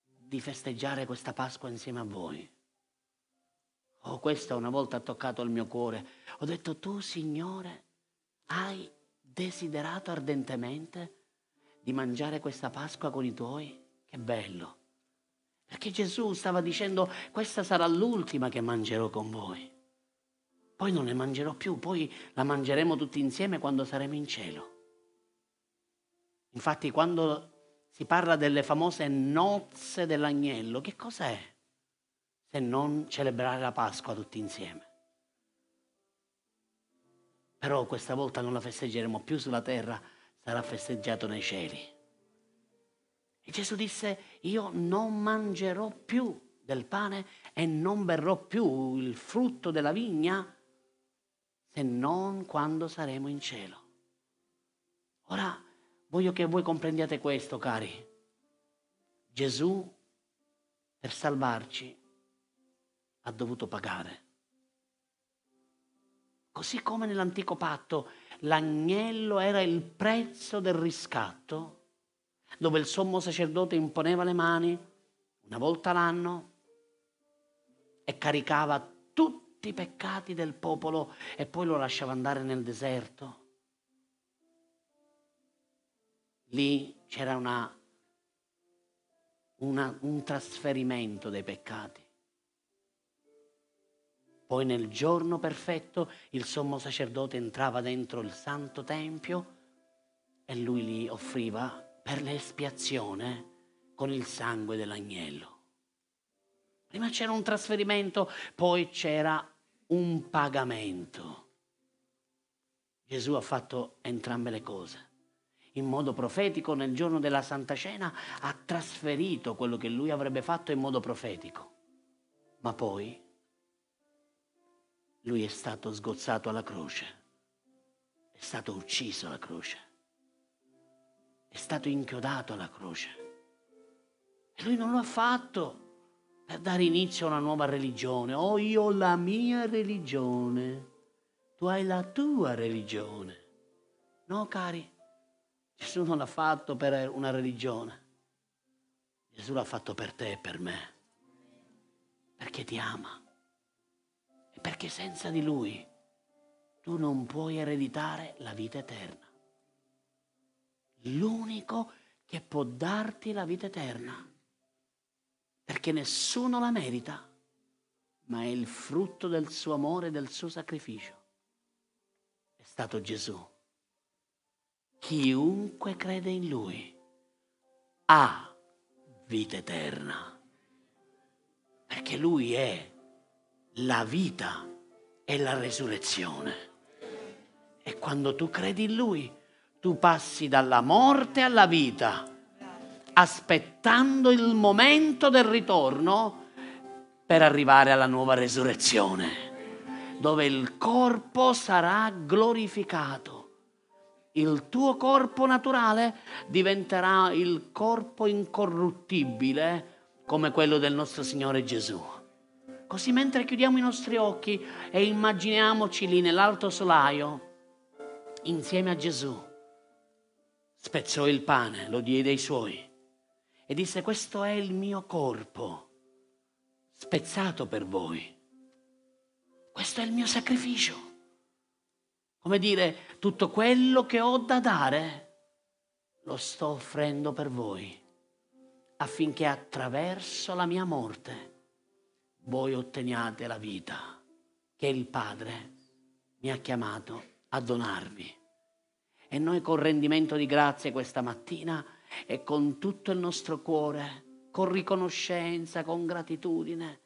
di 0.05 0.39
festeggiare 0.39 1.07
questa 1.07 1.33
Pasqua 1.33 1.67
insieme 1.67 2.01
a 2.01 2.03
voi. 2.03 2.47
Oh, 4.01 4.19
questa 4.19 4.55
una 4.55 4.69
volta 4.69 4.97
ha 4.97 4.99
toccato 4.99 5.41
il 5.41 5.49
mio 5.49 5.65
cuore. 5.65 6.05
Ho 6.37 6.45
detto, 6.45 6.77
tu 6.77 6.99
Signore, 6.99 7.85
hai 8.45 8.91
desiderato 9.37 10.09
ardentemente 10.09 11.13
di 11.79 11.93
mangiare 11.93 12.39
questa 12.39 12.71
Pasqua 12.71 13.11
con 13.11 13.23
i 13.23 13.35
tuoi? 13.35 13.85
Che 14.03 14.17
bello. 14.17 14.75
Perché 15.67 15.91
Gesù 15.91 16.33
stava 16.33 16.59
dicendo, 16.59 17.07
questa 17.31 17.61
sarà 17.61 17.85
l'ultima 17.85 18.49
che 18.49 18.61
mangerò 18.61 19.11
con 19.11 19.29
voi. 19.29 19.71
Poi 20.75 20.91
non 20.91 21.05
ne 21.05 21.13
mangerò 21.13 21.53
più, 21.53 21.77
poi 21.77 22.11
la 22.33 22.43
mangeremo 22.43 22.95
tutti 22.95 23.19
insieme 23.19 23.59
quando 23.59 23.85
saremo 23.85 24.15
in 24.15 24.25
cielo. 24.25 24.75
Infatti 26.51 26.89
quando 26.89 27.85
si 27.89 28.05
parla 28.05 28.35
delle 28.37 28.63
famose 28.63 29.07
nozze 29.07 30.07
dell'agnello, 30.07 30.81
che 30.81 30.95
cos'è? 30.95 31.55
se 32.49 32.59
non 32.59 33.09
celebrare 33.09 33.59
la 33.59 33.73
Pasqua 33.73 34.13
tutti 34.13 34.39
insieme. 34.39 34.86
Però 37.67 37.85
questa 37.85 38.15
volta 38.15 38.39
non 38.39 38.53
la 38.53 38.61
festeggeremo 38.61 39.23
più 39.23 39.37
sulla 39.37 39.61
terra, 39.61 40.01
sarà 40.41 40.61
festeggiato 40.61 41.27
nei 41.27 41.41
cieli. 41.41 41.77
E 43.41 43.51
Gesù 43.51 43.75
disse, 43.75 44.37
io 44.43 44.69
non 44.71 45.21
mangerò 45.21 45.89
più 45.89 46.59
del 46.63 46.85
pane 46.85 47.25
e 47.51 47.65
non 47.65 48.05
berrò 48.05 48.37
più 48.37 48.95
il 48.95 49.17
frutto 49.17 49.71
della 49.71 49.91
vigna 49.91 50.49
se 51.67 51.83
non 51.83 52.45
quando 52.45 52.87
saremo 52.87 53.27
in 53.27 53.41
cielo. 53.41 53.83
Ora 55.23 55.61
voglio 56.07 56.31
che 56.31 56.45
voi 56.45 56.63
comprendiate 56.63 57.19
questo, 57.19 57.57
cari. 57.57 57.91
Gesù, 59.27 59.93
per 60.97 61.11
salvarci, 61.11 61.93
ha 63.23 63.31
dovuto 63.33 63.67
pagare. 63.67 64.26
Così 66.57 66.81
come 66.81 67.05
nell'antico 67.05 67.55
patto 67.55 68.09
l'agnello 68.39 69.37
era 69.37 69.61
il 69.61 69.79
prezzo 69.83 70.59
del 70.59 70.73
riscatto, 70.73 71.89
dove 72.57 72.79
il 72.79 72.87
sommo 72.87 73.19
sacerdote 73.19 73.75
imponeva 73.75 74.23
le 74.23 74.33
mani 74.33 74.75
una 75.41 75.57
volta 75.59 75.91
l'anno 75.91 76.53
e 78.03 78.17
caricava 78.17 78.91
tutti 79.13 79.67
i 79.67 79.73
peccati 79.73 80.33
del 80.33 80.55
popolo 80.55 81.13
e 81.35 81.45
poi 81.45 81.67
lo 81.67 81.77
lasciava 81.77 82.11
andare 82.11 82.41
nel 82.41 82.63
deserto. 82.63 83.45
Lì 86.45 87.03
c'era 87.05 87.35
una, 87.35 87.71
una, 89.57 89.95
un 90.01 90.23
trasferimento 90.23 91.29
dei 91.29 91.43
peccati. 91.43 92.06
Poi 94.47 94.63
nel 94.63 94.87
giorno 94.87 95.39
perfetto 95.39 96.09
il 96.29 96.45
sommo 96.45 96.79
sacerdote 96.79 97.35
entrava 97.35 97.81
dentro 97.81 98.21
il 98.21 98.31
santo 98.31 98.85
tempio 98.85 99.55
e 100.45 100.55
lui 100.55 100.85
li 100.85 101.07
offriva 101.09 101.85
per 102.01 102.21
l'espiazione 102.21 103.55
con 103.93 104.09
il 104.09 104.23
sangue 104.23 104.77
dell'agnello. 104.77 105.55
Prima 106.87 107.09
c'era 107.09 107.33
un 107.33 107.43
trasferimento, 107.43 108.31
poi 108.55 108.87
c'era 108.87 109.45
un 109.87 110.29
pagamento. 110.29 111.47
Gesù 113.05 113.33
ha 113.33 113.41
fatto 113.41 113.97
entrambe 113.99 114.49
le 114.49 114.61
cose. 114.61 115.05
In 115.73 115.85
modo 115.85 116.13
profetico, 116.13 116.73
nel 116.73 116.95
giorno 116.95 117.19
della 117.19 117.41
Santa 117.41 117.75
Cena, 117.75 118.13
ha 118.39 118.57
trasferito 118.65 119.55
quello 119.55 119.75
che 119.75 119.89
lui 119.89 120.09
avrebbe 120.09 120.41
fatto 120.41 120.71
in 120.71 120.79
modo 120.79 120.99
profetico 120.99 121.71
Ma 122.61 122.73
poi 122.73 123.26
lui 125.27 125.43
è 125.43 125.49
stato 125.49 125.91
sgozzato 125.91 126.47
alla 126.47 126.63
croce, 126.63 127.05
è 128.31 128.39
stato 128.39 128.73
ucciso 128.73 129.27
alla 129.27 129.37
croce, 129.37 129.77
è 131.49 131.57
stato 131.57 131.89
inchiodato 131.89 132.53
alla 132.53 132.69
croce. 132.69 133.09
E 134.55 134.63
lui 134.63 134.77
non 134.77 134.91
lo 134.91 134.99
ha 134.99 135.03
fatto 135.03 136.43
per 136.45 136.59
dare 136.59 136.85
inizio 136.85 137.25
a 137.25 137.31
una 137.31 137.39
nuova 137.39 137.65
religione. 137.65 138.33
Oh, 138.33 138.57
io 138.57 138.83
ho 138.83 138.91
la 138.91 139.17
mia 139.17 139.65
religione, 139.65 140.91
tu 141.57 141.65
hai 141.65 141.83
la 141.83 142.03
tua 142.03 142.55
religione. 142.55 143.43
No, 144.27 144.47
cari, 144.47 144.89
Gesù 145.75 146.03
non 146.03 146.19
l'ha 146.19 146.25
fatto 146.25 146.77
per 146.77 147.09
una 147.09 147.31
religione. 147.31 148.05
Gesù 149.33 149.51
l'ha 149.53 149.65
fatto 149.65 149.93
per 149.93 150.13
te 150.13 150.31
e 150.31 150.37
per 150.37 150.57
me, 150.57 150.93
perché 152.37 152.63
ti 152.63 152.79
ama 152.79 153.25
perché 154.59 154.89
senza 154.89 155.29
di 155.29 155.41
lui 155.41 155.85
tu 156.81 156.97
non 156.97 157.25
puoi 157.25 157.57
ereditare 157.57 158.35
la 158.39 158.53
vita 158.53 158.77
eterna. 158.77 159.25
L'unico 161.01 161.91
che 162.25 162.41
può 162.41 162.63
darti 162.63 163.31
la 163.31 163.45
vita 163.45 163.67
eterna 163.67 164.27
perché 165.67 165.91
nessuno 165.91 166.59
la 166.59 166.71
merita, 166.71 167.29
ma 168.27 168.41
è 168.41 168.45
il 168.45 168.65
frutto 168.67 169.27
del 169.27 169.49
suo 169.49 169.73
amore 169.73 170.07
e 170.07 170.11
del 170.11 170.29
suo 170.29 170.47
sacrificio. 170.47 171.13
È 172.55 172.63
stato 172.63 173.01
Gesù. 173.01 173.37
Chiunque 174.97 175.97
crede 175.97 176.29
in 176.29 176.47
Lui 176.47 176.97
ha 178.05 178.55
vita 179.25 179.57
eterna, 179.57 180.41
perché 181.85 182.15
Lui 182.15 182.53
è 182.53 182.96
la 183.81 184.03
vita 184.03 184.65
e 185.23 185.37
la 185.37 185.57
resurrezione. 185.57 186.53
E 187.83 187.99
quando 187.99 188.35
tu 188.35 188.49
credi 188.49 188.85
in 188.85 188.95
Lui, 188.95 189.31
tu 189.79 189.99
passi 189.99 190.47
dalla 190.47 190.81
morte 190.81 191.41
alla 191.41 191.67
vita 191.67 192.33
aspettando 193.13 194.31
il 194.31 194.53
momento 194.53 195.29
del 195.29 195.43
ritorno 195.43 196.45
per 197.25 197.41
arrivare 197.41 197.91
alla 197.91 198.05
nuova 198.05 198.33
resurrezione, 198.33 200.17
dove 200.19 200.45
il 200.45 200.77
corpo 200.77 201.53
sarà 201.53 202.11
glorificato. 202.11 203.35
Il 204.33 204.69
tuo 204.69 204.97
corpo 204.97 205.45
naturale 205.45 206.15
diventerà 206.47 207.31
il 207.31 207.69
corpo 207.71 208.27
incorruttibile 208.27 209.95
come 210.25 210.51
quello 210.51 210.77
del 210.77 210.93
nostro 210.93 211.23
Signore 211.23 211.63
Gesù. 211.63 212.16
Così 212.87 213.11
mentre 213.11 213.43
chiudiamo 213.43 213.77
i 213.77 213.81
nostri 213.81 214.15
occhi 214.15 214.65
e 214.89 215.03
immaginiamoci 215.03 216.07
lì 216.07 216.21
nell'alto 216.21 216.69
solaio, 216.69 217.41
insieme 218.43 218.91
a 218.91 218.95
Gesù, 218.95 219.37
spezzò 220.73 221.27
il 221.27 221.41
pane, 221.41 221.89
lo 221.89 221.99
diede 221.99 222.29
ai 222.29 222.37
suoi 222.37 222.89
e 223.65 223.73
disse 223.73 224.01
questo 224.01 224.43
è 224.43 224.51
il 224.51 224.73
mio 224.73 225.03
corpo 225.03 225.89
spezzato 226.95 227.67
per 227.67 227.85
voi. 227.85 228.35
Questo 229.73 229.99
è 229.99 230.05
il 230.05 230.13
mio 230.13 230.25
sacrificio. 230.25 230.95
Come 232.39 232.57
dire, 232.57 233.17
tutto 233.19 233.49
quello 233.49 234.05
che 234.05 234.21
ho 234.21 234.37
da 234.37 234.61
dare 234.61 235.25
lo 236.23 236.37
sto 236.37 236.67
offrendo 236.67 237.33
per 237.33 237.49
voi, 237.49 237.99
affinché 238.97 239.45
attraverso 239.45 240.55
la 240.55 240.65
mia 240.65 240.85
morte 240.85 241.56
voi 242.47 242.73
otteniate 242.73 243.47
la 243.47 243.57
vita 243.57 244.21
che 244.75 244.87
il 244.87 245.07
Padre 245.07 245.75
mi 246.39 246.51
ha 246.51 246.57
chiamato 246.57 247.23
a 247.49 247.59
donarvi. 247.59 248.35
E 249.27 249.39
noi 249.39 249.61
con 249.61 249.77
rendimento 249.77 250.35
di 250.35 250.45
grazie 250.45 250.91
questa 250.91 251.21
mattina 251.21 251.83
e 252.25 252.43
con 252.43 252.79
tutto 252.79 253.11
il 253.11 253.17
nostro 253.17 253.61
cuore, 253.61 254.47
con 254.51 254.71
riconoscenza, 254.71 255.83
con 255.83 256.05
gratitudine, 256.05 257.01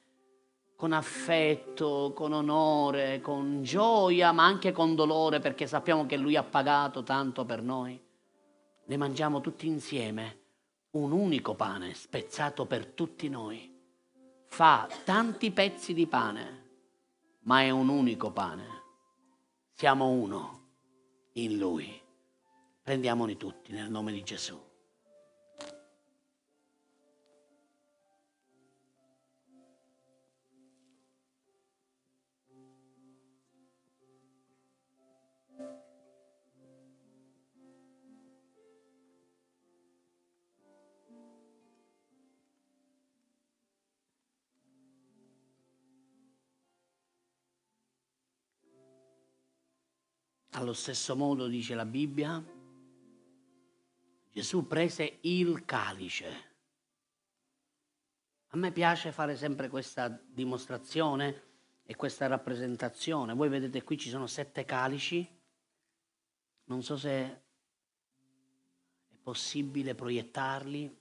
con 0.76 0.94
affetto, 0.94 2.12
con 2.14 2.34
onore, 2.34 3.20
con 3.22 3.64
gioia, 3.64 4.32
ma 4.32 4.46
anche 4.46 4.72
con 4.72 4.94
dolore 4.94 5.40
perché 5.40 5.66
sappiamo 5.66 6.06
che 6.06 6.18
Lui 6.18 6.36
ha 6.36 6.44
pagato 6.44 7.02
tanto 7.02 7.46
per 7.46 7.64
noi. 7.64 8.00
Ne 8.86 8.98
mangiamo 8.98 9.42
tutti 9.42 9.66
insieme 9.66 10.40
un 10.92 11.12
unico 11.12 11.56
pane 11.56 11.94
spezzato 11.94 12.66
per 12.66 12.86
tutti 12.88 13.28
noi. 13.30 13.71
Fa 14.54 14.86
tanti 15.06 15.50
pezzi 15.52 15.94
di 15.94 16.08
pane, 16.08 16.64
ma 17.44 17.62
è 17.62 17.70
un 17.70 17.88
unico 17.88 18.32
pane. 18.34 18.68
Siamo 19.72 20.10
uno 20.10 20.74
in 21.36 21.58
Lui. 21.58 21.90
Prendiamoli 22.84 23.38
tutti 23.38 23.72
nel 23.72 23.90
nome 23.90 24.12
di 24.12 24.22
Gesù. 24.24 24.62
Allo 50.62 50.74
stesso 50.74 51.16
modo 51.16 51.48
dice 51.48 51.74
la 51.74 51.88
Bibbia, 51.88 52.40
Gesù 54.32 54.68
prese 54.68 55.18
il 55.22 55.66
calice. 55.66 56.50
A 58.50 58.58
me 58.58 58.72
piace 58.72 59.12
fare 59.12 59.36
sempre 59.36 59.70
questa 59.70 60.08
dimostrazione 60.08 61.46
e 61.84 61.96
questa 61.96 62.28
rappresentazione. 62.28 63.34
Voi 63.34 63.50
vedete 63.50 63.82
qui 63.82 63.98
ci 63.98 64.10
sono 64.10 64.28
sette 64.28 64.64
calici. 64.64 65.28
Non 66.66 66.84
so 66.84 66.96
se 66.96 67.10
è 67.10 67.42
possibile 69.24 69.96
proiettarli. 69.96 70.96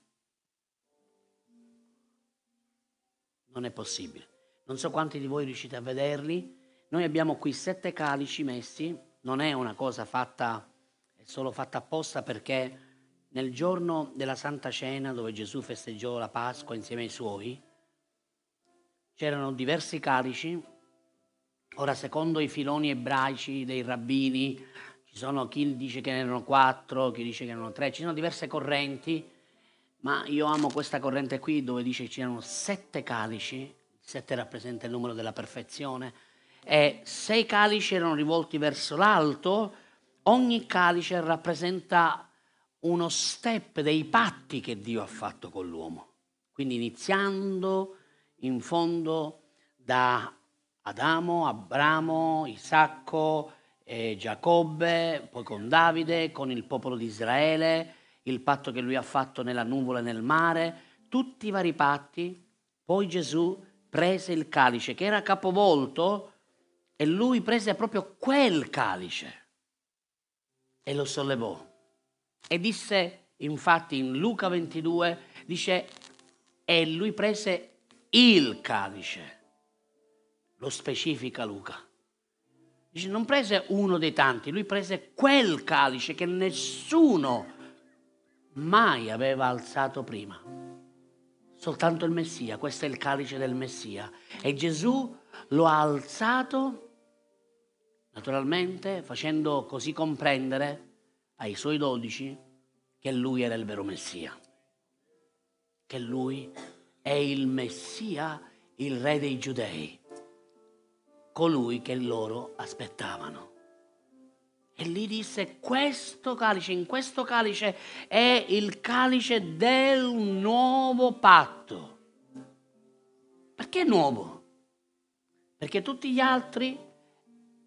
Non 3.49 3.67
è 3.67 3.71
possibile. 3.71 4.27
Non 4.65 4.79
so 4.79 4.91
quanti 4.91 5.19
di 5.19 5.27
voi 5.27 5.45
riuscite 5.45 5.77
a 5.77 5.83
vederli. 5.83 6.57
Noi 6.89 7.05
abbiamo 7.05 7.37
qui 7.37 7.53
sette 7.53 7.93
calici 7.93 8.43
messi 8.43 9.09
non 9.23 9.41
è 9.41 9.53
una 9.53 9.75
cosa 9.75 10.05
fatta, 10.05 10.67
è 11.17 11.23
solo 11.25 11.51
fatta 11.51 11.79
apposta 11.79 12.23
perché 12.23 12.89
nel 13.29 13.53
giorno 13.53 14.13
della 14.15 14.35
Santa 14.35 14.71
Cena, 14.71 15.13
dove 15.13 15.33
Gesù 15.33 15.61
festeggiò 15.61 16.19
la 16.19 16.29
Pasqua 16.29 16.75
insieme 16.75 17.03
ai 17.03 17.09
suoi, 17.09 17.61
c'erano 19.15 19.53
diversi 19.53 19.99
calici. 20.01 20.61
Ora, 21.77 21.95
secondo 21.95 22.41
i 22.41 22.49
filoni 22.49 22.91
ebraici 22.91 23.65
dei 23.65 23.83
rabbini, 23.83 24.57
ci 25.05 25.17
sono 25.17 25.47
chi 25.47 25.77
dice 25.77 26.01
che 26.01 26.11
ne 26.11 26.19
erano 26.19 26.43
quattro, 26.43 27.11
chi 27.11 27.23
dice 27.23 27.45
che 27.45 27.51
erano 27.51 27.73
tre, 27.73 27.93
ci 27.93 28.01
sono 28.01 28.15
diverse 28.15 28.47
correnti, 28.47 29.29
ma 30.01 30.25
io 30.27 30.47
amo 30.47 30.71
questa 30.71 30.99
corrente 30.99 31.39
qui 31.39 31.63
dove 31.63 31.83
dice 31.83 32.05
che 32.05 32.11
c'erano 32.11 32.41
sette 32.41 33.03
calici, 33.03 33.73
sette 34.01 34.35
rappresenta 34.35 34.87
il 34.87 34.93
numero 34.93 35.13
della 35.13 35.33
perfezione, 35.33 36.13
e 36.65 37.01
sei 37.05 37.47
calici 37.47 37.95
erano 37.95 38.15
rivolti 38.15 38.59
verso 38.59 38.97
l'alto, 38.97 39.75
ogni 40.25 40.67
calice 40.67 41.21
rappresenta 41.21 42.29
uno 42.81 43.09
step 43.09 43.81
dei 43.81 44.05
patti 44.05 44.61
che 44.61 44.79
Dio 44.81 45.03
ha 45.03 45.07
fatto 45.07 45.51
con 45.51 45.69
l'uomo. 45.69 46.09
Quindi 46.53 46.77
iniziando 46.77 47.97
in 48.41 48.61
fondo 48.61 49.41
da 49.77 50.33
Adamo, 50.83 51.47
Abramo, 51.47 52.47
Isacco, 52.47 53.53
eh, 53.85 54.17
Giacobbe, 54.19 55.29
poi 55.31 55.43
con 55.43 55.69
Davide, 55.69 56.31
con 56.33 56.51
il 56.51 56.65
popolo 56.65 56.97
di 56.97 57.07
Israele, 57.07 57.95
il 58.23 58.41
patto 58.41 58.73
che 58.73 58.81
lui 58.81 58.95
ha 58.95 59.03
fatto 59.03 59.43
nella 59.43 59.63
nuvola 59.63 59.99
e 59.99 60.03
nel 60.03 60.23
mare, 60.23 60.81
tutti 61.09 61.49
i 61.49 61.51
vari 61.51 61.75
patti. 61.75 62.49
Poi 62.85 63.09
Gesù 63.09 63.63
prese 63.89 64.33
il 64.33 64.49
calice 64.49 64.95
che 64.95 65.05
era 65.05 65.23
capovolto 65.23 66.33
e 67.01 67.07
lui 67.07 67.41
prese 67.41 67.75
proprio 67.75 68.15
quel 68.19 68.69
calice 68.69 69.47
e 70.83 70.93
lo 70.93 71.07
sollevò. 71.07 71.67
E 72.47 72.61
disse, 72.61 73.29
infatti 73.39 73.97
in 73.97 74.19
Luca 74.19 74.49
22, 74.49 75.19
dice, 75.47 75.89
e 76.63 76.87
lui 76.87 77.15
prese 77.15 77.79
il 78.11 78.61
calice. 78.61 79.39
Lo 80.57 80.69
specifica 80.69 81.47
Luca. 81.47 81.83
Dice, 82.91 83.09
non 83.09 83.25
prese 83.25 83.65
uno 83.69 83.97
dei 83.97 84.13
tanti, 84.13 84.51
lui 84.51 84.65
prese 84.65 85.13
quel 85.15 85.65
calice 85.65 86.13
che 86.13 86.27
nessuno 86.27 87.47
mai 88.57 89.11
aveva 89.11 89.47
alzato 89.47 90.05
prima. 90.05 90.39
soltanto 91.57 92.05
il 92.05 92.11
Messia, 92.11 92.59
questo 92.59 92.85
è 92.85 92.89
il 92.89 92.99
calice 92.99 93.39
del 93.39 93.55
Messia. 93.55 94.13
E 94.43 94.53
Gesù 94.53 95.17
lo 95.49 95.67
ha 95.67 95.81
alzato, 95.81 96.90
naturalmente, 98.13 99.03
facendo 99.03 99.65
così 99.65 99.93
comprendere 99.93 100.89
ai 101.37 101.55
suoi 101.55 101.79
dodici 101.79 102.37
che 102.99 103.13
lui 103.13 103.43
era 103.43 103.55
il 103.55 103.65
vero 103.65 103.83
Messia, 103.83 104.39
che 105.87 105.99
lui 105.99 106.51
è 107.01 107.13
il 107.13 107.47
Messia, 107.47 108.41
il 108.77 109.01
re 109.01 109.19
dei 109.19 109.39
giudei, 109.39 109.99
colui 111.33 111.81
che 111.81 111.95
loro 111.95 112.55
aspettavano. 112.57 113.49
E 114.75 114.85
lì 114.85 115.07
disse, 115.07 115.59
questo 115.61 116.35
calice, 116.35 116.73
in 116.73 116.87
questo 116.87 117.23
calice 117.23 117.77
è 118.09 118.47
il 118.49 118.81
calice 118.81 119.57
del 119.57 120.11
nuovo 120.11 121.13
patto. 121.15 121.99
Perché 123.55 123.85
nuovo? 123.85 124.43
Perché 125.57 125.83
tutti 125.83 126.11
gli 126.11 126.21
altri 126.21 126.79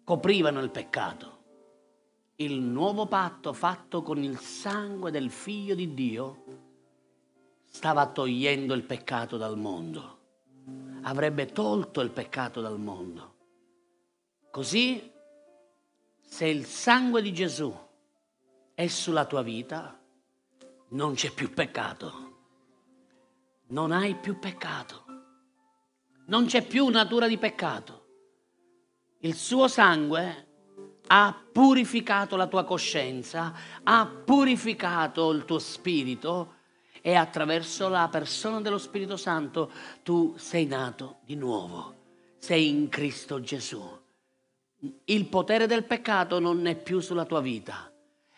coprivano 0.04 0.60
il 0.60 0.70
peccato. 0.70 1.32
Il 2.36 2.60
nuovo 2.60 3.06
patto 3.06 3.52
fatto 3.52 4.02
con 4.02 4.22
il 4.22 4.38
sangue 4.38 5.10
del 5.10 5.30
figlio 5.30 5.74
di 5.74 5.94
Dio 5.94 6.44
stava 7.64 8.06
togliendo 8.06 8.74
il 8.74 8.82
peccato 8.82 9.36
dal 9.36 9.56
mondo. 9.56 10.18
Avrebbe 11.02 11.46
tolto 11.46 12.00
il 12.00 12.10
peccato 12.10 12.60
dal 12.60 12.78
mondo. 12.78 13.34
Così 14.50 15.10
se 16.20 16.46
il 16.46 16.64
sangue 16.64 17.22
di 17.22 17.32
Gesù 17.32 17.74
è 18.74 18.86
sulla 18.88 19.24
tua 19.24 19.42
vita, 19.42 19.98
non 20.88 21.14
c'è 21.14 21.32
più 21.32 21.52
peccato. 21.52 22.22
Non 23.68 23.92
hai 23.92 24.14
più 24.16 24.38
peccato. 24.38 25.04
Non 26.26 26.46
c'è 26.46 26.66
più 26.66 26.88
natura 26.88 27.26
di 27.26 27.38
peccato. 27.38 28.03
Il 29.24 29.34
suo 29.34 29.68
sangue 29.68 30.46
ha 31.08 31.42
purificato 31.52 32.36
la 32.36 32.46
tua 32.46 32.64
coscienza, 32.64 33.52
ha 33.82 34.06
purificato 34.06 35.30
il 35.32 35.44
tuo 35.44 35.58
spirito 35.58 36.54
e 37.02 37.14
attraverso 37.14 37.88
la 37.88 38.08
persona 38.10 38.60
dello 38.60 38.78
Spirito 38.78 39.16
Santo 39.16 39.70
tu 40.02 40.34
sei 40.38 40.64
nato 40.66 41.18
di 41.24 41.34
nuovo, 41.34 41.94
sei 42.38 42.68
in 42.68 42.88
Cristo 42.88 43.40
Gesù 43.40 44.02
il 45.06 45.26
potere 45.26 45.66
del 45.66 45.84
peccato 45.84 46.38
non 46.38 46.66
è 46.66 46.76
più 46.76 47.00
sulla 47.00 47.24
tua 47.24 47.40
vita. 47.40 47.90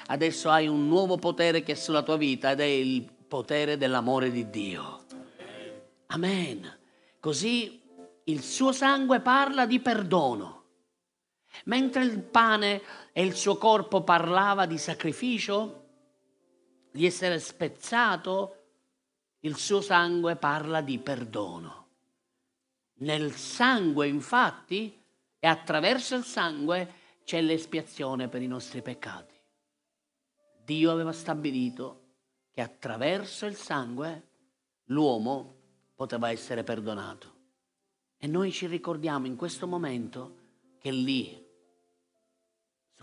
Adesso 0.08 0.48
hai 0.50 0.68
un 0.68 0.86
nuovo 0.86 1.16
potere 1.16 1.62
che 1.62 1.72
è 1.72 1.74
sulla 1.74 2.02
tua 2.02 2.16
vita 2.16 2.52
ed 2.52 2.60
è 2.60 2.64
il 2.64 3.02
potere 3.02 3.76
dell'amore 3.76 4.30
di 4.30 4.48
Dio. 4.48 5.04
Amen. 6.06 6.78
Così 7.18 7.82
il 8.24 8.42
suo 8.42 8.72
sangue 8.72 9.20
parla 9.20 9.66
di 9.66 9.80
perdono. 9.80 10.55
Mentre 11.64 12.04
il 12.04 12.22
pane 12.22 12.82
e 13.12 13.24
il 13.24 13.34
suo 13.34 13.56
corpo 13.56 14.02
parlava 14.02 14.66
di 14.66 14.78
sacrificio, 14.78 15.84
di 16.90 17.06
essere 17.06 17.38
spezzato, 17.38 18.56
il 19.40 19.56
suo 19.56 19.80
sangue 19.80 20.36
parla 20.36 20.80
di 20.80 20.98
perdono. 20.98 21.88
Nel 22.98 23.32
sangue, 23.32 24.06
infatti, 24.08 25.02
e 25.38 25.46
attraverso 25.46 26.14
il 26.14 26.24
sangue 26.24 27.04
c'è 27.24 27.40
l'espiazione 27.40 28.28
per 28.28 28.42
i 28.42 28.46
nostri 28.46 28.82
peccati. 28.82 29.34
Dio 30.64 30.90
aveva 30.90 31.12
stabilito 31.12 32.04
che 32.50 32.62
attraverso 32.62 33.46
il 33.46 33.54
sangue 33.54 34.28
l'uomo 34.86 35.54
poteva 35.94 36.30
essere 36.30 36.64
perdonato. 36.64 37.34
E 38.16 38.26
noi 38.26 38.50
ci 38.50 38.66
ricordiamo 38.66 39.26
in 39.26 39.36
questo 39.36 39.66
momento 39.66 40.38
che 40.78 40.90
lì, 40.90 41.45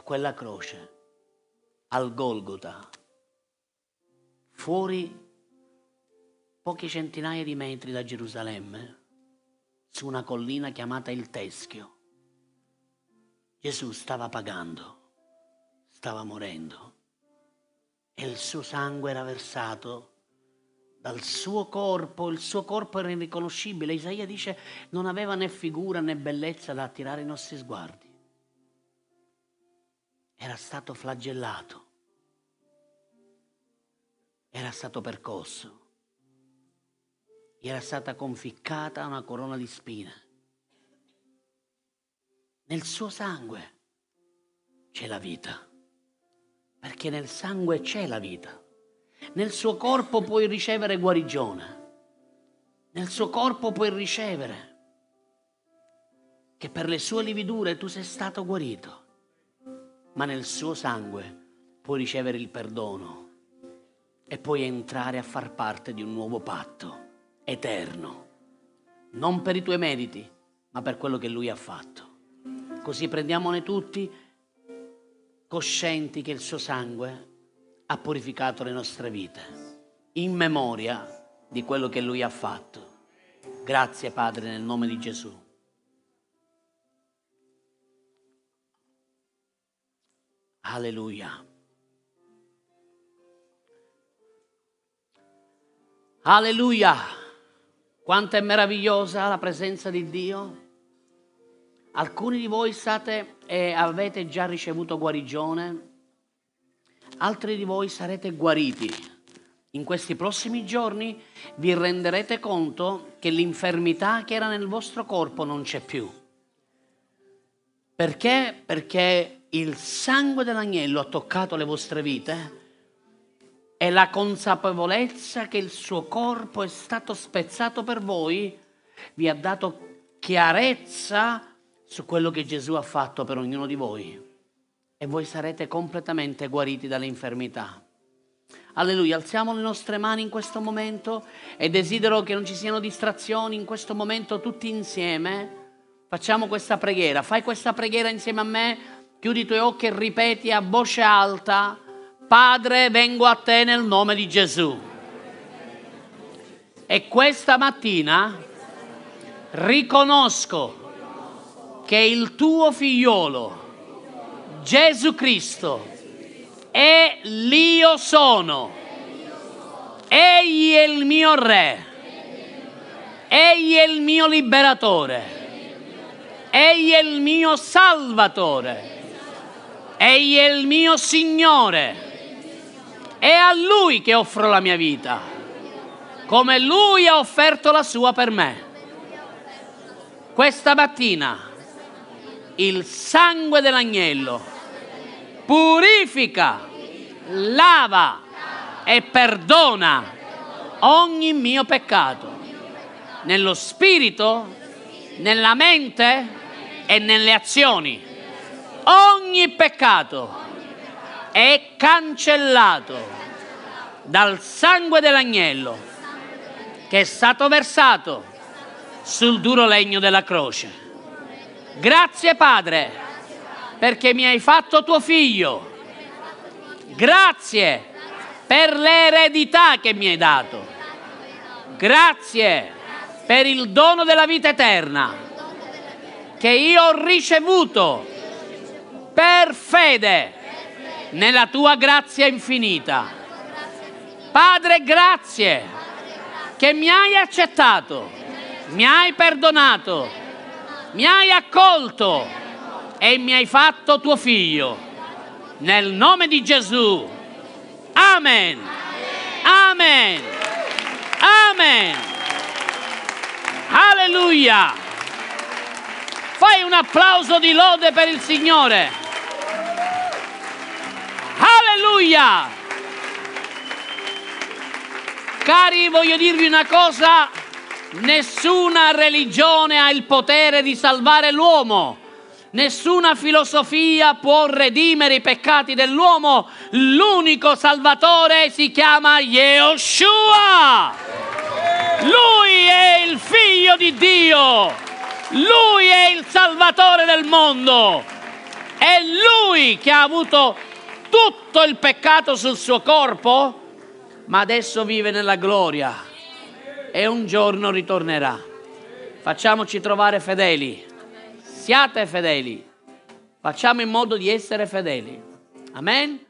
quella 0.04 0.34
croce, 0.34 0.92
al 1.90 2.14
Golgota, 2.14 2.90
fuori 4.52 5.22
poche 6.62 6.88
centinaia 6.90 7.44
di 7.44 7.56
metri 7.56 7.92
da 7.92 8.04
Gerusalemme, 8.04 9.02
su 9.90 10.06
una 10.06 10.24
collina 10.24 10.72
chiamata 10.72 11.10
il 11.10 11.30
Teschio, 11.30 11.98
Gesù 13.60 13.92
stava 13.92 14.28
pagando, 14.28 15.12
stava 15.90 16.26
morendo 16.26 16.94
e 18.14 18.26
il 18.28 18.36
suo 18.36 18.62
sangue 18.62 19.12
era 19.12 19.24
versato 19.24 20.12
dal 21.00 21.22
suo 21.22 21.68
corpo, 21.68 22.30
il 22.30 22.40
suo 22.40 22.66
corpo 22.66 23.00
era 23.00 23.10
irriconoscibile. 23.10 23.94
Isaia 23.94 24.26
dice 24.26 24.58
non 24.90 25.06
aveva 25.06 25.36
né 25.36 25.48
figura 25.48 26.02
né 26.02 26.18
bellezza 26.18 26.74
da 26.74 26.84
attirare 26.84 27.22
i 27.22 27.26
nostri 27.26 27.58
sguardi. 27.58 28.13
Era 30.44 30.58
stato 30.58 30.94
flagellato, 30.94 31.86
era 34.50 34.72
stato 34.72 35.00
percosso, 35.00 35.80
gli 37.60 37.70
era 37.70 37.80
stata 37.80 38.14
conficcata 38.16 39.06
una 39.06 39.24
corona 39.24 39.56
di 39.56 39.68
spine 39.68 40.24
nel 42.66 42.84
suo 42.84 43.10
sangue 43.10 43.72
c'è 44.92 45.06
la 45.06 45.20
vita, 45.20 45.70
perché 46.80 47.10
nel 47.10 47.28
sangue 47.28 47.82
c'è 47.82 48.08
la 48.08 48.20
vita. 48.20 48.62
Nel 49.34 49.52
suo 49.52 49.78
corpo 49.78 50.22
puoi 50.22 50.48
ricevere 50.48 50.98
guarigione, 50.98 51.92
nel 52.94 53.10
suo 53.10 53.30
corpo 53.30 53.72
puoi 53.72 53.90
ricevere 53.90 54.72
che 56.58 56.70
per 56.70 56.88
le 56.88 57.00
sue 57.00 57.22
lividure 57.22 57.78
tu 57.78 57.88
sei 57.88 58.04
stato 58.04 58.46
guarito, 58.46 59.03
ma 60.14 60.26
nel 60.26 60.46
suo 60.46 60.74
sangue 60.74 61.42
puoi 61.82 62.00
ricevere 62.00 62.38
il 62.38 62.50
perdono 62.50 63.30
e 64.26 64.38
puoi 64.38 64.64
entrare 64.64 65.18
a 65.18 65.24
far 65.24 65.54
parte 65.54 65.94
di 65.94 66.02
un 66.02 66.14
nuovo 66.14 66.40
patto 66.40 67.02
eterno, 67.44 68.28
non 69.12 69.42
per 69.42 69.56
i 69.56 69.62
tuoi 69.62 69.78
meriti, 69.78 70.28
ma 70.72 70.82
per 70.82 70.98
quello 70.98 71.18
che 71.18 71.28
lui 71.28 71.50
ha 71.50 71.56
fatto. 71.56 72.12
Così 72.82 73.08
prendiamone 73.08 73.64
tutti 73.64 74.10
coscienti 75.48 76.22
che 76.22 76.32
il 76.32 76.40
suo 76.40 76.58
sangue 76.58 77.32
ha 77.86 77.98
purificato 77.98 78.64
le 78.64 78.72
nostre 78.72 79.12
vite, 79.12 79.42
in 80.14 80.34
memoria 80.34 81.46
di 81.48 81.64
quello 81.64 81.90
che 81.90 82.02
lui 82.02 82.24
ha 82.24 82.30
fatto. 82.30 82.92
Grazie 83.64 84.12
Padre 84.12 84.50
nel 84.50 84.62
nome 84.62 84.88
di 84.88 84.98
Gesù. 84.98 85.43
Alleluia. 90.66 91.46
Alleluia. 96.22 96.96
Quanto 98.02 98.38
è 98.38 98.42
meravigliosa 98.42 99.28
la 99.28 99.38
presenza 99.38 99.90
di 99.90 100.10
Dio. 100.10 100.62
Alcuni 101.92 102.40
di 102.40 102.48
voi 102.48 102.72
state 102.72 103.36
e 103.46 103.74
avete 103.74 104.26
già 104.26 104.46
ricevuto 104.46 104.98
guarigione, 104.98 105.90
altri 107.18 107.58
di 107.58 107.66
voi 107.66 107.90
sarete 107.90 108.32
guariti. 108.32 108.90
In 109.72 109.84
questi 109.84 110.16
prossimi 110.16 110.66
giorni 110.66 111.22
vi 111.56 111.74
renderete 111.74 112.40
conto 112.40 113.16
che 113.20 113.30
l'infermità 113.30 114.24
che 114.24 114.36
era 114.36 114.48
nel 114.48 114.68
vostro 114.68 115.06
corpo 115.06 115.44
non 115.44 115.64
c'è 115.64 115.82
più. 115.82 116.10
Perché? 117.96 118.64
Perché 118.66 119.43
il 119.54 119.76
sangue 119.76 120.44
dell'agnello 120.44 121.00
ha 121.00 121.06
toccato 121.06 121.56
le 121.56 121.64
vostre 121.64 122.02
vite 122.02 122.62
e 123.78 123.90
la 123.92 124.10
consapevolezza 124.10 125.48
che 125.48 125.58
il 125.58 125.70
suo 125.70 126.04
corpo 126.06 126.64
è 126.64 126.68
stato 126.68 127.14
spezzato 127.14 127.84
per 127.84 128.02
voi 128.02 128.58
vi 129.16 129.30
ha 129.30 129.36
dato 129.36 130.16
chiarezza 130.20 131.56
su 131.86 132.06
quello 132.06 132.32
che 132.32 132.46
Gesù 132.46 132.74
ha 132.74 132.82
fatto 132.82 133.24
per 133.26 133.38
ognuno 133.38 133.68
di 133.68 133.76
voi 133.76 134.32
e 134.98 135.06
voi 135.06 135.26
sarete 135.26 135.68
completamente 135.68 136.48
guariti 136.48 136.88
dalle 136.88 137.06
infermità. 137.06 137.84
Alleluia, 138.76 139.18
alziamo 139.18 139.54
le 139.54 139.62
nostre 139.62 139.98
mani 140.00 140.24
in 140.24 140.30
questo 140.30 140.62
momento 140.62 141.26
e 141.58 141.70
desidero 141.70 142.24
che 142.24 142.34
non 142.34 142.46
ci 142.46 142.56
siano 142.56 142.80
distrazioni 142.80 143.56
in 143.56 143.66
questo 143.66 143.94
momento 143.94 144.40
tutti 144.40 144.70
insieme. 144.70 145.62
Facciamo 146.08 146.48
questa 146.48 146.78
preghiera, 146.78 147.22
fai 147.22 147.44
questa 147.44 147.74
preghiera 147.74 148.10
insieme 148.10 148.40
a 148.40 148.44
me, 148.44 148.78
chiudi 149.24 149.40
i 149.40 149.46
tuoi 149.46 149.60
occhi 149.60 149.86
e 149.86 149.98
ripeti 149.98 150.52
a 150.52 150.60
voce 150.60 151.00
alta, 151.00 151.80
Padre 152.28 152.90
vengo 152.90 153.26
a 153.26 153.36
te 153.36 153.64
nel 153.64 153.82
nome 153.82 154.16
di 154.16 154.28
Gesù. 154.28 154.78
E 156.86 157.08
questa 157.08 157.58
mattina 157.58 158.38
riconosco 159.52 160.92
che 161.86 161.96
il 161.96 162.36
tuo 162.36 162.74
figliolo, 162.74 164.60
Gesù 164.62 165.16
Cristo, 165.16 165.88
è 166.70 167.20
l'io 167.22 167.96
sono. 167.96 168.72
Egli 170.10 170.74
è 170.74 170.84
il 170.84 171.06
mio 171.06 171.36
re. 171.36 171.86
Egli 173.30 173.76
è 173.76 173.84
il 173.84 174.02
mio 174.02 174.28
liberatore. 174.28 175.24
Egli 176.50 176.92
è 176.92 177.02
il 177.02 177.22
mio 177.22 177.56
salvatore. 177.56 178.93
Egli 180.06 180.36
è 180.36 180.50
il 180.50 180.68
mio 180.68 180.98
Signore. 180.98 181.96
È 183.20 183.32
a 183.32 183.54
Lui 183.54 184.02
che 184.02 184.14
offro 184.14 184.50
la 184.50 184.60
mia 184.60 184.76
vita, 184.76 185.22
come 186.26 186.60
Lui 186.60 187.08
ha 187.08 187.18
offerto 187.18 187.72
la 187.72 187.84
sua 187.84 188.12
per 188.12 188.30
me. 188.30 188.64
Questa 190.34 190.76
mattina 190.76 191.52
il 192.56 192.84
sangue 192.84 193.62
dell'agnello 193.62 194.44
purifica, 195.46 196.68
lava 197.30 198.24
e 198.84 199.04
perdona 199.04 200.04
ogni 200.80 201.32
mio 201.32 201.64
peccato, 201.64 202.40
nello 203.22 203.54
spirito, 203.54 204.54
nella 205.20 205.56
mente 205.56 206.28
e 206.88 207.00
nelle 207.00 207.32
azioni. 207.32 208.12
Ogni 208.86 209.50
peccato 209.52 210.42
è 211.32 211.70
cancellato 211.78 213.22
dal 214.04 214.42
sangue 214.42 215.00
dell'agnello 215.00 215.78
che 216.90 217.00
è 217.00 217.04
stato 217.06 217.48
versato 217.48 218.26
sul 219.04 219.40
duro 219.40 219.66
legno 219.66 220.00
della 220.00 220.24
croce. 220.24 220.72
Grazie 221.80 222.36
Padre 222.36 222.92
perché 223.80 224.14
mi 224.14 224.26
hai 224.26 224.40
fatto 224.40 224.84
tuo 224.84 225.00
figlio. 225.00 225.72
Grazie 226.88 227.84
per 228.46 228.76
l'eredità 228.76 229.78
che 229.82 229.94
mi 229.94 230.08
hai 230.08 230.18
dato. 230.18 230.68
Grazie 231.78 232.72
per 233.26 233.46
il 233.46 233.70
dono 233.70 234.04
della 234.04 234.26
vita 234.26 234.50
eterna 234.50 235.16
che 236.38 236.50
io 236.50 236.84
ho 236.84 237.04
ricevuto 237.06 238.06
per 239.14 239.54
fede 239.54 240.34
nella 241.12 241.48
tua 241.48 241.76
grazia 241.76 242.26
infinita. 242.26 243.22
Padre, 244.32 244.82
grazie 244.82 245.64
che 246.58 246.74
mi 246.74 246.90
hai 246.90 247.16
accettato, 247.16 248.10
mi 248.70 248.86
hai 248.86 249.14
perdonato, 249.14 250.10
mi 250.94 251.06
hai 251.06 251.30
accolto 251.32 252.28
e 252.98 253.18
mi 253.18 253.34
hai 253.34 253.46
fatto 253.46 254.00
tuo 254.00 254.16
figlio. 254.16 254.92
Nel 255.60 255.92
nome 255.92 256.28
di 256.28 256.44
Gesù. 256.44 257.08
Amen. 257.94 258.60
Amen. 259.44 260.22
Amen. 261.50 261.96
Alleluia. 263.70 264.74
Fai 266.38 266.64
un 266.64 266.74
applauso 266.74 267.40
di 267.40 267.54
lode 267.54 267.92
per 267.92 268.08
il 268.08 268.20
Signore. 268.20 269.03
Alleluia! 271.38 272.50
Cari, 275.44 275.90
voglio 275.90 276.16
dirvi 276.16 276.46
una 276.46 276.66
cosa, 276.66 277.30
nessuna 278.02 278.92
religione 278.92 279.78
ha 279.80 279.90
il 279.90 280.04
potere 280.04 280.62
di 280.62 280.76
salvare 280.76 281.32
l'uomo. 281.32 281.98
Nessuna 282.52 283.16
filosofia 283.16 284.14
può 284.14 284.46
redimere 284.46 285.16
i 285.16 285.22
peccati 285.22 285.74
dell'uomo. 285.74 286.48
L'unico 286.70 287.56
salvatore 287.56 288.52
si 288.52 288.70
chiama 288.70 289.20
Yehoshua. 289.20 290.94
Lui 292.02 292.66
è 292.68 293.06
il 293.08 293.18
figlio 293.18 293.76
di 293.76 293.94
Dio. 293.96 294.72
Lui 295.30 295.88
è 295.88 296.12
il 296.12 296.24
salvatore 296.28 297.06
del 297.06 297.26
mondo. 297.26 298.04
È 298.78 299.00
lui 299.02 299.80
che 299.80 299.90
ha 299.90 300.04
avuto 300.04 300.56
tutto 301.14 301.62
il 301.62 301.78
peccato 301.78 302.36
sul 302.36 302.58
suo 302.58 302.82
corpo, 302.82 303.62
ma 304.26 304.40
adesso 304.40 304.84
vive 304.84 305.12
nella 305.12 305.36
gloria 305.36 305.94
e 306.92 307.06
un 307.06 307.28
giorno 307.28 307.70
ritornerà. 307.70 308.42
Facciamoci 309.22 309.80
trovare 309.80 310.20
fedeli, 310.20 310.84
siate 311.40 312.08
fedeli, 312.08 312.68
facciamo 313.40 313.82
in 313.82 313.90
modo 313.90 314.18
di 314.18 314.28
essere 314.28 314.66
fedeli. 314.66 315.22
Amen. 315.74 316.23